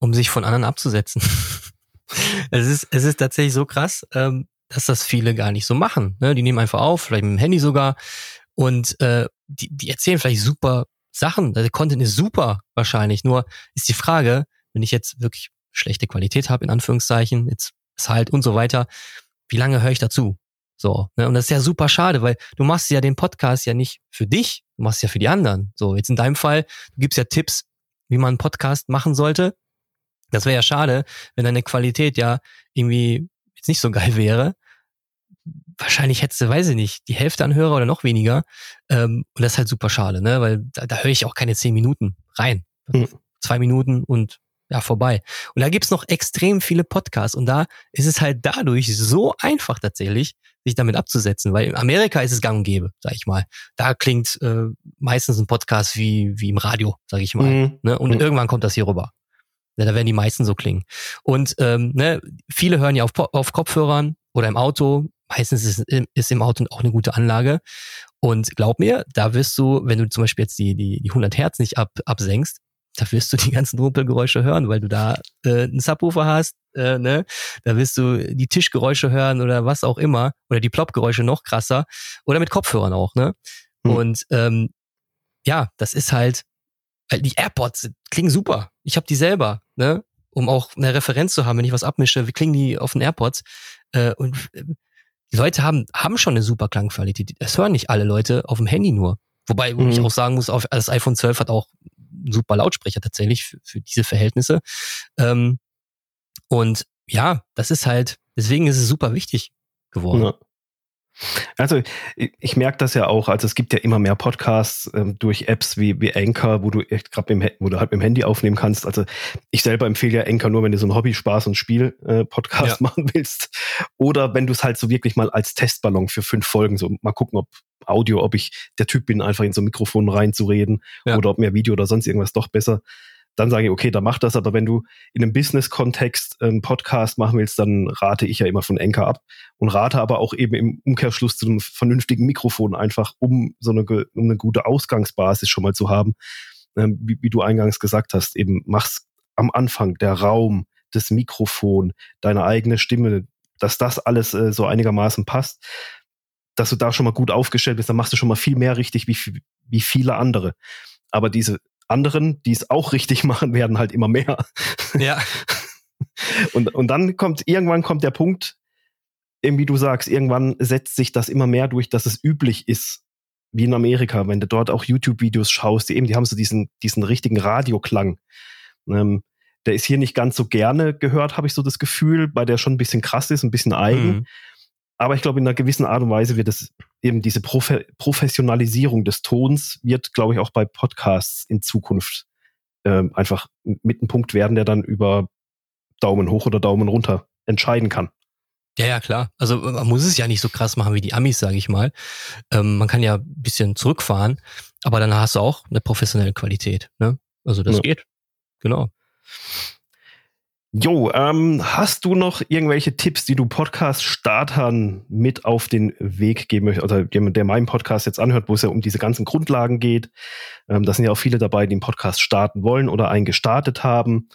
Um 0.00 0.14
sich 0.14 0.30
von 0.30 0.44
anderen 0.44 0.64
abzusetzen. 0.64 1.22
es, 2.50 2.66
ist, 2.66 2.88
es 2.90 3.04
ist 3.04 3.18
tatsächlich 3.18 3.54
so 3.54 3.66
krass, 3.66 4.06
ähm, 4.14 4.48
dass 4.68 4.86
das 4.86 5.04
viele 5.04 5.34
gar 5.34 5.52
nicht 5.52 5.66
so 5.66 5.74
machen. 5.74 6.16
Ne? 6.20 6.34
Die 6.34 6.42
nehmen 6.42 6.58
einfach 6.58 6.80
auf, 6.80 7.02
vielleicht 7.02 7.24
mit 7.24 7.32
dem 7.32 7.38
Handy 7.38 7.58
sogar, 7.58 7.96
und 8.60 9.00
äh, 9.00 9.26
die, 9.48 9.68
die 9.70 9.88
erzählen 9.88 10.18
vielleicht 10.18 10.42
super 10.42 10.84
Sachen. 11.12 11.54
Der 11.54 11.70
Content 11.70 12.02
ist 12.02 12.14
super 12.14 12.60
wahrscheinlich. 12.74 13.24
Nur 13.24 13.46
ist 13.74 13.88
die 13.88 13.94
Frage, 13.94 14.44
wenn 14.74 14.82
ich 14.82 14.90
jetzt 14.90 15.20
wirklich 15.20 15.48
schlechte 15.72 16.06
Qualität 16.06 16.50
habe, 16.50 16.64
in 16.64 16.70
Anführungszeichen, 16.70 17.48
jetzt 17.48 17.70
ist 17.96 18.10
halt 18.10 18.30
und 18.30 18.42
so 18.42 18.54
weiter, 18.54 18.86
wie 19.48 19.56
lange 19.56 19.80
höre 19.82 19.92
ich 19.92 19.98
dazu? 19.98 20.36
So, 20.76 21.08
ne? 21.16 21.26
Und 21.26 21.34
das 21.34 21.44
ist 21.44 21.50
ja 21.50 21.60
super 21.60 21.88
schade, 21.88 22.22
weil 22.22 22.36
du 22.56 22.64
machst 22.64 22.90
ja 22.90 23.00
den 23.00 23.16
Podcast 23.16 23.66
ja 23.66 23.72
nicht 23.72 24.00
für 24.10 24.26
dich, 24.26 24.62
du 24.76 24.84
machst 24.84 25.02
ja 25.02 25.08
für 25.08 25.18
die 25.18 25.28
anderen. 25.28 25.72
So, 25.74 25.96
jetzt 25.96 26.10
in 26.10 26.16
deinem 26.16 26.36
Fall, 26.36 26.64
du 26.94 27.00
gibst 27.00 27.18
ja 27.18 27.24
Tipps, 27.24 27.64
wie 28.08 28.18
man 28.18 28.28
einen 28.28 28.38
Podcast 28.38 28.88
machen 28.88 29.14
sollte. 29.14 29.54
Das 30.30 30.44
wäre 30.44 30.54
ja 30.54 30.62
schade, 30.62 31.04
wenn 31.36 31.44
deine 31.44 31.62
Qualität 31.62 32.16
ja 32.16 32.38
irgendwie 32.74 33.28
jetzt 33.56 33.68
nicht 33.68 33.80
so 33.80 33.90
geil 33.90 34.16
wäre. 34.16 34.54
Wahrscheinlich 35.78 36.22
hättest 36.22 36.40
du, 36.42 36.48
weiß 36.48 36.68
ich 36.68 36.76
nicht, 36.76 37.08
die 37.08 37.14
Hälfte 37.14 37.44
an 37.44 37.54
Hörer 37.54 37.76
oder 37.76 37.86
noch 37.86 38.04
weniger. 38.04 38.42
Ähm, 38.90 39.24
und 39.34 39.42
das 39.42 39.52
ist 39.52 39.58
halt 39.58 39.68
super 39.68 39.88
schade, 39.88 40.20
ne? 40.20 40.40
Weil 40.40 40.62
da, 40.72 40.86
da 40.86 40.98
höre 40.98 41.10
ich 41.10 41.24
auch 41.24 41.34
keine 41.34 41.54
zehn 41.54 41.74
Minuten 41.74 42.16
rein. 42.36 42.64
Mhm. 42.88 43.08
Zwei 43.40 43.58
Minuten 43.58 44.04
und 44.04 44.38
ja, 44.70 44.80
vorbei. 44.80 45.20
Und 45.54 45.62
da 45.62 45.68
gibt's 45.68 45.90
noch 45.90 46.04
extrem 46.06 46.60
viele 46.60 46.84
Podcasts 46.84 47.34
und 47.34 47.46
da 47.46 47.66
ist 47.92 48.06
es 48.06 48.20
halt 48.20 48.38
dadurch 48.42 48.96
so 48.96 49.34
einfach 49.40 49.78
tatsächlich, 49.80 50.34
sich 50.64 50.74
damit 50.74 50.94
abzusetzen, 50.94 51.52
weil 51.52 51.68
in 51.68 51.74
Amerika 51.74 52.20
ist 52.20 52.32
es 52.32 52.40
gang 52.40 52.58
und 52.58 52.64
gäbe, 52.64 52.90
sag 53.00 53.14
ich 53.14 53.26
mal. 53.26 53.44
Da 53.76 53.94
klingt 53.94 54.38
äh, 54.42 54.66
meistens 54.98 55.38
ein 55.38 55.46
Podcast 55.46 55.96
wie, 55.96 56.34
wie 56.36 56.50
im 56.50 56.58
Radio, 56.58 56.96
sag 57.10 57.20
ich 57.20 57.34
mal. 57.34 57.50
Mhm. 57.50 57.78
Ne? 57.82 57.98
Und 57.98 58.14
mhm. 58.14 58.20
irgendwann 58.20 58.46
kommt 58.46 58.62
das 58.62 58.74
hier 58.74 58.86
rüber. 58.86 59.10
Ja, 59.80 59.86
da 59.86 59.94
werden 59.94 60.04
die 60.04 60.12
meisten 60.12 60.44
so 60.44 60.54
klingen. 60.54 60.84
Und 61.22 61.54
ähm, 61.58 61.92
ne, 61.94 62.20
viele 62.52 62.78
hören 62.78 62.96
ja 62.96 63.04
auf, 63.04 63.12
auf 63.16 63.52
Kopfhörern 63.52 64.14
oder 64.34 64.46
im 64.46 64.58
Auto. 64.58 65.06
Meistens 65.30 65.64
ist, 65.64 65.84
ist 66.12 66.30
im 66.30 66.42
Auto 66.42 66.66
auch 66.68 66.80
eine 66.80 66.92
gute 66.92 67.14
Anlage. 67.14 67.60
Und 68.20 68.54
glaub 68.56 68.78
mir, 68.78 69.06
da 69.14 69.32
wirst 69.32 69.56
du, 69.56 69.80
wenn 69.84 69.98
du 69.98 70.06
zum 70.10 70.24
Beispiel 70.24 70.42
jetzt 70.42 70.58
die, 70.58 70.74
die, 70.74 71.00
die 71.00 71.10
100 71.10 71.38
Hertz 71.38 71.58
nicht 71.60 71.78
ab, 71.78 71.92
absenkst, 72.04 72.58
da 72.96 73.10
wirst 73.10 73.32
du 73.32 73.38
die 73.38 73.52
ganzen 73.52 73.78
Rumpelgeräusche 73.78 74.42
hören, 74.42 74.68
weil 74.68 74.80
du 74.80 74.88
da 74.88 75.16
äh, 75.46 75.62
einen 75.62 75.80
Subwoofer 75.80 76.26
hast, 76.26 76.56
äh, 76.74 76.98
ne? 76.98 77.24
Da 77.64 77.76
wirst 77.78 77.96
du 77.96 78.34
die 78.34 78.48
Tischgeräusche 78.48 79.10
hören 79.10 79.40
oder 79.40 79.64
was 79.64 79.82
auch 79.82 79.96
immer 79.96 80.32
oder 80.50 80.60
die 80.60 80.68
Ploppgeräusche 80.68 81.22
noch 81.22 81.42
krasser 81.42 81.86
oder 82.26 82.38
mit 82.38 82.50
Kopfhörern 82.50 82.92
auch, 82.92 83.14
ne? 83.14 83.32
Hm. 83.86 83.96
Und 83.96 84.26
ähm, 84.30 84.68
ja, 85.46 85.68
das 85.78 85.94
ist 85.94 86.12
halt 86.12 86.42
die 87.12 87.34
AirPods 87.36 87.90
klingen 88.10 88.30
super. 88.30 88.70
Ich 88.82 88.96
habe 88.96 89.06
die 89.06 89.16
selber, 89.16 89.62
ne? 89.76 90.04
Um 90.32 90.48
auch 90.48 90.76
eine 90.76 90.94
Referenz 90.94 91.34
zu 91.34 91.44
haben, 91.44 91.58
wenn 91.58 91.64
ich 91.64 91.72
was 91.72 91.82
abmische, 91.82 92.28
wie 92.28 92.32
klingen 92.32 92.52
die 92.52 92.78
auf 92.78 92.92
den 92.92 93.00
AirPods? 93.00 93.42
Äh, 93.92 94.14
und 94.14 94.48
äh, 94.52 94.64
die 95.32 95.36
Leute 95.36 95.62
haben 95.62 95.86
haben 95.94 96.18
schon 96.18 96.34
eine 96.34 96.42
super 96.42 96.68
Klangqualität. 96.68 97.32
Das 97.38 97.58
hören 97.58 97.72
nicht 97.72 97.90
alle 97.90 98.04
Leute 98.04 98.48
auf 98.48 98.58
dem 98.58 98.66
Handy 98.66 98.92
nur. 98.92 99.18
Wobei, 99.48 99.76
wo 99.76 99.82
mhm. 99.82 99.90
ich 99.90 100.00
auch 100.00 100.10
sagen 100.10 100.36
muss, 100.36 100.50
auf, 100.50 100.66
das 100.70 100.88
iPhone 100.88 101.16
12 101.16 101.40
hat 101.40 101.50
auch 101.50 101.66
super 102.28 102.56
Lautsprecher 102.56 103.00
tatsächlich 103.00 103.44
für, 103.44 103.58
für 103.64 103.80
diese 103.80 104.04
Verhältnisse. 104.04 104.60
Ähm, 105.18 105.58
und 106.48 106.84
ja, 107.08 107.42
das 107.54 107.70
ist 107.70 107.86
halt, 107.86 108.16
deswegen 108.36 108.66
ist 108.66 108.78
es 108.78 108.88
super 108.88 109.14
wichtig 109.14 109.50
geworden. 109.90 110.22
Ja. 110.22 110.34
Also 111.56 111.82
ich, 112.16 112.32
ich 112.40 112.56
merke 112.56 112.78
das 112.78 112.94
ja 112.94 113.06
auch, 113.06 113.28
also 113.28 113.46
es 113.46 113.54
gibt 113.54 113.72
ja 113.72 113.78
immer 113.78 113.98
mehr 113.98 114.14
Podcasts 114.14 114.90
ähm, 114.94 115.18
durch 115.18 115.48
Apps 115.48 115.76
wie, 115.76 116.00
wie 116.00 116.14
Anchor, 116.14 116.62
wo 116.62 116.70
du 116.70 116.80
echt 116.80 117.12
gerade 117.12 117.54
wo 117.58 117.68
du 117.68 117.78
halt 117.78 117.90
mit 117.92 118.00
dem 118.00 118.02
Handy 118.02 118.24
aufnehmen 118.24 118.56
kannst. 118.56 118.86
Also 118.86 119.04
ich 119.50 119.62
selber 119.62 119.86
empfehle 119.86 120.18
ja 120.18 120.26
Anchor 120.26 120.50
nur, 120.50 120.62
wenn 120.62 120.72
du 120.72 120.78
so 120.78 120.86
einen 120.86 120.94
Hobby, 120.94 121.14
Spaß 121.14 121.46
und 121.46 121.56
Spiel 121.56 121.96
äh, 122.06 122.24
Podcast 122.24 122.80
ja. 122.80 122.88
machen 122.88 123.10
willst. 123.12 123.50
Oder 123.98 124.34
wenn 124.34 124.46
du 124.46 124.52
es 124.52 124.64
halt 124.64 124.78
so 124.78 124.90
wirklich 124.90 125.16
mal 125.16 125.30
als 125.30 125.54
Testballon 125.54 126.08
für 126.08 126.22
fünf 126.22 126.46
Folgen, 126.46 126.76
so 126.78 126.90
mal 127.02 127.12
gucken, 127.12 127.38
ob 127.38 127.48
Audio, 127.86 128.22
ob 128.22 128.34
ich 128.34 128.70
der 128.78 128.86
Typ 128.86 129.06
bin, 129.06 129.22
einfach 129.22 129.44
in 129.44 129.52
so 129.52 129.60
ein 129.60 129.64
Mikrofon 129.64 130.08
reinzureden 130.08 130.82
ja. 131.04 131.16
oder 131.16 131.30
ob 131.30 131.38
mir 131.38 131.54
Video 131.54 131.72
oder 131.72 131.86
sonst 131.86 132.06
irgendwas 132.06 132.32
doch 132.32 132.48
besser. 132.48 132.82
Dann 133.36 133.50
sage 133.50 133.64
ich, 133.64 133.70
okay, 133.70 133.90
dann 133.90 134.04
mach 134.04 134.18
das. 134.18 134.36
Aber 134.36 134.52
wenn 134.52 134.66
du 134.66 134.82
in 135.12 135.22
einem 135.22 135.32
Business-Kontext 135.32 136.42
einen 136.42 136.62
Podcast 136.62 137.18
machen 137.18 137.38
willst, 137.38 137.58
dann 137.58 137.88
rate 137.88 138.26
ich 138.26 138.38
ja 138.40 138.46
immer 138.46 138.62
von 138.62 138.76
Enker 138.76 139.06
ab 139.06 139.22
und 139.56 139.68
rate 139.68 140.00
aber 140.00 140.18
auch 140.18 140.34
eben 140.34 140.54
im 140.54 140.82
Umkehrschluss 140.84 141.36
zu 141.36 141.46
einem 141.46 141.60
vernünftigen 141.60 142.26
Mikrofon 142.26 142.74
einfach, 142.74 143.14
um 143.18 143.54
so 143.60 143.70
eine, 143.70 143.82
um 143.82 144.24
eine 144.24 144.36
gute 144.36 144.66
Ausgangsbasis 144.66 145.48
schon 145.48 145.62
mal 145.62 145.74
zu 145.74 145.88
haben. 145.88 146.14
ähm, 146.76 146.98
wie, 147.02 147.18
wie 147.20 147.30
du 147.30 147.40
eingangs 147.40 147.78
gesagt 147.78 148.14
hast, 148.14 148.36
eben 148.36 148.62
machst 148.66 149.06
am 149.36 149.50
Anfang 149.52 149.94
der 149.94 150.14
Raum, 150.14 150.66
das 150.92 151.10
Mikrofon, 151.10 151.92
deine 152.20 152.44
eigene 152.44 152.78
Stimme, 152.78 153.26
dass 153.58 153.78
das 153.78 153.98
alles 153.98 154.34
äh, 154.34 154.52
so 154.52 154.66
einigermaßen 154.66 155.24
passt, 155.24 155.64
dass 156.56 156.70
du 156.70 156.76
da 156.76 156.92
schon 156.92 157.04
mal 157.04 157.12
gut 157.12 157.30
aufgestellt 157.30 157.76
bist, 157.76 157.88
dann 157.88 157.96
machst 157.96 158.12
du 158.12 158.16
schon 158.16 158.28
mal 158.28 158.36
viel 158.36 158.56
mehr 158.56 158.76
richtig 158.76 159.06
wie, 159.06 159.16
wie 159.68 159.80
viele 159.80 160.16
andere. 160.16 160.54
Aber 161.10 161.30
diese 161.30 161.58
anderen, 161.90 162.42
die 162.42 162.52
es 162.52 162.70
auch 162.70 162.92
richtig 162.92 163.24
machen, 163.24 163.54
werden 163.54 163.78
halt 163.78 163.92
immer 163.92 164.08
mehr. 164.08 164.44
Ja. 164.98 165.20
und, 166.52 166.74
und 166.74 166.88
dann 166.88 167.16
kommt, 167.16 167.42
irgendwann 167.46 167.82
kommt 167.82 168.02
der 168.02 168.10
Punkt, 168.10 168.56
wie 169.42 169.66
du 169.66 169.76
sagst, 169.76 170.08
irgendwann 170.08 170.56
setzt 170.58 170.96
sich 170.96 171.12
das 171.12 171.28
immer 171.28 171.46
mehr 171.46 171.66
durch, 171.66 171.88
dass 171.88 172.06
es 172.06 172.22
üblich 172.22 172.68
ist, 172.68 173.02
wie 173.52 173.64
in 173.64 173.74
Amerika, 173.74 174.28
wenn 174.28 174.40
du 174.40 174.46
dort 174.46 174.70
auch 174.70 174.84
YouTube-Videos 174.84 175.50
schaust, 175.50 175.88
die 175.88 175.96
eben, 175.96 176.06
die 176.06 176.14
haben 176.14 176.24
so 176.24 176.36
diesen, 176.36 176.70
diesen 176.82 177.02
richtigen 177.02 177.38
Radioklang. 177.38 178.18
Ähm, 178.88 179.22
der 179.66 179.74
ist 179.74 179.84
hier 179.84 179.98
nicht 179.98 180.14
ganz 180.14 180.36
so 180.36 180.46
gerne 180.46 180.94
gehört, 180.94 181.36
habe 181.36 181.46
ich 181.46 181.54
so 181.54 181.62
das 181.62 181.78
Gefühl, 181.78 182.30
weil 182.34 182.46
der 182.46 182.58
schon 182.58 182.74
ein 182.74 182.78
bisschen 182.78 183.02
krass 183.02 183.30
ist, 183.30 183.42
ein 183.42 183.50
bisschen 183.50 183.72
eigen. 183.72 184.06
Mhm. 184.06 184.26
Aber 185.00 185.14
ich 185.14 185.22
glaube, 185.22 185.40
in 185.40 185.46
einer 185.46 185.54
gewissen 185.54 185.86
Art 185.86 186.02
und 186.02 186.10
Weise 186.10 186.36
wird 186.36 186.46
es 186.46 186.74
eben 187.00 187.22
diese 187.22 187.40
Profe 187.40 187.86
Professionalisierung 187.96 189.02
des 189.02 189.22
Tons 189.22 189.80
wird, 189.82 190.12
glaube 190.12 190.34
ich, 190.34 190.38
auch 190.38 190.50
bei 190.50 190.66
Podcasts 190.66 191.46
in 191.48 191.62
Zukunft 191.62 192.26
ähm, 192.84 193.10
einfach 193.14 193.46
mit 193.64 194.02
einem 194.02 194.08
Punkt 194.08 194.34
werden, 194.34 194.56
der 194.56 194.66
dann 194.66 194.82
über 194.82 195.28
Daumen 196.00 196.28
hoch 196.30 196.44
oder 196.44 196.60
Daumen 196.60 196.88
runter 196.88 197.26
entscheiden 197.46 197.88
kann. 197.88 198.10
Ja, 198.78 198.84
ja, 198.84 199.00
klar. 199.00 199.30
Also 199.38 199.56
man 199.56 199.86
muss 199.86 200.04
es 200.04 200.18
ja 200.18 200.28
nicht 200.28 200.42
so 200.42 200.50
krass 200.50 200.76
machen 200.76 200.92
wie 200.92 201.00
die 201.00 201.14
Amis, 201.14 201.38
sage 201.38 201.56
ich 201.56 201.70
mal. 201.70 201.92
Ähm, 202.52 202.76
man 202.76 202.86
kann 202.86 203.02
ja 203.02 203.14
ein 203.14 203.24
bisschen 203.24 203.76
zurückfahren, 203.76 204.38
aber 204.84 205.00
dann 205.00 205.14
hast 205.14 205.34
du 205.34 205.40
auch 205.40 205.64
eine 205.70 205.80
professionelle 205.80 206.34
Qualität. 206.34 206.90
Ne? 206.98 207.18
Also 207.42 207.62
das 207.62 207.76
ja. 207.76 207.80
geht. 207.80 208.04
Genau. 208.58 208.90
Jo, 210.72 211.10
ähm, 211.12 211.60
hast 211.64 212.04
du 212.04 212.14
noch 212.14 212.42
irgendwelche 212.46 212.94
Tipps, 212.96 213.24
die 213.24 213.34
du 213.34 213.46
Podcast-Startern 213.46 215.04
mit 215.08 215.44
auf 215.44 215.66
den 215.66 215.94
Weg 215.98 216.48
geben 216.48 216.66
möchtest, 216.66 216.84
oder 216.84 217.08
jemand, 217.12 217.36
der 217.36 217.42
meinen 217.42 217.66
Podcast 217.66 218.06
jetzt 218.06 218.20
anhört, 218.20 218.48
wo 218.48 218.54
es 218.54 218.62
ja 218.62 218.68
um 218.68 218.80
diese 218.80 218.98
ganzen 218.98 219.24
Grundlagen 219.24 219.80
geht? 219.80 220.10
Ähm, 220.68 220.84
da 220.84 220.94
sind 220.94 221.04
ja 221.04 221.10
auch 221.10 221.16
viele 221.16 221.38
dabei, 221.38 221.66
die 221.66 221.72
einen 221.72 221.80
Podcast 221.80 222.20
starten 222.20 222.62
wollen 222.62 222.88
oder 222.88 223.10
einen 223.10 223.24
gestartet 223.24 223.82
haben. 223.82 224.28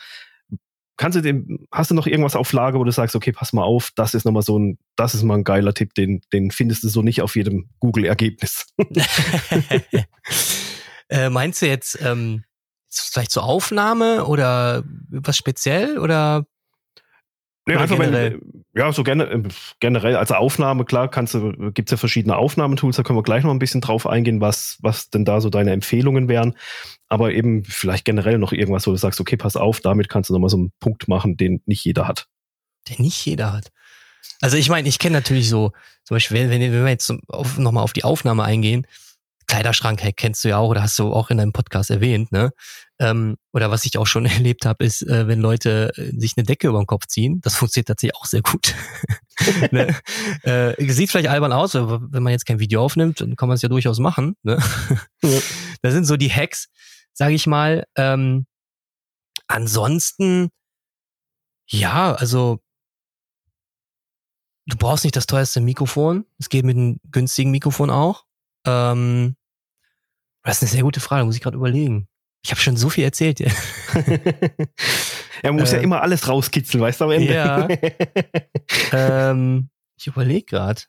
Kannst 0.98 1.18
du 1.18 1.22
dem, 1.22 1.68
hast 1.72 1.92
du 1.92 1.96
noch 1.96 2.06
irgendwas 2.06 2.36
auf 2.36 2.52
Lage, 2.52 2.80
wo 2.80 2.84
du 2.84 2.92
sagst, 2.92 3.16
okay, 3.16 3.32
pass 3.32 3.54
mal 3.54 3.64
auf, 3.64 3.92
das 3.96 4.14
ist 4.14 4.26
nochmal 4.26 4.44
so 4.44 4.60
ein, 4.60 4.78
das 4.98 5.16
ist 5.16 5.24
mal 5.24 5.38
ein 5.38 5.46
geiler 5.46 5.74
Tipp, 5.74 5.94
den, 5.94 6.20
den 6.34 6.52
findest 6.52 6.84
du 6.84 6.90
so 6.90 7.02
nicht 7.02 7.22
auf 7.22 7.38
jedem 7.38 7.70
Google-Ergebnis. 7.80 8.68
äh, 11.10 11.30
meinst 11.30 11.62
du 11.62 11.68
jetzt, 11.68 11.98
ähm, 12.02 12.44
vielleicht 13.00 13.32
zur 13.32 13.44
Aufnahme 13.44 14.26
oder 14.26 14.84
was 15.10 15.38
speziell 15.38 15.98
oder 15.98 16.46
Nee, 17.68 17.78
einfach 17.78 17.98
generell? 17.98 18.34
Wenn, 18.34 18.64
ja, 18.76 18.92
so 18.94 19.04
generell, 19.04 19.44
generell, 19.80 20.16
also 20.18 20.36
Aufnahme, 20.36 20.86
klar, 20.86 21.10
kannst 21.10 21.34
du, 21.34 21.72
gibt's 21.72 21.90
ja 21.90 21.98
verschiedene 21.98 22.38
Aufnahmetools, 22.38 22.96
da 22.96 23.02
können 23.02 23.18
wir 23.18 23.24
gleich 23.24 23.44
noch 23.44 23.52
ein 23.52 23.60
bisschen 23.60 23.82
drauf 23.82 24.06
eingehen, 24.06 24.40
was, 24.40 24.78
was 24.82 25.10
denn 25.10 25.26
da 25.26 25.42
so 25.42 25.50
deine 25.50 25.72
Empfehlungen 25.72 26.28
wären. 26.28 26.56
Aber 27.08 27.32
eben 27.32 27.64
vielleicht 27.64 28.06
generell 28.06 28.38
noch 28.38 28.52
irgendwas, 28.52 28.86
wo 28.86 28.92
du 28.92 28.98
sagst, 28.98 29.20
okay, 29.20 29.36
pass 29.36 29.56
auf, 29.56 29.80
damit 29.80 30.10
kannst 30.10 30.30
du 30.30 30.34
nochmal 30.34 30.52
so 30.52 30.58
einen 30.58 30.74
Punkt 30.80 31.08
machen, 31.08 31.38
den 31.38 31.64
nicht 31.66 31.84
jeder 31.84 32.08
hat. 32.08 32.28
Den 32.88 33.04
nicht 33.04 33.26
jeder 33.26 33.52
hat. 33.52 33.72
Also 34.42 34.58
ich 34.58 34.70
meine, 34.70 34.88
ich 34.88 35.00
kenne 35.00 35.16
natürlich 35.18 35.50
so, 35.50 35.72
zum 36.04 36.16
Beispiel, 36.16 36.50
wenn, 36.50 36.62
wenn 36.62 36.72
wir 36.72 36.88
jetzt 36.88 37.12
nochmal 37.58 37.84
auf 37.84 37.94
die 37.94 38.04
Aufnahme 38.04 38.44
eingehen, 38.44 38.86
Kleiderschrank 39.48 40.02
hey, 40.02 40.14
kennst 40.14 40.44
du 40.44 40.50
ja 40.50 40.58
auch 40.58 40.70
oder 40.70 40.82
hast 40.82 40.98
du 41.00 41.14
auch 41.14 41.30
in 41.30 41.38
deinem 41.38 41.54
Podcast 41.54 41.90
erwähnt, 41.90 42.32
ne? 42.32 42.52
Ähm, 42.98 43.36
oder 43.52 43.72
was 43.72 43.86
ich 43.86 43.98
auch 43.98 44.08
schon 44.08 44.26
erlebt 44.26 44.66
habe, 44.66 44.86
ist, 44.86 45.02
äh, 45.02 45.28
wenn 45.28 45.40
Leute 45.40 45.92
äh, 45.98 46.12
sich 46.20 46.34
eine 46.38 46.46
Decke 46.46 46.68
über 46.68 46.80
den 46.80 46.88
Kopf 46.88 47.08
ziehen. 47.08 47.42
Das 47.42 47.56
funktioniert 47.56 47.88
tatsächlich 47.88 48.16
auch 48.16 48.26
sehr 48.26 48.42
gut. 48.42 48.74
ne? 49.72 49.96
äh, 50.44 50.92
sieht 50.92 51.12
vielleicht 51.12 51.30
albern 51.30 51.52
aus, 51.52 51.76
aber 51.76 52.02
wenn 52.12 52.24
man 52.24 52.32
jetzt 52.32 52.46
kein 52.46 52.60
Video 52.60 52.84
aufnimmt, 52.84 53.22
dann 53.22 53.36
kann 53.36 53.48
man 53.48 53.56
es 53.56 53.62
ja 53.62 53.70
durchaus 53.70 54.00
machen. 54.00 54.36
Ne? 54.44 54.58
Ja. 55.24 55.40
Das 55.82 55.94
sind 55.94 56.06
so 56.06 56.18
die 56.18 56.32
Hacks, 56.32 56.68
sage 57.14 57.34
ich 57.34 57.48
mal. 57.48 57.86
Ähm, 57.96 58.46
ansonsten, 59.48 60.50
ja, 61.68 62.14
also 62.14 62.60
du 64.68 64.78
brauchst 64.78 65.04
nicht 65.04 65.16
das 65.16 65.28
teuerste 65.28 65.62
Mikrofon. 65.62 66.26
Es 66.40 66.50
geht 66.50 66.66
mit 66.66 66.78
einem 66.78 67.00
günstigen 67.12 67.52
Mikrofon 67.52 67.90
auch. 67.90 68.25
Ähm, 68.66 69.36
das 70.44 70.58
ist 70.58 70.64
eine 70.64 70.72
sehr 70.72 70.84
gute 70.84 71.00
Frage, 71.00 71.26
muss 71.26 71.36
ich 71.36 71.42
gerade 71.42 71.58
überlegen. 71.58 72.08
Ich 72.44 72.52
habe 72.52 72.62
schon 72.62 72.78
so 72.78 72.90
viel 72.90 73.04
erzählt. 73.04 73.40
Ja. 73.40 73.52
er 75.42 75.52
muss 75.52 75.74
äh, 75.74 75.78
ja 75.78 75.82
immer 75.82 76.02
alles 76.02 76.28
rauskitzeln, 76.28 76.82
weißt 76.82 77.02
du, 77.02 77.06
am 77.06 77.12
Ende. 77.12 77.34
Ja. 77.34 77.68
ähm, 79.32 79.70
ich 79.98 80.06
überlege 80.06 80.46
gerade. 80.46 80.82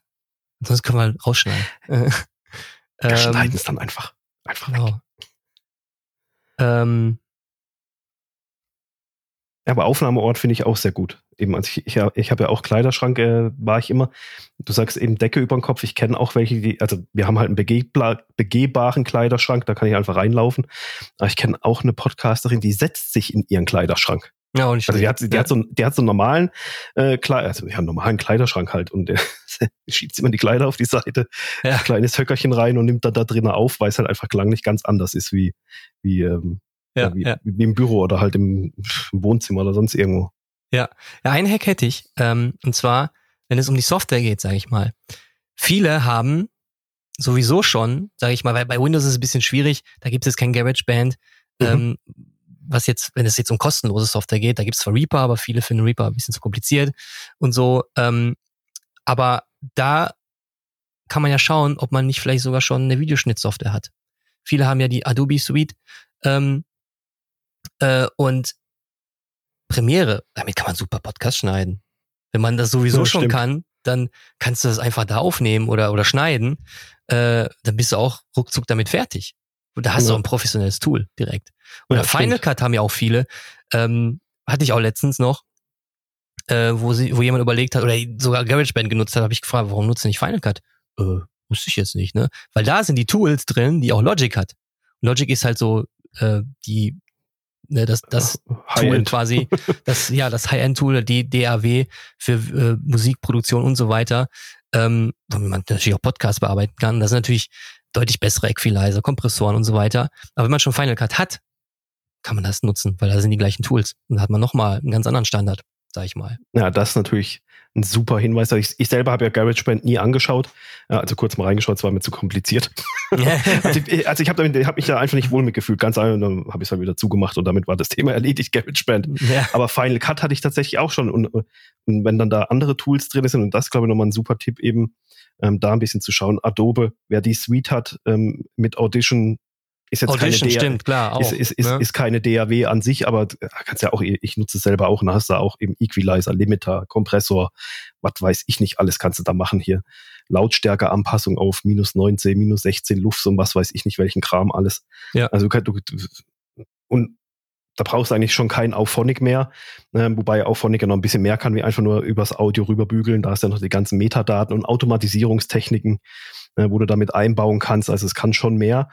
Sonst 0.61 0.83
können 0.83 0.99
wir 0.99 1.23
rausschneiden. 1.23 1.67
Äh, 1.89 2.11
ähm, 3.01 3.17
schneiden 3.17 3.55
es 3.55 3.65
dann 3.65 3.79
einfach. 3.79 4.15
Einfach 4.45 4.73
genau. 4.73 5.01
Ähm, 6.59 7.19
aber 9.73 9.85
Aufnahmeort 9.85 10.39
finde 10.39 10.53
ich 10.53 10.65
auch 10.65 10.77
sehr 10.77 10.93
gut. 10.93 11.23
Eben, 11.37 11.55
also 11.55 11.69
ich, 11.69 11.87
ich, 11.87 12.03
ich 12.15 12.31
habe 12.31 12.45
ja 12.45 12.49
auch 12.49 12.63
Kleiderschrank, 12.63 13.19
äh, 13.19 13.51
war 13.59 13.79
ich 13.79 13.91
immer. 13.91 14.11
Du 14.59 14.73
sagst 14.73 14.97
eben 14.97 15.17
Decke 15.17 15.41
über 15.41 15.57
den 15.57 15.63
Kopf. 15.63 15.83
Ich 15.83 15.95
kenne 15.95 16.19
auch 16.19 16.35
welche, 16.35 16.61
die, 16.61 16.81
also 16.81 16.99
wir 17.13 17.27
haben 17.27 17.39
halt 17.39 17.49
einen 17.49 17.57
begehbaren 17.57 19.05
Kleiderschrank, 19.05 19.67
da 19.67 19.75
kann 19.75 19.89
ich 19.89 19.97
einfach 19.97 20.17
reinlaufen. 20.17 20.67
Aber 21.19 21.27
ich 21.27 21.37
kenne 21.37 21.59
auch 21.61 21.83
eine 21.83 21.93
Podcasterin, 21.93 22.61
die 22.61 22.73
setzt 22.73 23.13
sich 23.13 23.35
in 23.35 23.45
ihren 23.49 23.65
Kleiderschrank. 23.65 24.33
Ja, 24.57 24.69
und 24.69 24.89
also 24.89 24.99
die 24.99 25.07
hat, 25.07 25.21
die, 25.21 25.29
ja. 25.31 25.41
hat 25.41 25.49
so, 25.49 25.63
die 25.69 25.85
hat 25.85 25.95
so 25.95 26.01
einen 26.01 26.07
normalen 26.07 26.51
äh, 26.95 27.19
Kleider, 27.19 27.49
also 27.49 27.67
ja, 27.67 27.77
einen 27.77 27.87
normalen 27.87 28.17
Kleiderschrank 28.17 28.73
halt 28.73 28.91
und 28.91 29.09
der 29.09 29.21
schiebt 29.89 30.19
immer 30.19 30.31
die 30.31 30.39
Kleider 30.39 30.67
auf 30.67 30.77
die 30.77 30.87
Seite, 30.87 31.27
ja. 31.63 31.77
kleines 31.79 32.17
Höckerchen 32.17 32.53
rein 32.53 32.79
und 32.79 32.87
nimmt 32.87 33.05
dann 33.05 33.13
da 33.13 33.25
drinnen 33.25 33.51
auf, 33.51 33.81
weil 33.81 33.91
es 33.91 33.99
halt 33.99 34.09
einfach 34.09 34.29
klanglich 34.29 34.63
ganz 34.63 34.85
anders 34.85 35.13
ist 35.13 35.33
wie, 35.33 35.53
wie 36.03 36.23
ähm, 36.23 36.61
ja, 36.97 37.15
wie, 37.15 37.23
ja. 37.23 37.39
wie 37.43 37.65
im 37.65 37.75
Büro 37.75 38.01
oder 38.01 38.21
halt 38.21 38.35
im, 38.35 38.73
im, 38.77 39.23
Wohnzimmer 39.23 39.63
oder 39.63 39.75
sonst 39.75 39.95
irgendwo. 39.95 40.31
Ja, 40.73 40.89
ja 41.25 41.31
ein 41.31 41.49
Hack 41.49 41.67
hätte 41.67 41.87
ich. 41.87 42.07
Ähm, 42.17 42.55
und 42.65 42.75
zwar, 42.75 43.13
wenn 43.49 43.59
es 43.59 43.69
um 43.69 43.75
die 43.75 43.83
Software 43.83 44.21
geht, 44.21 44.41
sage 44.41 44.57
ich 44.57 44.71
mal. 44.71 44.93
Viele 45.55 46.05
haben 46.05 46.49
sowieso 47.19 47.63
schon, 47.63 48.11
sage 48.17 48.35
ich 48.35 48.45
mal, 48.45 48.55
weil 48.55 48.67
bei 48.67 48.79
Windows 48.79 49.05
ist 49.05 49.11
es 49.11 49.17
ein 49.17 49.21
bisschen 49.21 49.43
schwierig, 49.43 49.83
da 50.01 50.11
gibt 50.11 50.27
es 50.27 50.37
kein 50.37 50.53
GarageBand. 50.53 51.17
Mhm. 51.61 51.67
Ähm, 51.67 51.97
was 52.69 52.87
jetzt, 52.87 53.13
wenn 53.15 53.27
es 53.27 53.37
jetzt 53.37 53.51
um 53.51 53.59
kostenlose 53.59 54.07
Software 54.07 54.41
geht, 54.41 54.59
da 54.59 54.65
gibt 54.65 54.75
es 54.75 54.83
zwar 54.83 54.93
Reaper, 54.93 55.21
aber 55.21 55.37
viele 55.37 55.63
finden 55.63 55.85
Reaper 55.85 56.07
ein 56.07 56.15
bisschen 56.15 56.35
zu 56.35 56.41
kompliziert 56.41 56.93
und 57.39 57.53
so. 57.53 57.85
Ähm, 57.97 58.37
aber 59.05 59.45
da 59.75 60.13
kann 61.09 61.23
man 61.23 61.31
ja 61.31 61.39
schauen, 61.39 61.79
ob 61.79 61.93
man 61.93 62.07
nicht 62.07 62.21
vielleicht 62.21 62.43
sogar 62.43 62.61
schon 62.61 62.83
eine 62.83 62.99
Videoschnittsoftware 62.99 63.73
hat. 63.73 63.91
Viele 64.43 64.67
haben 64.67 64.81
ja 64.81 64.89
die 64.89 65.07
Adobe 65.07 65.39
Suite 65.39 65.75
ähm, 66.25 66.65
äh, 67.81 68.07
und 68.17 68.55
Premiere, 69.69 70.25
damit 70.35 70.57
kann 70.57 70.67
man 70.67 70.77
super 70.77 71.01
Podcast 71.01 71.39
schneiden. 71.39 71.83
Wenn 72.33 72.41
man 72.41 72.57
das 72.57 72.71
sowieso 72.71 73.01
ja, 73.01 73.07
schon 73.07 73.21
stimmt. 73.23 73.33
kann, 73.33 73.65
dann 73.83 74.09
kannst 74.39 74.65
du 74.65 74.69
das 74.69 74.79
einfach 74.79 75.05
da 75.05 75.19
aufnehmen 75.19 75.69
oder, 75.69 75.93
oder 75.93 76.05
schneiden. 76.05 76.59
Äh, 77.09 77.49
dann 77.63 77.77
bist 77.77 77.93
du 77.93 77.97
auch 77.97 78.23
ruckzuck 78.37 78.67
damit 78.67 78.89
fertig. 78.89 79.35
Und 79.75 79.87
da 79.87 79.95
hast 79.95 80.05
ja. 80.05 80.09
du 80.09 80.15
auch 80.15 80.19
ein 80.19 80.23
professionelles 80.23 80.79
Tool 80.79 81.09
direkt. 81.19 81.51
Oder 81.89 82.01
ja, 82.01 82.07
Final 82.07 82.39
Cut 82.39 82.63
haben 82.63 82.75
ja 82.75 82.81
auch 82.81 82.91
viele. 82.91 83.27
Ähm, 83.73 84.21
hatte 84.47 84.65
ich 84.65 84.73
auch 84.73 84.81
letztens 84.81 85.19
noch, 85.19 85.43
äh, 86.47 86.73
wo, 86.73 86.93
sie, 86.93 87.17
wo 87.17 87.23
jemand 87.23 87.43
überlegt 87.43 87.75
hat, 87.75 87.83
oder 87.83 87.97
sogar 88.19 88.45
GarageBand 88.45 88.89
genutzt 88.89 89.15
hat, 89.17 89.23
habe 89.23 89.33
ich 89.33 89.41
gefragt, 89.41 89.71
warum 89.71 89.87
nutzt 89.87 90.05
du 90.05 90.09
nicht 90.09 90.19
Final 90.19 90.41
Cut? 90.41 90.61
Äh, 90.99 91.21
wusste 91.49 91.69
ich 91.69 91.77
jetzt 91.77 91.95
nicht, 91.95 92.15
ne? 92.15 92.29
Weil 92.55 92.65
da 92.65 92.83
sind 92.85 92.97
die 92.97 93.07
Tools 93.07 93.45
drin, 93.45 93.81
die 93.81 93.93
auch 93.93 94.03
Logic 94.03 94.35
hat. 94.37 94.53
Logic 95.01 95.29
ist 95.29 95.45
halt 95.45 95.59
so 95.59 95.85
äh, 96.19 96.43
die 96.67 96.99
ne, 97.69 97.87
das, 97.87 98.01
das 98.03 98.39
Tool 98.77 99.05
quasi, 99.05 99.49
das, 99.85 100.09
ja, 100.09 100.31
das 100.31 100.51
High-End-Tool, 100.51 101.05
die 101.05 101.29
DAW 101.29 101.87
für 102.19 102.33
äh, 102.33 102.77
Musikproduktion 102.83 103.63
und 103.63 103.77
so 103.77 103.89
weiter, 103.89 104.29
ähm, 104.73 105.13
wo 105.29 105.39
man 105.39 105.63
natürlich 105.69 105.95
auch 105.95 106.03
Podcasts 106.03 106.41
bearbeiten 106.41 106.75
kann. 106.79 107.01
Das 107.01 107.11
sind 107.11 107.19
natürlich 107.19 107.49
deutlich 107.93 108.21
bessere 108.21 108.49
Equalizer, 108.49 109.03
Kompressoren 109.03 109.57
und 109.57 109.65
so 109.65 109.75
weiter. 109.75 110.09
Aber 110.35 110.45
wenn 110.45 110.51
man 110.51 110.61
schon 110.61 110.73
Final 110.73 110.95
Cut 110.95 111.19
hat, 111.19 111.41
kann 112.23 112.35
man 112.35 112.45
das 112.45 112.63
nutzen, 112.63 112.97
weil 112.99 113.09
da 113.09 113.21
sind 113.21 113.31
die 113.31 113.37
gleichen 113.37 113.63
Tools. 113.63 113.93
Und 114.09 114.17
da 114.17 114.23
hat 114.23 114.31
man 114.31 114.41
nochmal 114.41 114.79
einen 114.79 114.91
ganz 114.91 115.07
anderen 115.07 115.25
Standard, 115.25 115.61
sag 115.93 116.05
ich 116.05 116.17
mal. 116.17 116.39
Ja, 116.53 116.71
das 116.71 116.91
ist 116.91 116.97
natürlich 116.97 117.41
ein 117.77 117.83
super 117.83 118.19
Hinweis. 118.19 118.51
Ich, 118.53 118.75
ich 118.79 118.89
selber 118.89 119.13
habe 119.13 119.27
ja 119.27 119.31
GarageBand 119.31 119.85
nie 119.85 119.99
angeschaut. 119.99 120.49
Also 120.89 121.17
kurz 121.17 121.37
mal 121.37 121.45
reingeschaut, 121.45 121.77
es 121.79 121.85
war 121.85 121.91
mir 121.91 122.01
zu 122.01 122.11
kompliziert. 122.11 122.71
also 123.63 123.81
ich, 123.87 124.09
also 124.09 124.23
ich 124.23 124.29
habe 124.29 124.65
hab 124.65 124.77
mich 124.77 124.87
da 124.87 124.99
einfach 124.99 125.17
nicht 125.17 125.31
wohl 125.31 125.43
mitgefühlt. 125.43 125.79
Ganz 125.81 125.99
einfach, 125.99 126.19
dann 126.21 126.47
habe 126.49 126.63
ich 126.63 126.69
es 126.69 126.71
halt 126.71 126.81
wieder 126.81 126.97
zugemacht 126.97 127.37
und 127.39 127.45
damit 127.45 127.67
war 127.67 127.77
das 127.77 127.89
Thema 127.89 128.13
erledigt, 128.15 128.53
GarageBand. 128.53 129.21
Ja. 129.21 129.49
Aber 129.53 129.69
Final 129.69 129.99
Cut 129.99 130.23
hatte 130.23 130.33
ich 130.33 130.41
tatsächlich 130.41 130.79
auch 130.79 130.91
schon. 130.91 131.11
Und, 131.11 131.27
und 131.27 131.45
wenn 131.87 132.19
dann 132.19 132.31
da 132.31 132.43
andere 132.45 132.77
Tools 132.77 133.09
drin 133.09 133.27
sind, 133.29 133.43
und 133.43 133.55
das 133.55 133.71
glaube 133.71 133.87
ich 133.87 133.89
nochmal 133.89 134.07
ein 134.07 134.13
super 134.13 134.39
Tipp 134.39 134.61
eben, 134.61 134.95
ähm, 135.43 135.61
da 135.61 135.73
ein 135.73 135.79
bisschen 135.79 136.01
zu 136.01 136.13
schauen. 136.13 136.39
Adobe, 136.43 136.93
wer 137.09 137.21
die 137.21 137.35
Suite 137.35 137.71
hat, 137.71 137.99
ähm, 138.07 138.45
mit 138.57 138.79
Audition 138.79 139.39
ist 139.91 140.03
jetzt 140.03 140.11
Audition, 140.11 140.49
keine 140.49 140.51
stimmt, 140.51 140.85
klar, 140.85 141.15
auch, 141.15 141.21
ist, 141.21 141.33
ist, 141.33 141.53
ist, 141.53 141.67
ne? 141.67 141.79
ist 141.81 141.93
keine 141.93 142.21
DAW 142.21 142.67
an 142.67 142.83
sich, 142.83 143.07
aber 143.07 143.29
äh, 143.41 143.49
kannst 143.65 143.83
ja 143.83 143.93
auch, 143.93 144.03
ich 144.03 144.37
nutze 144.37 144.59
es 144.59 144.65
selber 144.65 144.89
auch, 144.89 145.03
und 145.03 145.11
hast 145.11 145.31
da 145.31 145.39
auch 145.39 145.57
im 145.61 145.77
Equalizer, 145.79 146.35
Limiter, 146.35 146.87
Kompressor, 146.89 147.51
was 148.01 148.15
weiß 148.21 148.45
ich 148.47 148.61
nicht, 148.61 148.81
alles 148.81 148.99
kannst 148.99 149.19
du 149.19 149.23
da 149.23 149.33
machen 149.33 149.61
hier. 149.61 149.83
Lautstärkeanpassung 150.29 151.39
auf 151.39 151.65
minus 151.65 151.95
19, 151.95 152.37
minus 152.37 152.63
16 152.63 152.99
Luft 152.99 153.25
und 153.27 153.39
was 153.39 153.55
weiß 153.55 153.71
ich 153.75 153.85
nicht, 153.85 153.99
welchen 153.99 154.21
Kram 154.21 154.51
alles. 154.51 154.85
Ja. 155.13 155.27
Also 155.29 155.49
du, 155.49 155.79
und 156.89 157.17
da 157.77 157.85
brauchst 157.85 158.11
du 158.11 158.15
eigentlich 158.15 158.35
schon 158.35 158.49
kein 158.49 158.75
Auphonic 158.75 159.21
mehr, 159.21 159.51
äh, 159.93 160.09
wobei 160.11 160.45
Auphonic 160.45 160.83
ja 160.83 160.89
noch 160.89 160.97
ein 160.97 161.03
bisschen 161.03 161.23
mehr 161.23 161.37
kann, 161.37 161.55
wie 161.55 161.63
einfach 161.63 161.83
nur 161.83 162.01
übers 162.01 162.35
Audio 162.35 162.65
rüberbügeln. 162.65 163.23
Da 163.23 163.33
ist 163.33 163.43
ja 163.43 163.49
noch 163.49 163.61
die 163.61 163.69
ganzen 163.69 163.99
Metadaten 163.99 164.55
und 164.55 164.65
Automatisierungstechniken, 164.65 166.01
äh, 166.57 166.71
wo 166.71 166.79
du 166.79 166.87
damit 166.87 167.15
einbauen 167.15 167.59
kannst. 167.59 167.91
Also 167.91 168.07
es 168.07 168.15
kann 168.15 168.33
schon 168.33 168.57
mehr. 168.57 168.89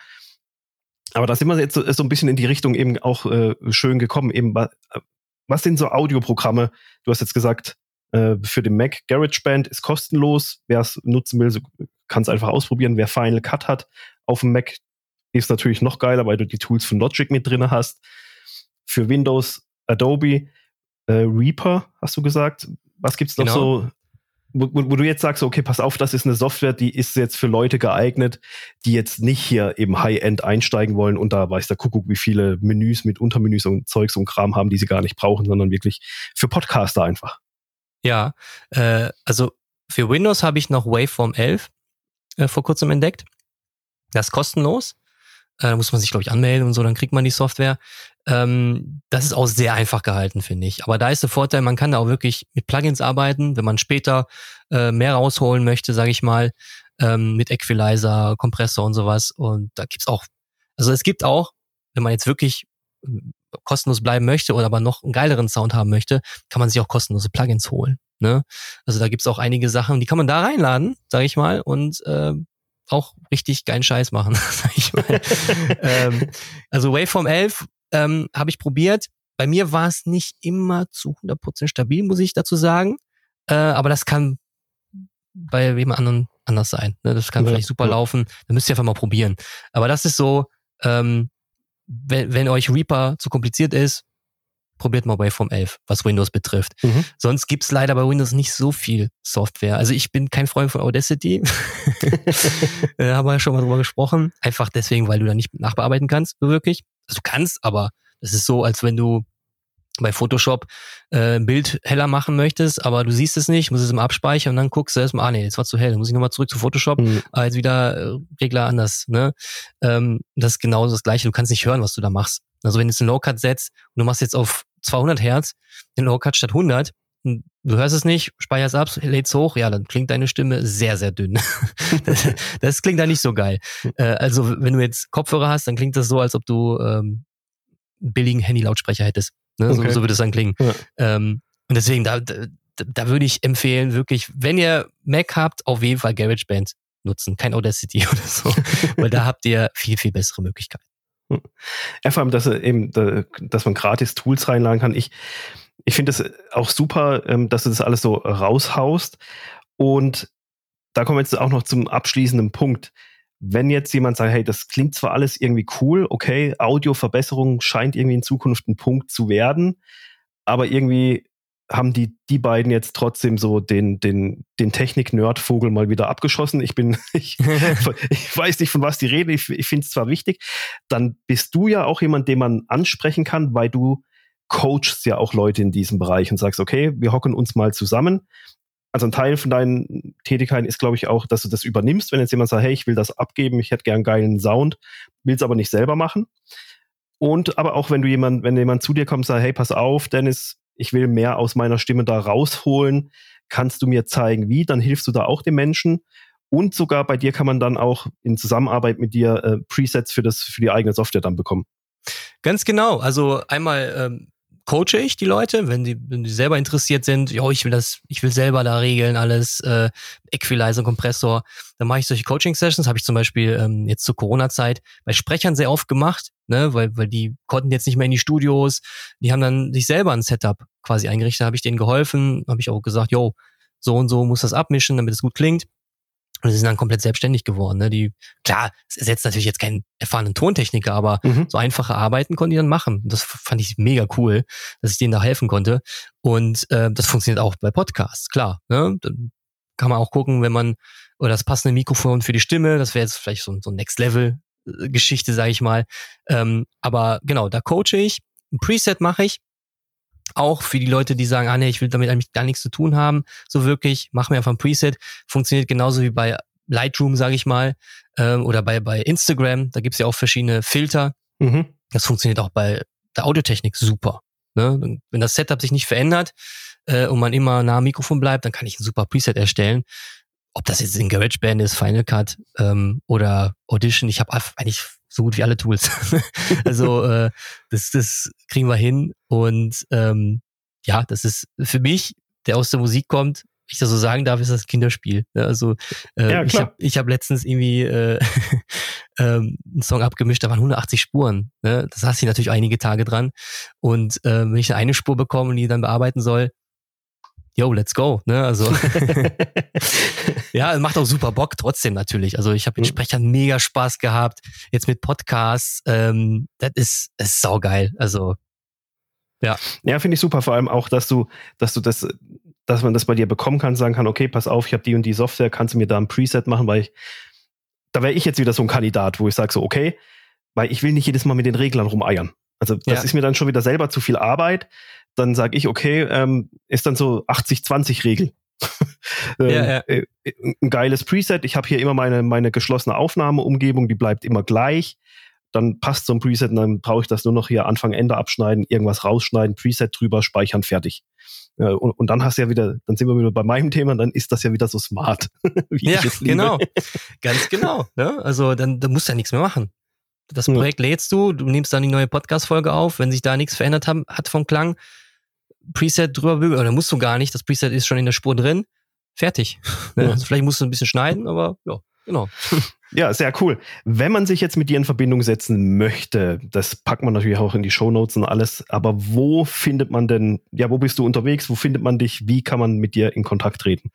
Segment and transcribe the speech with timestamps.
[1.13, 3.55] Aber da sind wir jetzt so, so ein bisschen in die Richtung eben auch äh,
[3.69, 4.31] schön gekommen.
[4.31, 4.53] Eben,
[5.47, 6.71] was sind so Audioprogramme?
[7.03, 7.77] Du hast jetzt gesagt,
[8.11, 10.63] äh, für den Mac GarageBand ist kostenlos.
[10.67, 11.59] Wer es nutzen will, so,
[12.07, 12.97] kann es einfach ausprobieren.
[12.97, 13.87] Wer Final Cut hat
[14.25, 14.75] auf dem Mac,
[15.33, 17.99] ist natürlich noch geiler, weil du die Tools von Logic mit drin hast.
[18.85, 20.47] Für Windows Adobe
[21.07, 22.67] äh, Reaper, hast du gesagt.
[22.99, 23.81] Was gibt's noch genau.
[23.81, 23.89] so
[24.53, 27.35] wo, wo, du jetzt sagst, okay, pass auf, das ist eine Software, die ist jetzt
[27.35, 28.39] für Leute geeignet,
[28.85, 32.57] die jetzt nicht hier eben High-End einsteigen wollen und da weiß der Kuckuck, wie viele
[32.61, 36.01] Menüs mit Untermenüs und Zeugs und Kram haben, die sie gar nicht brauchen, sondern wirklich
[36.35, 37.39] für Podcaster einfach.
[38.03, 38.33] Ja,
[38.69, 39.51] äh, also
[39.89, 41.69] für Windows habe ich noch Waveform 11
[42.37, 43.25] äh, vor kurzem entdeckt.
[44.11, 44.95] Das ist kostenlos.
[45.59, 47.77] Äh, da muss man sich, glaube ich, anmelden und so, dann kriegt man die Software.
[48.25, 50.83] Ähm, das ist auch sehr einfach gehalten, finde ich.
[50.85, 53.77] Aber da ist der Vorteil, man kann da auch wirklich mit Plugins arbeiten, wenn man
[53.77, 54.27] später
[54.71, 56.51] äh, mehr rausholen möchte, sage ich mal,
[56.99, 59.31] ähm, mit Equalizer, Kompressor und sowas.
[59.31, 60.25] Und da gibt's auch,
[60.77, 61.51] also es gibt auch,
[61.93, 62.65] wenn man jetzt wirklich
[63.05, 63.09] äh,
[63.63, 66.87] kostenlos bleiben möchte oder aber noch einen geileren Sound haben möchte, kann man sich auch
[66.87, 67.99] kostenlose Plugins holen.
[68.19, 68.43] Ne?
[68.85, 72.01] Also da gibt's auch einige Sachen, die kann man da reinladen, sage ich mal, und
[72.05, 72.33] äh,
[72.89, 75.21] auch richtig geilen Scheiß machen, sag ich mal.
[75.81, 76.29] ähm,
[76.69, 79.07] also Waveform 11 ähm, habe ich probiert.
[79.37, 82.97] Bei mir war es nicht immer zu 100% stabil, muss ich dazu sagen.
[83.47, 84.37] Äh, aber das kann
[85.33, 86.95] bei wem anderen anders sein.
[87.03, 87.13] Ne?
[87.13, 87.91] Das kann ja, vielleicht super ja.
[87.91, 88.25] laufen.
[88.47, 89.35] Da müsst ihr einfach mal probieren.
[89.71, 90.45] Aber das ist so,
[90.83, 91.29] ähm,
[91.87, 94.03] wenn, wenn euch Reaper zu kompliziert ist,
[94.83, 96.73] probiert mal Waveform 11, was Windows betrifft.
[96.83, 97.05] Mhm.
[97.17, 99.77] Sonst gibt's leider bei Windows nicht so viel Software.
[99.77, 101.41] Also ich bin kein Freund von Audacity.
[102.97, 104.33] da haben wir ja schon mal drüber gesprochen.
[104.41, 106.81] Einfach deswegen, weil du da nicht nachbearbeiten kannst, so wirklich.
[107.07, 109.23] Also du kannst, aber das ist so, als wenn du
[109.99, 110.65] bei Photoshop
[111.11, 114.51] äh, ein Bild heller machen möchtest, aber du siehst es nicht, musst es im abspeichern
[114.51, 116.31] und dann guckst du erstmal, ah nee, jetzt war zu hell, dann muss ich nochmal
[116.31, 117.21] zurück zu Photoshop, mhm.
[117.35, 119.05] jetzt wieder äh, Regler anders.
[119.07, 119.33] Ne?
[119.81, 122.41] Ähm, das ist genau das Gleiche, du kannst nicht hören, was du da machst.
[122.63, 125.53] Also wenn du jetzt einen Low-Cut setzt und du machst jetzt auf 200 Hertz
[125.97, 126.91] den Low-Cut statt 100,
[127.23, 131.11] du hörst es nicht, speicherst ab, lädst hoch, ja, dann klingt deine Stimme sehr, sehr
[131.11, 131.39] dünn.
[132.05, 132.27] das,
[132.59, 133.59] das, klingt da nicht so geil.
[133.95, 137.25] Äh, also wenn du jetzt Kopfhörer hast, dann klingt das so, als ob du ähm,
[137.99, 139.31] billigen Handy-Lautsprecher hättest.
[139.59, 139.69] Ne?
[139.69, 139.87] Okay.
[139.87, 140.55] So, so würde es dann klingen.
[140.59, 140.73] Ja.
[140.97, 142.45] Ähm, und deswegen, da, da,
[142.75, 146.73] da würde ich empfehlen, wirklich, wenn ihr Mac habt, auf jeden Fall GarageBand
[147.03, 148.53] nutzen, kein Audacity oder so,
[148.97, 150.85] weil da habt ihr viel, viel bessere Möglichkeiten.
[152.03, 154.93] Ja, vor allem, dass, eben, dass man gratis Tools reinladen kann.
[154.93, 155.09] Ich,
[155.85, 159.17] ich finde es auch super, ähm, dass du das alles so raushaust.
[159.77, 160.29] Und
[160.93, 162.91] da kommen wir jetzt auch noch zum abschließenden Punkt.
[163.45, 168.15] Wenn jetzt jemand sagt, hey, das klingt zwar alles irgendwie cool, okay, Audioverbesserung scheint irgendwie
[168.15, 169.81] in Zukunft ein Punkt zu werden,
[170.45, 171.25] aber irgendwie
[171.71, 176.61] haben die, die beiden jetzt trotzdem so den, den, den Technik-Nerd-Vogel mal wieder abgeschossen.
[176.61, 177.37] Ich bin, ich,
[178.09, 179.31] ich weiß nicht, von was die reden.
[179.31, 180.41] Ich, ich finde es zwar wichtig.
[180.87, 184.03] Dann bist du ja auch jemand, den man ansprechen kann, weil du
[184.47, 188.27] coachst ja auch Leute in diesem Bereich und sagst, okay, wir hocken uns mal zusammen.
[188.93, 192.19] Also ein Teil von deinen Tätigkeiten ist, glaube ich, auch, dass du das übernimmst, wenn
[192.19, 194.77] jetzt jemand sagt, hey, ich will das abgeben, ich hätte gern geilen Sound,
[195.23, 196.27] will es aber nicht selber machen.
[197.17, 199.71] Und aber auch wenn du jemand, wenn jemand zu dir kommt und sagt, hey, pass
[199.71, 203.11] auf, Dennis, ich will mehr aus meiner Stimme da rausholen,
[203.49, 206.03] kannst du mir zeigen, wie, dann hilfst du da auch dem Menschen.
[206.49, 210.21] Und sogar bei dir kann man dann auch in Zusammenarbeit mit dir äh, Presets für
[210.21, 211.65] das für die eigene Software dann bekommen.
[212.43, 212.99] Ganz genau.
[212.99, 214.32] Also einmal ähm,
[214.65, 217.99] coache ich die Leute, wenn die, wenn die selber interessiert sind, ja, ich will das,
[218.07, 219.89] ich will selber da regeln, alles, äh,
[220.31, 221.43] Equalizer, Kompressor,
[221.77, 225.55] dann mache ich solche Coaching-Sessions, habe ich zum Beispiel ähm, jetzt zur Corona-Zeit bei Sprechern
[225.55, 228.81] sehr oft gemacht, ne, weil, weil die konnten jetzt nicht mehr in die Studios,
[229.19, 232.69] die haben dann sich selber ein Setup quasi eingerichtet, habe ich denen geholfen, habe ich
[232.69, 233.33] auch gesagt, yo,
[233.79, 235.65] so und so muss das abmischen, damit es gut klingt.
[236.43, 237.77] Und sie sind dann komplett selbstständig geworden.
[237.77, 237.89] Ne?
[237.89, 238.13] Die,
[238.43, 241.45] klar, es ersetzt natürlich jetzt keinen erfahrenen Tontechniker, aber mhm.
[241.49, 243.01] so einfache Arbeiten konnten die dann machen.
[243.05, 244.43] Das fand ich mega cool,
[244.81, 245.79] dass ich denen da helfen konnte.
[246.21, 248.59] Und äh, das funktioniert auch bei Podcasts, klar.
[248.67, 248.97] Ne?
[248.99, 249.31] Dann
[249.77, 250.75] kann man auch gucken, wenn man,
[251.17, 255.31] oder das passende Mikrofon für die Stimme, das wäre jetzt vielleicht so, so ein Next-Level-Geschichte,
[255.31, 255.85] äh, sage ich mal.
[256.27, 258.19] Ähm, aber genau, da coache ich.
[258.51, 259.39] Ein Preset mache ich,
[260.35, 262.69] auch für die Leute, die sagen, ah nee, ich will damit eigentlich gar nichts zu
[262.69, 264.97] tun haben, so wirklich, mach mir einfach ein Preset.
[265.27, 267.75] Funktioniert genauso wie bei Lightroom, sage ich mal,
[268.17, 271.13] ähm, oder bei, bei Instagram, da gibt's ja auch verschiedene Filter.
[271.39, 271.73] Mhm.
[271.91, 272.81] Das funktioniert auch bei
[273.15, 274.21] der Audiotechnik super.
[274.55, 274.99] Ne?
[275.11, 276.31] Wenn das Setup sich nicht verändert
[276.85, 279.83] äh, und man immer nah am Mikrofon bleibt, dann kann ich ein super Preset erstellen.
[280.53, 285.23] Ob das jetzt in GarageBand ist, Final Cut ähm, oder Audition, ich habe eigentlich so
[285.23, 285.89] gut wie alle Tools.
[286.65, 287.31] also äh,
[287.69, 289.13] das, das kriegen wir hin.
[289.27, 290.41] Und ähm,
[290.85, 293.43] ja, das ist für mich, der aus der Musik kommt,
[293.73, 295.25] ich das so sagen darf, ist das Kinderspiel.
[295.33, 295.75] Also
[296.15, 298.19] äh, ja, ich habe ich hab letztens irgendwie äh,
[299.19, 301.51] ähm, einen Song abgemischt, da waren 180 Spuren.
[301.61, 301.87] Ne?
[301.89, 303.31] Das saß ich natürlich einige Tage dran.
[303.79, 306.51] Und äh, wenn ich eine Spur bekomme und die dann bearbeiten soll,
[307.55, 308.21] yo, let's go.
[308.25, 308.43] Ne?
[308.45, 308.71] Also
[310.53, 312.37] ja, macht auch super Bock trotzdem natürlich.
[312.37, 312.93] Also ich habe mit mhm.
[312.93, 314.39] Sprechern mega Spaß gehabt.
[314.71, 317.91] Jetzt mit Podcasts, ähm, das ist, ist saugeil.
[317.97, 318.35] Also
[319.41, 319.57] ja.
[319.83, 320.41] Ja, finde ich super.
[320.41, 321.27] Vor allem auch, dass du,
[321.57, 322.07] dass du das,
[322.65, 324.95] dass man das bei dir bekommen kann, sagen kann, okay, pass auf, ich habe die
[324.95, 326.93] und die Software, kannst du mir da ein Preset machen, weil ich,
[327.91, 329.97] da wäre ich jetzt wieder so ein Kandidat, wo ich sage so, okay,
[330.55, 332.31] weil ich will nicht jedes Mal mit den Reglern rumeiern.
[332.59, 333.03] Also das ja.
[333.03, 334.69] ist mir dann schon wieder selber zu viel Arbeit.
[335.15, 338.31] Dann sage ich, okay, ähm, ist dann so 80-20-Regel.
[339.39, 339.79] ähm, ja, ja.
[339.87, 340.05] Äh,
[340.61, 341.45] ein geiles Preset.
[341.45, 344.97] Ich habe hier immer meine, meine geschlossene Aufnahmeumgebung, die bleibt immer gleich.
[345.51, 348.17] Dann passt so ein Preset und dann brauche ich das nur noch hier Anfang, Ende
[348.17, 351.03] abschneiden, irgendwas rausschneiden, Preset drüber, speichern, fertig.
[351.57, 353.95] Ja, und, und dann hast du ja wieder, dann sind wir wieder bei meinem Thema,
[353.95, 355.27] dann ist das ja wieder so smart.
[355.69, 356.57] ja, genau.
[357.21, 357.85] Ganz genau.
[357.95, 358.19] Ne?
[358.23, 359.71] Also dann, dann musst du ja nichts mehr machen.
[360.29, 360.87] Das Projekt ja.
[360.87, 364.03] lädst du, du nimmst dann die neue Podcast-Folge auf, wenn sich da nichts verändert haben,
[364.07, 364.75] hat vom Klang,
[365.73, 368.35] Preset drüber bügeln, oder musst du gar nicht, das Preset ist schon in der Spur
[368.35, 368.65] drin,
[369.15, 369.59] fertig.
[369.95, 370.03] Ja.
[370.11, 372.29] Also vielleicht musst du ein bisschen schneiden, aber ja, genau.
[372.95, 373.59] Ja, sehr cool.
[373.85, 377.55] Wenn man sich jetzt mit dir in Verbindung setzen möchte, das packt man natürlich auch
[377.55, 381.05] in die Show Notes und alles, aber wo findet man denn, ja, wo bist du
[381.05, 383.89] unterwegs, wo findet man dich, wie kann man mit dir in Kontakt treten?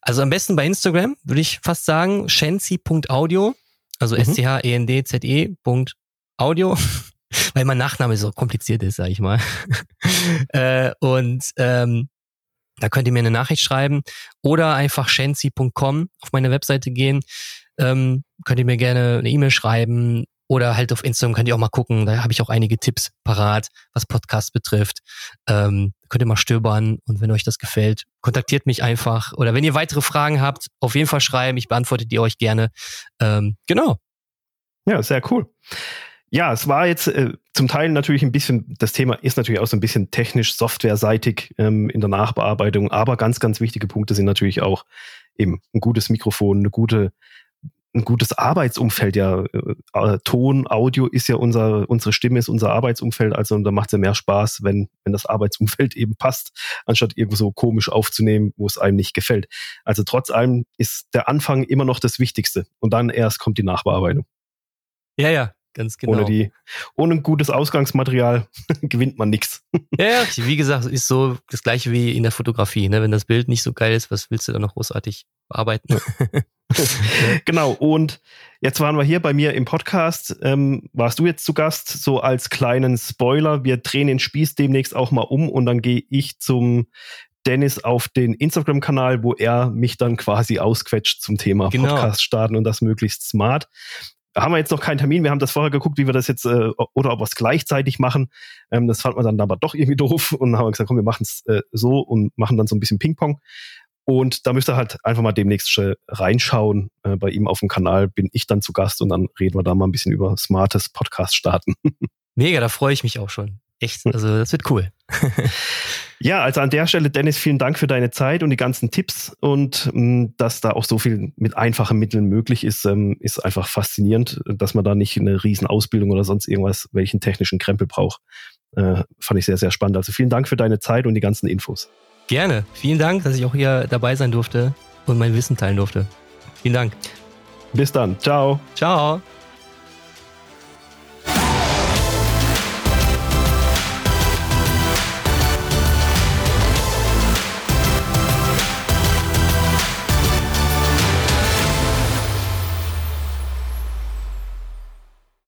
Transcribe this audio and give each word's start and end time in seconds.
Also 0.00 0.22
am 0.22 0.30
besten 0.30 0.54
bei 0.54 0.64
Instagram, 0.66 1.16
würde 1.24 1.40
ich 1.40 1.58
fast 1.62 1.84
sagen, 1.84 2.28
shenzi.audio. 2.28 3.54
Also 3.98 4.14
mhm. 4.14 4.22
S-C-H-E-N-D-Z-E 4.22 5.54
Audio, 6.36 6.76
weil 7.54 7.64
mein 7.64 7.78
Nachname 7.78 8.16
so 8.16 8.30
kompliziert 8.32 8.82
ist, 8.82 8.96
sag 8.96 9.08
ich 9.08 9.20
mal. 9.20 9.40
äh, 10.48 10.92
und 11.00 11.44
ähm, 11.56 12.08
da 12.78 12.88
könnt 12.88 13.06
ihr 13.06 13.12
mir 13.12 13.20
eine 13.20 13.30
Nachricht 13.30 13.62
schreiben 13.62 14.02
oder 14.42 14.74
einfach 14.74 15.08
shenzi.com 15.08 16.08
auf 16.20 16.32
meine 16.32 16.50
Webseite 16.50 16.90
gehen. 16.90 17.20
Ähm, 17.78 18.24
könnt 18.44 18.58
ihr 18.58 18.64
mir 18.64 18.76
gerne 18.76 19.18
eine 19.18 19.28
E-Mail 19.28 19.50
schreiben 19.50 20.24
oder 20.48 20.76
halt 20.76 20.92
auf 20.92 21.04
Instagram 21.04 21.34
könnt 21.34 21.48
ihr 21.48 21.54
auch 21.54 21.60
mal 21.60 21.68
gucken. 21.68 22.06
Da 22.06 22.22
habe 22.22 22.32
ich 22.32 22.42
auch 22.42 22.48
einige 22.48 22.78
Tipps 22.78 23.10
parat, 23.24 23.68
was 23.92 24.06
Podcasts 24.06 24.50
betrifft. 24.50 24.98
Ähm, 25.48 25.94
könnt 26.08 26.22
ihr 26.22 26.26
mal 26.26 26.36
stöbern 26.36 26.98
und 27.06 27.20
wenn 27.20 27.30
euch 27.30 27.44
das 27.44 27.58
gefällt, 27.58 28.04
kontaktiert 28.20 28.66
mich 28.66 28.82
einfach. 28.82 29.32
Oder 29.34 29.54
wenn 29.54 29.64
ihr 29.64 29.74
weitere 29.74 30.02
Fragen 30.02 30.40
habt, 30.40 30.66
auf 30.80 30.94
jeden 30.94 31.08
Fall 31.08 31.20
schreiben. 31.20 31.58
Ich 31.58 31.68
beantworte 31.68 32.06
die 32.06 32.18
euch 32.18 32.38
gerne. 32.38 32.68
Ähm, 33.20 33.56
genau. 33.66 33.98
Ja, 34.86 35.02
sehr 35.02 35.22
cool. 35.30 35.46
Ja, 36.34 36.52
es 36.52 36.66
war 36.66 36.88
jetzt 36.88 37.06
äh, 37.06 37.32
zum 37.52 37.68
Teil 37.68 37.90
natürlich 37.90 38.24
ein 38.24 38.32
bisschen, 38.32 38.74
das 38.80 38.90
Thema 38.90 39.14
ist 39.14 39.36
natürlich 39.36 39.60
auch 39.60 39.68
so 39.68 39.76
ein 39.76 39.80
bisschen 39.80 40.10
technisch, 40.10 40.56
softwareseitig 40.56 41.54
ähm, 41.58 41.88
in 41.88 42.00
der 42.00 42.08
Nachbearbeitung, 42.08 42.90
aber 42.90 43.16
ganz, 43.16 43.38
ganz 43.38 43.60
wichtige 43.60 43.86
Punkte 43.86 44.16
sind 44.16 44.24
natürlich 44.24 44.60
auch 44.60 44.84
eben 45.38 45.60
ein 45.72 45.78
gutes 45.78 46.10
Mikrofon, 46.10 46.58
eine 46.58 46.70
gute 46.70 47.12
ein 47.96 48.04
gutes 48.04 48.32
Arbeitsumfeld, 48.32 49.14
ja, 49.14 49.44
äh, 49.44 49.74
äh, 49.92 50.18
Ton, 50.24 50.66
Audio 50.66 51.06
ist 51.06 51.28
ja 51.28 51.36
unser, 51.36 51.88
unsere 51.88 52.12
Stimme 52.12 52.40
ist 52.40 52.48
unser 52.48 52.72
Arbeitsumfeld, 52.72 53.36
also 53.36 53.56
da 53.60 53.70
macht 53.70 53.90
es 53.90 53.92
ja 53.92 53.98
mehr 53.98 54.16
Spaß, 54.16 54.64
wenn, 54.64 54.88
wenn 55.04 55.12
das 55.12 55.26
Arbeitsumfeld 55.26 55.94
eben 55.96 56.16
passt, 56.16 56.50
anstatt 56.84 57.12
irgendwo 57.16 57.36
so 57.36 57.52
komisch 57.52 57.88
aufzunehmen, 57.88 58.52
wo 58.56 58.66
es 58.66 58.76
einem 58.76 58.96
nicht 58.96 59.14
gefällt. 59.14 59.46
Also 59.84 60.02
trotz 60.02 60.30
allem 60.30 60.66
ist 60.78 61.14
der 61.14 61.28
Anfang 61.28 61.62
immer 61.62 61.84
noch 61.84 62.00
das 62.00 62.18
Wichtigste. 62.18 62.66
Und 62.80 62.92
dann 62.92 63.10
erst 63.10 63.38
kommt 63.38 63.58
die 63.58 63.62
Nachbearbeitung. 63.62 64.26
Ja, 65.16 65.30
ja, 65.30 65.52
Ganz 65.74 65.98
genau. 65.98 66.12
Ohne, 66.12 66.24
die, 66.24 66.52
ohne 66.96 67.14
ein 67.14 67.22
gutes 67.22 67.50
Ausgangsmaterial 67.50 68.46
gewinnt 68.82 69.18
man 69.18 69.28
nichts. 69.28 69.62
Ja, 69.98 70.24
wie 70.36 70.56
gesagt, 70.56 70.86
ist 70.86 71.08
so 71.08 71.36
das 71.50 71.62
gleiche 71.62 71.90
wie 71.90 72.16
in 72.16 72.22
der 72.22 72.32
Fotografie. 72.32 72.88
Ne? 72.88 73.02
Wenn 73.02 73.10
das 73.10 73.24
Bild 73.24 73.48
nicht 73.48 73.62
so 73.62 73.72
geil 73.72 73.94
ist, 73.94 74.10
was 74.10 74.30
willst 74.30 74.48
du 74.48 74.52
dann 74.52 74.62
noch 74.62 74.74
großartig 74.74 75.26
bearbeiten? 75.48 76.00
genau, 77.44 77.72
und 77.72 78.20
jetzt 78.60 78.80
waren 78.80 78.96
wir 78.96 79.04
hier 79.04 79.20
bei 79.20 79.32
mir 79.32 79.54
im 79.54 79.64
Podcast. 79.64 80.36
Ähm, 80.42 80.88
warst 80.92 81.18
du 81.18 81.26
jetzt 81.26 81.44
zu 81.44 81.54
Gast, 81.54 81.88
so 81.88 82.20
als 82.20 82.50
kleinen 82.50 82.96
Spoiler. 82.96 83.64
Wir 83.64 83.76
drehen 83.76 84.06
den 84.06 84.20
Spieß 84.20 84.54
demnächst 84.54 84.94
auch 84.94 85.10
mal 85.10 85.22
um 85.22 85.48
und 85.48 85.66
dann 85.66 85.82
gehe 85.82 86.04
ich 86.08 86.38
zum 86.38 86.86
Dennis 87.46 87.82
auf 87.82 88.08
den 88.08 88.32
Instagram-Kanal, 88.32 89.22
wo 89.22 89.34
er 89.34 89.70
mich 89.70 89.98
dann 89.98 90.16
quasi 90.16 90.58
ausquetscht 90.58 91.20
zum 91.20 91.36
Thema 91.36 91.68
genau. 91.68 91.88
Podcast 91.88 92.22
starten 92.22 92.56
und 92.56 92.64
das 92.64 92.80
möglichst 92.80 93.28
smart 93.28 93.68
haben 94.36 94.52
wir 94.52 94.58
jetzt 94.58 94.70
noch 94.70 94.80
keinen 94.80 94.98
Termin. 94.98 95.22
Wir 95.22 95.30
haben 95.30 95.38
das 95.38 95.52
vorher 95.52 95.70
geguckt, 95.70 95.98
wie 95.98 96.06
wir 96.06 96.12
das 96.12 96.26
jetzt 96.26 96.44
äh, 96.44 96.70
oder 96.94 97.12
ob 97.12 97.20
wir 97.20 97.24
es 97.24 97.34
gleichzeitig 97.34 97.98
machen. 97.98 98.30
Ähm, 98.70 98.88
das 98.88 99.00
fand 99.00 99.16
man 99.16 99.24
dann 99.24 99.40
aber 99.40 99.56
doch 99.56 99.74
irgendwie 99.74 99.96
doof 99.96 100.32
und 100.32 100.56
haben 100.56 100.72
gesagt, 100.72 100.88
komm, 100.88 100.96
wir 100.96 101.04
machen 101.04 101.22
es 101.22 101.42
äh, 101.46 101.62
so 101.72 102.00
und 102.00 102.36
machen 102.36 102.56
dann 102.56 102.66
so 102.66 102.76
ein 102.76 102.80
bisschen 102.80 102.98
Ping-Pong. 102.98 103.40
Und 104.06 104.46
da 104.46 104.52
müsst 104.52 104.68
ihr 104.68 104.76
halt 104.76 104.98
einfach 105.02 105.22
mal 105.22 105.32
demnächst 105.32 105.80
reinschauen. 106.08 106.90
Äh, 107.04 107.16
bei 107.16 107.30
ihm 107.30 107.48
auf 107.48 107.60
dem 107.60 107.68
Kanal 107.68 108.08
bin 108.08 108.28
ich 108.32 108.46
dann 108.46 108.60
zu 108.60 108.72
Gast 108.72 109.00
und 109.00 109.08
dann 109.08 109.28
reden 109.40 109.58
wir 109.58 109.62
da 109.62 109.74
mal 109.74 109.86
ein 109.86 109.92
bisschen 109.92 110.12
über 110.12 110.36
smartes 110.36 110.90
Podcast 110.90 111.34
starten. 111.34 111.74
Mega, 112.34 112.60
da 112.60 112.68
freue 112.68 112.92
ich 112.92 113.02
mich 113.02 113.18
auch 113.18 113.30
schon. 113.30 113.60
Echt, 113.80 114.04
also 114.06 114.28
das 114.28 114.52
wird 114.52 114.70
cool. 114.70 114.92
ja, 116.20 116.42
also 116.42 116.60
an 116.60 116.70
der 116.70 116.86
Stelle, 116.86 117.10
Dennis, 117.10 117.36
vielen 117.36 117.58
Dank 117.58 117.78
für 117.78 117.86
deine 117.86 118.10
Zeit 118.10 118.42
und 118.42 118.50
die 118.50 118.56
ganzen 118.56 118.90
Tipps 118.90 119.36
und 119.40 119.90
mh, 119.92 120.00
mm, 120.00 120.34
dass 120.36 120.60
da 120.60 120.70
auch 120.70 120.84
so 120.84 120.98
viel 120.98 121.32
mit 121.36 121.56
einfachen 121.56 121.98
Mitteln 121.98 122.26
möglich 122.26 122.64
ist, 122.64 122.84
ähm, 122.84 123.16
ist 123.20 123.44
einfach 123.44 123.66
faszinierend, 123.66 124.40
dass 124.46 124.74
man 124.74 124.84
da 124.84 124.94
nicht 124.94 125.18
eine 125.18 125.42
riesen 125.44 125.66
Ausbildung 125.66 126.10
oder 126.10 126.24
sonst 126.24 126.48
irgendwas, 126.48 126.88
welchen 126.92 127.20
technischen 127.20 127.58
Krempel 127.58 127.86
braucht. 127.86 128.20
Äh, 128.76 129.02
fand 129.20 129.38
ich 129.38 129.46
sehr, 129.46 129.56
sehr 129.56 129.70
spannend. 129.70 129.96
Also 129.96 130.12
vielen 130.12 130.30
Dank 130.30 130.48
für 130.48 130.56
deine 130.56 130.78
Zeit 130.78 131.06
und 131.06 131.14
die 131.14 131.20
ganzen 131.20 131.46
Infos. 131.46 131.90
Gerne. 132.26 132.64
Vielen 132.72 132.98
Dank, 132.98 133.24
dass 133.24 133.36
ich 133.36 133.44
auch 133.44 133.54
hier 133.54 133.86
dabei 133.88 134.16
sein 134.16 134.32
durfte 134.32 134.74
und 135.06 135.18
mein 135.18 135.34
Wissen 135.34 135.56
teilen 135.56 135.76
durfte. 135.76 136.06
Vielen 136.62 136.74
Dank. 136.74 136.92
Bis 137.72 137.92
dann. 137.92 138.18
Ciao. 138.18 138.60
Ciao. 138.74 139.20